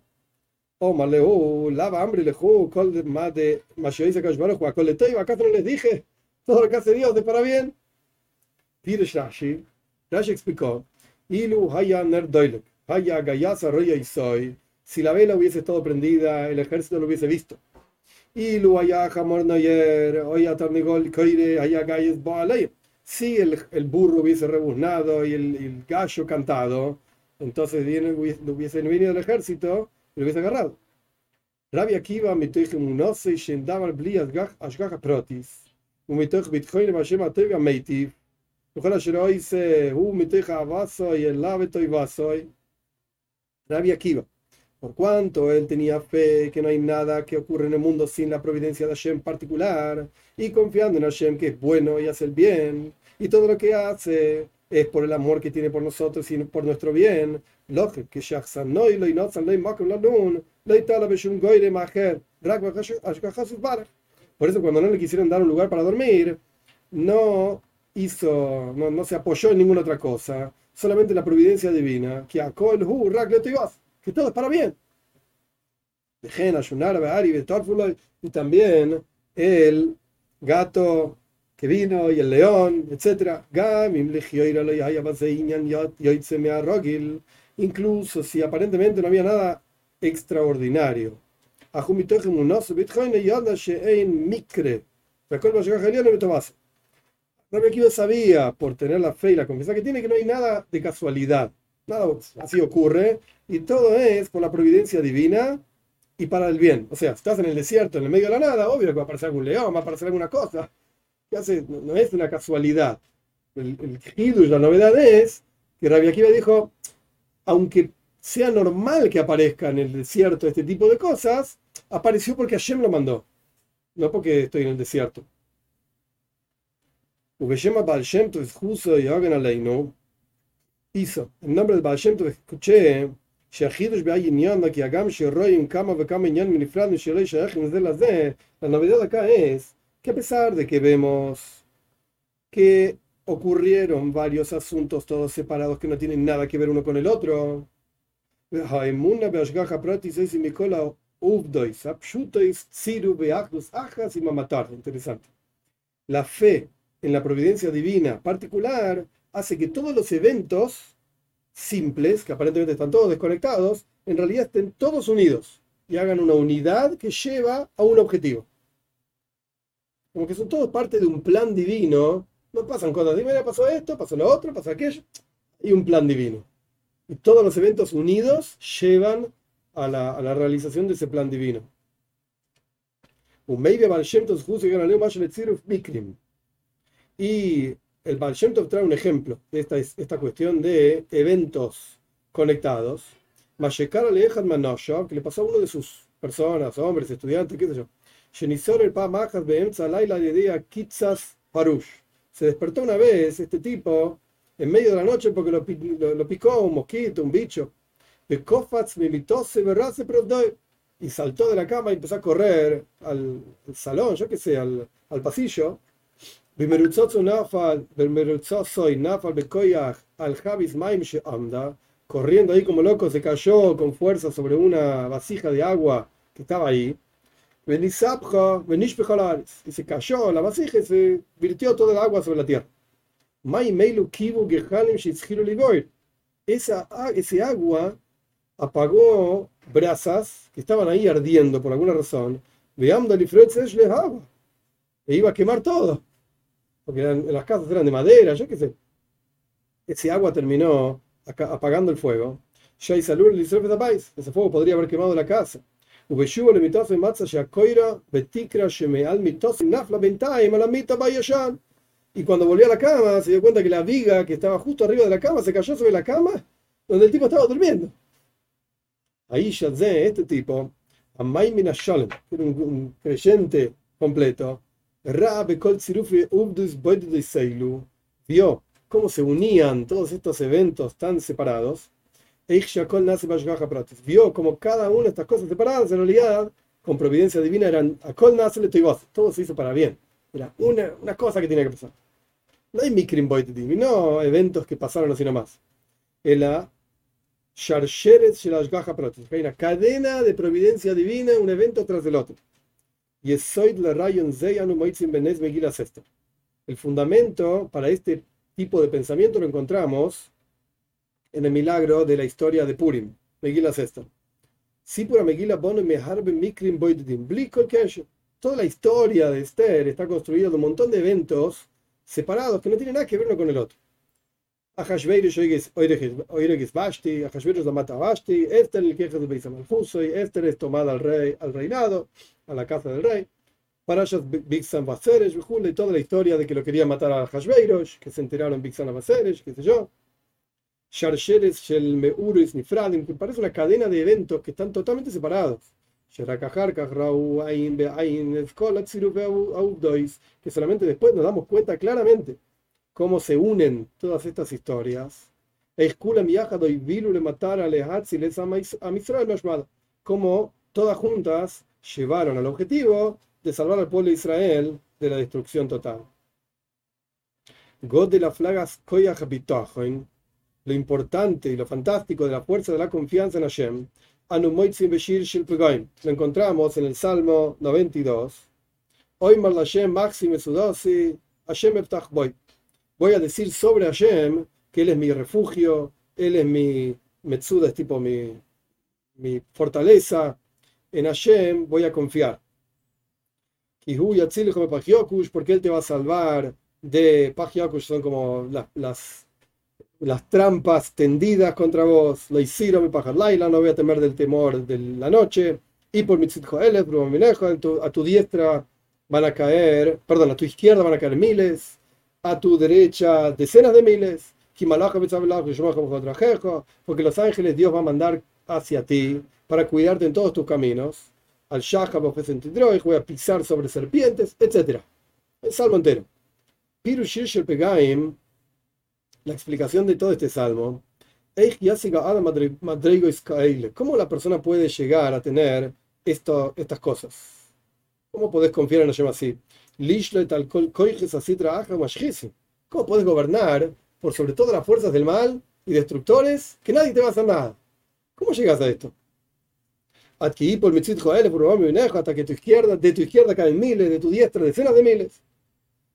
Omar 0.79 1.09
Lehu, 1.09 1.71
lava 1.71 2.01
hambre 2.01 2.23
lehu, 2.23 2.69
col 2.69 3.03
más 3.03 3.33
de 3.33 3.63
Mashoisa 3.75 4.21
Kashbaru, 4.21 4.57
Col 4.57 4.85
de 4.85 4.95
Teiva, 4.95 5.21
acaso 5.21 5.43
no 5.43 5.49
les 5.49 5.65
dije, 5.65 6.05
todo 6.45 6.61
lo 6.63 6.69
que 6.69 6.77
hace 6.77 6.93
Dios 6.93 7.13
de 7.15 7.23
para 7.23 7.41
bien. 7.41 7.75
Pirish 8.81 9.15
Rashi, 9.15 9.65
Rashi 10.09 10.31
explicó, 10.31 10.85
Ilu 11.29 11.69
haya 11.71 12.03
nerdoiluk, 12.03 12.63
haya 12.87 13.21
gayasa 13.21 13.71
roya 13.71 13.95
y 13.95 14.03
soy. 14.03 14.55
Si 14.83 15.03
la 15.03 15.11
vela 15.13 15.35
hubiese 15.35 15.59
estado 15.59 15.83
prendida, 15.83 16.49
el 16.49 16.59
ejército 16.59 16.99
lo 16.99 17.07
hubiese 17.07 17.27
visto. 17.27 17.57
Ilu 18.33 18.79
haya 18.79 19.09
jamor 19.09 19.43
noyer, 19.45 20.19
oya 20.19 20.55
tarnigol 20.55 21.11
coire, 21.11 21.59
haya 21.59 21.83
gayes 21.83 22.23
boalei. 22.23 22.69
Si 23.03 23.37
el, 23.37 23.59
el, 23.71 23.85
burro 23.85 24.21
hubiese 24.21 24.47
rebuznado 24.47 25.25
y 25.25 25.33
el, 25.33 25.55
el 25.55 25.83
gallo 25.87 26.25
cantado, 26.25 26.99
entonces 27.39 27.85
viene, 27.85 28.11
hubiesen 28.11 28.87
venido 28.87 29.11
el 29.11 29.17
ejército 29.17 29.89
y 30.15 30.19
lo 30.19 30.25
hubiese 30.25 30.39
agarrado. 30.39 30.77
Rabia 31.71 31.97
Akiva 31.97 32.33
mitoich 32.33 32.73
emunoso 32.73 33.29
y 33.29 33.35
shendamal 33.35 33.91
bli 33.91 34.17
ashgach 34.17 34.99
protis. 35.01 35.65
Umitoich 36.07 36.49
bitcoin 36.49 36.93
vashem 36.93 37.21
atevia 37.21 37.59
meitiv. 37.59 38.13
Mejor 38.77 38.93
Asheró 38.93 39.25
dice, 39.25 39.91
uh, 39.91 40.13
mi 40.13 40.27
teja 40.27 40.63
vaso 40.63 41.15
y 41.15 41.23
el 41.23 41.41
laveto 41.41 41.81
y 41.81 41.87
vaso. 41.87 42.29
Rabia 43.67 43.95
Akiva. 43.95 44.23
Por 44.79 44.93
cuanto 44.93 45.51
él 45.51 45.65
tenía 45.65 45.99
fe 45.99 46.51
que 46.51 46.61
no 46.61 46.67
hay 46.69 46.77
nada 46.77 47.25
que 47.25 47.37
ocurre 47.37 47.65
en 47.65 47.73
el 47.73 47.79
mundo 47.79 48.05
sin 48.05 48.29
la 48.29 48.39
providencia 48.39 48.85
de 48.85 48.93
Hashem 48.93 49.21
particular, 49.21 50.07
y 50.37 50.51
confiando 50.51 50.99
en 50.99 51.05
Hashem 51.05 51.39
que 51.39 51.47
es 51.47 51.59
bueno 51.59 51.99
y 51.99 52.07
hace 52.07 52.25
el 52.25 52.31
bien, 52.33 52.93
y 53.17 53.27
todo 53.29 53.47
lo 53.47 53.57
que 53.57 53.73
hace 53.73 54.47
es 54.69 54.85
por 54.85 55.03
el 55.03 55.11
amor 55.11 55.41
que 55.41 55.49
tiene 55.49 55.71
por 55.71 55.81
nosotros 55.81 56.29
y 56.29 56.37
por 56.43 56.63
nuestro 56.63 56.93
bien. 56.93 57.41
Por 64.37 64.49
eso 64.49 64.61
cuando 64.61 64.81
no 64.81 64.91
le 64.91 64.99
quisieron 64.99 65.29
dar 65.29 65.41
un 65.41 65.47
lugar 65.47 65.67
para 65.67 65.81
dormir, 65.81 66.37
no 66.91 67.63
hizo, 67.97 68.73
no, 68.75 68.91
no 68.91 69.03
se 69.03 69.15
apoyó 69.15 69.51
en 69.51 69.57
ninguna 69.59 69.81
otra 69.81 69.97
cosa, 69.97 70.53
solamente 70.73 71.13
la 71.13 71.23
providencia 71.25 71.71
divina, 71.71 72.25
que 72.27 72.41
que 74.01 74.11
todo 74.13 74.27
es 74.27 74.33
para 74.33 74.49
bien. 74.49 74.75
Y 78.21 78.29
también 78.29 79.03
el 79.35 79.95
gato 80.41 81.17
que 81.55 81.67
vino 81.67 82.11
y 82.11 82.19
el 82.19 82.29
león, 82.29 82.87
etc. 82.91 83.41
Incluso 87.57 88.23
si 88.23 88.41
aparentemente 88.43 89.01
no 89.01 89.07
había 89.07 89.23
nada 89.23 89.63
extraordinario. 90.01 91.17
Rabbi 97.51 97.67
Akiva 97.67 97.89
sabía, 97.89 98.51
por 98.51 98.75
tener 98.75 98.99
la 98.99 99.13
fe 99.13 99.31
y 99.31 99.35
la 99.35 99.47
confianza 99.47 99.73
que 99.73 99.81
tiene, 99.81 100.01
que 100.01 100.07
no 100.07 100.15
hay 100.15 100.25
nada 100.25 100.67
de 100.69 100.81
casualidad. 100.81 101.51
Nada 101.85 102.07
así 102.39 102.59
ocurre. 102.59 103.19
Y 103.47 103.59
todo 103.59 103.95
es 103.95 104.29
por 104.29 104.41
la 104.41 104.51
providencia 104.51 105.01
divina 105.01 105.59
y 106.17 106.25
para 106.27 106.49
el 106.49 106.59
bien. 106.59 106.87
O 106.91 106.95
sea, 106.95 107.11
estás 107.13 107.39
en 107.39 107.45
el 107.45 107.55
desierto, 107.55 107.97
en 107.97 108.05
el 108.05 108.09
medio 108.09 108.25
de 108.27 108.39
la 108.39 108.39
nada, 108.39 108.69
obvio 108.69 108.87
que 108.87 108.93
va 108.93 109.03
a 109.03 109.05
aparecer 109.05 109.27
algún 109.27 109.45
león, 109.45 109.73
va 109.73 109.79
a 109.79 109.81
aparecer 109.81 110.07
alguna 110.07 110.29
cosa. 110.29 110.69
Hace? 111.35 111.63
No, 111.67 111.95
es 111.95 112.13
una 112.13 112.29
casualidad. 112.29 112.99
El, 113.55 113.77
el 114.15 114.49
la 114.49 114.59
novedad 114.59 114.97
es 114.97 115.43
que 115.79 115.89
Rabbi 115.89 116.07
Akiva 116.07 116.29
dijo, 116.29 116.71
aunque 117.45 117.91
sea 118.19 118.51
normal 118.51 119.09
que 119.09 119.19
aparezca 119.19 119.69
en 119.69 119.79
el 119.79 119.93
desierto 119.93 120.47
este 120.47 120.63
tipo 120.63 120.89
de 120.89 120.97
cosas, 120.97 121.59
apareció 121.89 122.35
porque 122.35 122.55
Hashem 122.55 122.81
lo 122.81 122.89
mandó, 122.89 123.25
no 123.95 124.11
porque 124.11 124.43
estoy 124.43 124.63
en 124.63 124.69
el 124.69 124.77
desierto. 124.77 125.23
Hizo. 130.93 131.31
En 131.41 131.53
nombre 131.53 131.75
del 131.75 131.83
Baal 131.83 131.99
escuché 131.99 133.11
que 133.51 133.65
a 133.65 133.69
pesar 140.15 140.55
de 140.55 140.65
que 140.65 140.79
vemos 140.79 141.65
que 142.49 142.97
ocurrieron 143.25 144.11
varios 144.11 144.53
asuntos 144.53 145.05
todos 145.05 145.31
separados 145.31 145.77
que 145.77 145.87
no 145.87 145.97
tienen 145.97 146.25
nada 146.25 146.47
que 146.47 146.57
ver 146.57 146.69
uno 146.69 146.83
con 146.83 146.97
el 146.97 147.05
otro. 147.05 147.67
La 156.07 156.23
fe 156.23 156.69
en 157.07 157.13
la 157.13 157.23
providencia 157.23 157.71
divina 157.71 158.21
particular 158.21 159.05
hace 159.31 159.57
que 159.57 159.69
todos 159.69 159.95
los 159.95 160.11
eventos 160.11 160.93
simples, 161.53 162.25
que 162.25 162.33
aparentemente 162.33 162.73
están 162.73 162.91
todos 162.91 163.09
desconectados, 163.09 163.85
en 164.05 164.17
realidad 164.17 164.45
estén 164.45 164.73
todos 164.73 165.07
unidos 165.07 165.61
y 165.87 165.95
hagan 165.95 166.19
una 166.19 166.33
unidad 166.33 166.97
que 166.97 167.09
lleva 167.09 167.69
a 167.77 167.83
un 167.83 167.97
objetivo. 167.97 168.45
Como 170.11 170.27
que 170.27 170.35
son 170.35 170.49
todos 170.49 170.69
parte 170.69 170.99
de 170.99 171.05
un 171.05 171.21
plan 171.21 171.55
divino, 171.55 172.27
no 172.51 172.67
pasan 172.67 172.91
cosas, 172.91 173.15
dime, 173.15 173.31
pasó 173.43 173.67
esto, 173.69 173.97
pasó 173.97 174.17
lo 174.17 174.27
otro, 174.27 174.53
pasó 174.53 174.71
aquello, 174.71 175.01
y 175.61 175.71
un 175.71 175.85
plan 175.85 176.05
divino. 176.07 176.43
Y 177.07 177.15
todos 177.15 177.41
los 177.43 177.55
eventos 177.55 177.93
unidos 177.93 178.57
llevan 178.81 179.33
a 179.75 179.87
la, 179.87 180.11
a 180.11 180.21
la 180.21 180.33
realización 180.33 180.89
de 180.89 180.95
ese 180.95 181.07
plan 181.07 181.29
divino. 181.29 181.61
Y 187.17 187.75
el 188.03 188.17
Baal 188.17 188.33
Shem 188.33 188.53
Tov 188.53 188.69
trae 188.69 188.83
un 188.83 188.93
ejemplo 188.93 189.39
de 189.51 189.61
esta, 189.61 189.77
esta 189.77 190.19
cuestión 190.19 190.61
de 190.61 191.05
eventos 191.11 191.99
conectados. 192.31 193.05
Mashekar 193.57 194.05
Alejad 194.05 194.43
Manosha, 194.43 195.07
que 195.07 195.15
le 195.15 195.21
pasó 195.21 195.41
a 195.41 195.45
uno 195.45 195.59
de 195.59 195.67
sus 195.67 196.05
personas, 196.19 196.77
hombres, 196.77 197.09
estudiantes, 197.09 197.57
qué 197.57 197.67
sé 197.67 197.75
yo. 197.75 197.87
Shenisor 198.31 198.83
el 198.83 198.93
Pa 198.93 199.07
Beemza 199.07 199.87
Laila 199.87 200.19
de 200.19 200.31
día 200.31 200.61
Kitzas 200.61 201.35
Parush. 201.51 201.87
Se 202.31 202.45
despertó 202.45 202.83
una 202.83 202.97
vez 202.97 203.39
este 203.39 203.59
tipo 203.59 204.19
en 204.59 204.71
medio 204.71 204.91
de 204.91 204.97
la 204.97 205.03
noche 205.03 205.31
porque 205.31 205.51
lo, 205.51 205.65
lo, 206.13 206.27
picó 206.27 206.61
un 206.61 206.75
mosquito, 206.75 207.23
un 207.23 207.31
bicho. 207.31 207.73
De 208.29 208.43
Kofats 208.43 208.97
Mimitose 208.97 209.63
Berrase 209.63 210.05
y 210.99 211.09
saltó 211.09 211.49
de 211.49 211.55
la 211.55 211.65
cama 211.65 211.91
y 211.91 211.95
empezó 211.95 212.15
a 212.15 212.21
correr 212.21 212.85
al, 213.01 213.41
al 213.67 213.75
salón, 213.75 214.15
yo 214.15 214.27
qué 214.27 214.37
sé, 214.37 214.57
al, 214.57 214.87
al 215.09 215.21
pasillo 215.21 215.79
corriendo 222.07 222.51
ahí 222.53 222.63
como 222.63 222.81
loco, 222.81 223.11
se 223.11 223.21
cayó 223.21 223.77
con 223.77 223.93
fuerza 223.93 224.31
sobre 224.31 224.55
una 224.55 225.07
vasija 225.07 225.51
de 225.51 225.61
agua 225.61 226.09
que 226.33 226.41
estaba 226.41 226.69
ahí. 226.69 226.97
Y 229.65 229.71
se 229.71 229.85
cayó 229.85 230.31
la 230.31 230.41
vasija 230.41 230.79
y 230.79 230.83
se 230.83 231.21
virtió 231.39 231.75
toda 231.75 231.91
el 231.93 231.99
agua 231.99 232.23
sobre 232.23 232.37
la 232.37 232.45
tierra. 232.45 232.65
Esa, 236.47 236.87
ese 237.13 237.43
agua 237.43 237.95
apagó 238.57 239.49
brasas 239.71 240.49
que 240.53 240.61
estaban 240.61 240.87
ahí 240.89 241.07
ardiendo 241.07 241.61
por 241.61 241.71
alguna 241.71 241.93
razón. 241.93 242.41
E 245.05 245.15
iba 245.15 245.29
a 245.29 245.33
quemar 245.33 245.61
todo 245.61 246.06
porque 246.87 247.03
las 247.03 247.43
casas 247.43 247.69
eran 247.69 247.85
de 247.85 247.91
madera, 247.91 248.33
yo 248.33 248.47
qué 248.47 248.55
sé. 248.55 248.73
Ese 249.85 250.09
agua 250.09 250.31
terminó 250.31 251.01
apagando 251.25 251.91
el 251.91 251.97
fuego. 251.97 252.39
Ese 252.79 254.31
fuego 254.31 254.49
podría 254.49 254.75
haber 254.75 254.87
quemado 254.87 255.13
la 255.13 255.25
casa. 255.25 255.59
Y 256.09 256.15
cuando 262.23 262.45
volvió 262.45 262.65
a 262.65 262.69
la 262.69 262.77
cama, 262.77 263.21
se 263.21 263.31
dio 263.31 263.41
cuenta 263.41 263.61
que 263.61 263.69
la 263.69 263.81
viga 263.81 264.25
que 264.25 264.35
estaba 264.35 264.57
justo 264.57 264.85
arriba 264.85 265.03
de 265.03 265.09
la 265.09 265.19
cama 265.19 265.41
se 265.41 265.51
cayó 265.51 265.75
sobre 265.75 265.91
la 265.91 266.05
cama 266.05 266.41
donde 266.87 267.07
el 267.07 267.11
tipo 267.11 267.25
estaba 267.25 267.45
durmiendo. 267.47 267.91
Ahí 269.27 269.49
este 269.49 270.23
tipo, 270.23 270.71
Amaimina 271.17 271.73
Shalom, 271.73 272.07
que 272.07 272.35
era 272.35 272.45
un 272.45 272.95
creyente 273.03 273.73
completo, 273.99 274.61
vio 278.27 278.61
cómo 278.89 279.07
se 279.07 279.21
unían 279.21 279.87
todos 279.87 280.11
estos 280.11 280.41
eventos 280.41 280.95
tan 280.95 281.21
separados. 281.21 281.89
Vio 284.05 284.33
como 284.33 284.57
cada 284.57 284.89
una 284.89 285.03
de 285.03 285.09
estas 285.09 285.25
cosas 285.25 285.47
separadas 285.47 285.91
en 285.93 285.97
realidad, 285.99 286.51
con 286.81 286.97
providencia 286.97 287.39
divina, 287.39 287.69
eran 287.69 287.97
todo 289.13 289.31
se 289.31 289.43
hizo 289.43 289.55
para 289.55 289.71
bien. 289.71 289.97
Era 290.33 290.53
una, 290.57 290.91
una 291.01 291.15
cosa 291.15 291.39
que 291.39 291.47
tenía 291.47 291.63
que 291.63 291.71
pasar. 291.71 291.91
No 292.73 292.81
hay 292.81 292.91
mikrim 292.91 293.29
no 293.77 294.21
eventos 294.21 294.67
que 294.67 294.75
pasaron 294.75 295.09
así 295.13 295.23
nomás. 295.23 295.57
Hay 299.31 299.39
una 299.39 299.53
cadena 299.53 300.21
de 300.21 300.33
providencia 300.33 300.93
divina, 300.93 301.31
un 301.39 301.49
evento 301.49 301.85
tras 301.85 302.05
el 302.05 302.15
otro. 302.15 302.35
El 306.65 306.77
fundamento 306.77 307.69
para 307.69 307.89
este 307.89 308.23
tipo 308.55 308.81
de 308.81 308.87
pensamiento 308.87 309.39
lo 309.39 309.45
encontramos 309.45 310.31
en 311.33 311.45
el 311.45 311.51
milagro 311.51 312.05
de 312.05 312.15
la 312.15 312.23
historia 312.23 312.65
de 312.65 312.73
Purim, 312.73 313.13
Megillah 313.41 313.73
Sester. 313.73 314.05
Toda 318.39 318.55
la 318.55 318.63
historia 318.63 319.29
de 319.29 319.41
Esther 319.41 319.87
está 319.89 320.07
construida 320.07 320.49
de 320.49 320.55
un 320.55 320.61
montón 320.61 320.89
de 320.89 320.99
eventos 320.99 321.67
separados 322.05 322.61
que 322.61 322.69
no 322.69 322.77
tienen 322.77 322.93
nada 322.93 323.05
que 323.05 323.17
ver 323.17 323.27
uno 323.27 323.35
con 323.35 323.49
el 323.49 323.57
otro. 323.57 323.77
Ahashverosh 324.77 325.71
Bashti, 326.71 327.23
Ahashverosh 327.23 327.65
la 327.65 327.71
mata 327.71 327.95
Bashti, 327.95 328.45
Esther 328.45 328.83
el 328.83 328.95
queja 328.95 329.17
de 329.17 329.25
Beis 329.25 329.47
Esther 329.95 330.45
es 330.45 330.57
tomada 330.59 330.91
al 330.91 330.99
rey, 330.99 331.35
al 331.39 331.51
reinado, 331.51 332.09
a 332.45 332.53
la 332.53 332.67
casa 332.67 332.89
del 332.91 333.01
rey. 333.01 333.27
Parashas 333.85 334.21
Bixan 334.23 334.85
Baseres, 334.85 335.33
y 335.33 335.73
toda 335.73 335.91
la 335.91 335.97
historia 335.97 336.37
de 336.37 336.45
que 336.45 336.53
lo 336.53 336.63
quería 336.63 336.85
matar 336.85 337.11
a 337.11 337.25
Hashveirosh, 337.25 337.97
que 337.97 338.11
se 338.11 338.21
enteraron 338.21 338.61
Bixan 338.61 338.93
Baseres, 338.93 339.41
qué 339.41 339.51
sé 339.51 339.63
yo. 339.63 339.89
Sharsheres 340.91 341.57
Shel 341.59 341.97
Meuris 341.97 342.53
Nifradim, 342.53 343.03
que 343.03 343.15
parece 343.15 343.39
una 343.39 343.51
cadena 343.51 343.87
de 343.87 344.01
eventos 344.01 344.41
que 344.41 344.51
están 344.51 344.71
totalmente 344.71 345.09
separados. 345.09 345.73
Que 346.15 346.23
solamente 350.51 350.85
después 350.85 351.13
nos 351.15 351.23
damos 351.23 351.47
cuenta 351.47 351.77
claramente 351.77 352.37
cómo 352.97 353.19
se 353.19 353.37
unen 353.37 353.91
todas 353.99 354.25
estas 354.25 354.51
historias. 354.51 355.29
Como 360.01 360.53
todas 360.71 360.97
juntas 360.97 361.65
llevaron 361.95 362.39
al 362.39 362.47
objetivo 362.47 363.19
de 363.43 363.53
salvar 363.53 363.77
al 363.77 363.87
pueblo 363.87 364.07
de 364.07 364.15
Israel 364.15 364.79
de 364.99 365.09
la 365.11 365.17
destrucción 365.17 365.67
total. 365.67 366.07
God 367.83 368.09
de 368.09 368.19
las 368.19 368.35
flagas 368.35 368.81
lo 370.65 370.73
importante 370.73 371.49
y 371.49 371.55
lo 371.55 371.67
fantástico 371.67 372.25
de 372.25 372.31
la 372.31 372.41
fuerza 372.41 372.71
de 372.71 372.79
la 372.79 372.89
confianza 372.89 373.37
en 373.37 373.43
Hashem, 373.43 373.87
lo 376.03 376.11
encontramos 376.11 376.77
en 376.77 376.85
el 376.85 376.95
Salmo 376.95 377.57
92. 377.59 378.49
Hoy 379.19 379.35
Hashem 379.39 379.91
Maxime 379.91 380.39
Sudosi, 380.39 381.15
Hashem 381.45 381.77
Voy 382.97 383.13
a 383.13 383.19
decir 383.19 383.51
sobre 383.51 383.85
Hashem 383.85 384.45
que 384.71 384.81
Él 384.81 384.89
es 384.89 384.97
mi 384.97 385.11
refugio, 385.11 385.91
Él 386.15 386.35
es 386.35 386.45
mi 386.45 386.95
Metzuda, 387.23 387.67
es 387.67 387.73
tipo 387.73 387.99
mi, 387.99 388.33
mi 389.15 389.41
fortaleza. 389.53 390.37
En 390.91 391.05
Hashem 391.05 391.67
voy 391.67 391.83
a 391.83 391.91
confiar. 391.91 392.39
Porque 395.31 395.53
Él 395.53 395.61
te 395.61 395.69
va 395.69 395.77
a 395.77 395.81
salvar 395.81 396.53
de 396.81 397.33
Pagiokush, 397.35 397.83
son 397.83 398.01
como 398.01 398.47
las, 398.51 398.67
las, 398.75 399.27
las, 399.99 400.29
trampas 400.29 400.93
tendidas 400.93 401.53
contra 401.53 401.83
vos. 401.83 402.29
Lo 402.31 402.39
hicieron 402.39 402.83
mi 402.83 402.89
Laila, 403.15 403.49
no 403.49 403.59
voy 403.59 403.69
a 403.69 403.75
temer 403.75 403.99
del 403.99 404.15
temor 404.15 404.65
de 404.65 404.77
la 404.77 405.09
noche. 405.09 405.59
Y 405.91 406.03
por 406.03 406.19
Mitzit 406.19 406.45
a 407.81 407.91
tu 407.91 408.03
diestra 408.03 408.65
van 409.09 409.25
a 409.25 409.33
caer, 409.33 409.99
perdón, 410.05 410.31
a 410.31 410.35
tu 410.35 410.45
izquierda 410.45 410.83
van 410.83 410.93
a 410.93 410.99
caer 410.99 411.15
miles, 411.15 411.76
a 412.29 412.39
tu 412.39 412.57
derecha 412.57 413.31
decenas 413.31 413.73
de 413.73 413.81
miles, 413.81 414.33
porque 416.85 417.03
los 417.03 417.19
ángeles 417.19 417.55
Dios 417.55 417.73
va 417.73 417.79
a 417.79 417.83
mandar 417.83 418.21
hacia 418.47 418.83
ti 418.85 419.21
para 419.47 419.67
cuidarte 419.67 420.05
en 420.05 420.13
todos 420.13 420.33
tus 420.33 420.45
caminos. 420.45 421.11
Al 421.49 421.61
Shachab 421.61 422.01
voy 422.01 422.95
a 422.95 423.05
pisar 423.05 423.43
sobre 423.45 423.69
serpientes, 423.69 424.35
etc. 424.39 424.81
El 425.41 425.51
salmo 425.51 425.75
entero. 425.77 426.03
Pegaim, 427.45 428.15
la 429.25 429.33
explicación 429.33 429.85
de 429.85 429.95
todo 429.95 430.11
este 430.11 430.29
salmo. 430.29 430.81
¿Cómo 433.73 433.97
la 433.97 434.09
persona 434.09 434.41
puede 434.41 434.67
llegar 434.69 435.13
a 435.13 435.21
tener 435.21 435.73
esto, 436.03 436.53
estas 436.55 436.79
cosas? 436.79 437.36
¿Cómo 438.17 438.31
podés 438.31 438.49
confiar 438.49 438.81
en 438.81 438.87
Hashem 438.87 439.05
así? 439.05 439.37
¿Cómo 442.67 442.85
podés 442.87 443.05
gobernar 443.05 443.71
por 444.01 444.11
sobre 444.11 444.33
todo 444.33 444.51
las 444.51 444.65
fuerzas 444.65 444.91
del 444.91 445.05
mal 445.05 445.39
y 445.67 445.73
destructores 445.73 446.57
que 446.63 446.73
nadie 446.73 446.93
te 446.93 446.99
va 446.99 447.09
a 447.09 447.11
hacer 447.11 447.25
nada? 447.25 447.55
¿Cómo 448.15 448.31
llegas 448.31 448.59
a 448.59 448.67
esto? 448.67 448.91
Adquirí 450.17 450.57
por 450.57 450.73
hasta 451.99 452.15
que 452.15 452.23
tu 452.23 452.33
izquierda, 452.33 452.75
de 452.75 452.91
tu 452.91 453.01
izquierda 453.03 453.35
caen 453.35 453.59
miles, 453.59 453.87
de 453.87 453.99
tu 453.99 454.09
diestra 454.09 454.43
decenas 454.43 454.73
de 454.73 454.81
miles. 454.81 455.21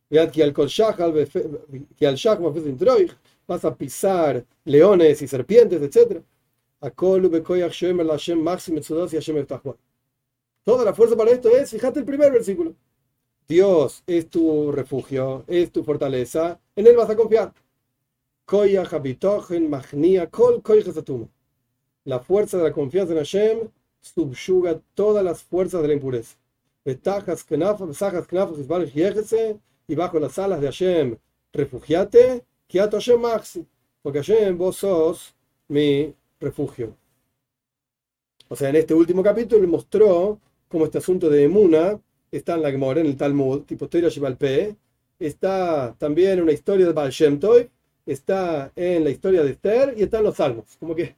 Que 0.09 0.21
al 0.21 0.55
vas 3.49 3.65
a 3.65 3.75
pisar 3.75 4.45
leones 4.65 5.23
y 5.23 5.27
serpientes, 5.27 5.83
etc. 5.83 6.23
Toda 10.65 10.85
la 10.85 10.95
fuerza 10.95 11.17
para 11.17 11.31
esto 11.31 11.49
es, 11.49 11.71
fíjate 11.71 12.01
el 12.01 12.05
primer 12.05 12.31
versículo. 12.31 12.75
Dios 13.49 14.05
es 14.07 14.31
tu 14.31 14.71
refugio, 14.71 15.45
es 15.47 15.73
tu 15.73 15.83
fortaleza, 15.83 16.61
en 16.77 16.87
Él 16.87 16.97
vas 16.97 17.11
a 17.11 17.17
confiar. 17.17 17.53
La 22.05 22.21
fuerza 22.21 22.59
de 22.59 22.65
la 22.65 22.73
confianza 22.73 23.13
en 23.13 23.19
Hashem 23.19 23.69
subyuga 24.01 24.81
todas 24.95 25.25
las 25.25 25.43
fuerzas 25.43 25.83
de 25.83 25.89
la 25.89 25.95
impureza. 25.95 26.37
Y 29.89 29.95
bajo 29.95 30.19
las 30.19 30.39
alas 30.39 30.61
de 30.61 30.67
Hashem, 30.67 31.17
refugiate, 31.53 32.45
porque 34.03 34.19
Hashem 34.23 34.59
vos 34.59 34.77
sos 34.77 35.35
mi 35.69 36.15
refugio. 36.41 36.97
O 38.49 38.57
sea, 38.57 38.71
en 38.71 38.77
este 38.77 38.95
último 38.95 39.23
capítulo 39.23 39.67
mostró 39.69 40.41
como 40.73 40.87
este 40.87 40.99
asunto 40.99 41.29
de 41.29 41.45
Emuna 41.45 42.01
está 42.31 42.55
en 42.55 42.63
la 42.63 42.71
Gemora, 42.71 43.01
en 43.03 43.07
el 43.07 43.17
Talmud, 43.17 43.65
tipo 43.65 43.89
Toira 43.89 44.09
Shibalpe, 44.09 44.75
está 45.19 45.95
también 45.99 46.33
en 46.33 46.43
una 46.45 46.53
historia 46.53 46.87
de 46.87 46.93
Baal 46.95 47.11
Shem 47.11 47.39
está 48.07 48.73
en 48.75 49.05
la 49.05 49.11
historia 49.11 49.45
de 49.45 49.51
Esther 49.51 49.95
y 49.97 50.03
está 50.03 50.19
en 50.19 50.25
los 50.25 50.37
Salmos. 50.37 50.77
Como 50.81 50.95
que 50.95 51.15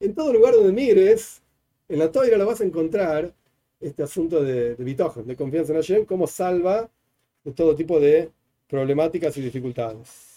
en 0.00 0.12
todo 0.12 0.32
lugar 0.32 0.54
donde 0.54 0.72
mires, 0.72 1.40
en 1.88 2.00
la 2.00 2.10
Toira 2.10 2.36
lo 2.36 2.46
vas 2.46 2.60
a 2.60 2.64
encontrar 2.64 3.32
este 3.80 4.02
asunto 4.02 4.42
de, 4.42 4.74
de 4.74 4.84
de 4.84 5.36
confianza 5.36 5.72
en 5.72 5.78
Hashem, 5.78 6.04
cómo 6.04 6.26
salva 6.26 6.90
de 7.44 7.52
todo 7.52 7.76
tipo 7.76 8.00
de 8.00 8.32
problemáticas 8.66 9.36
y 9.36 9.40
dificultades. 9.40 10.35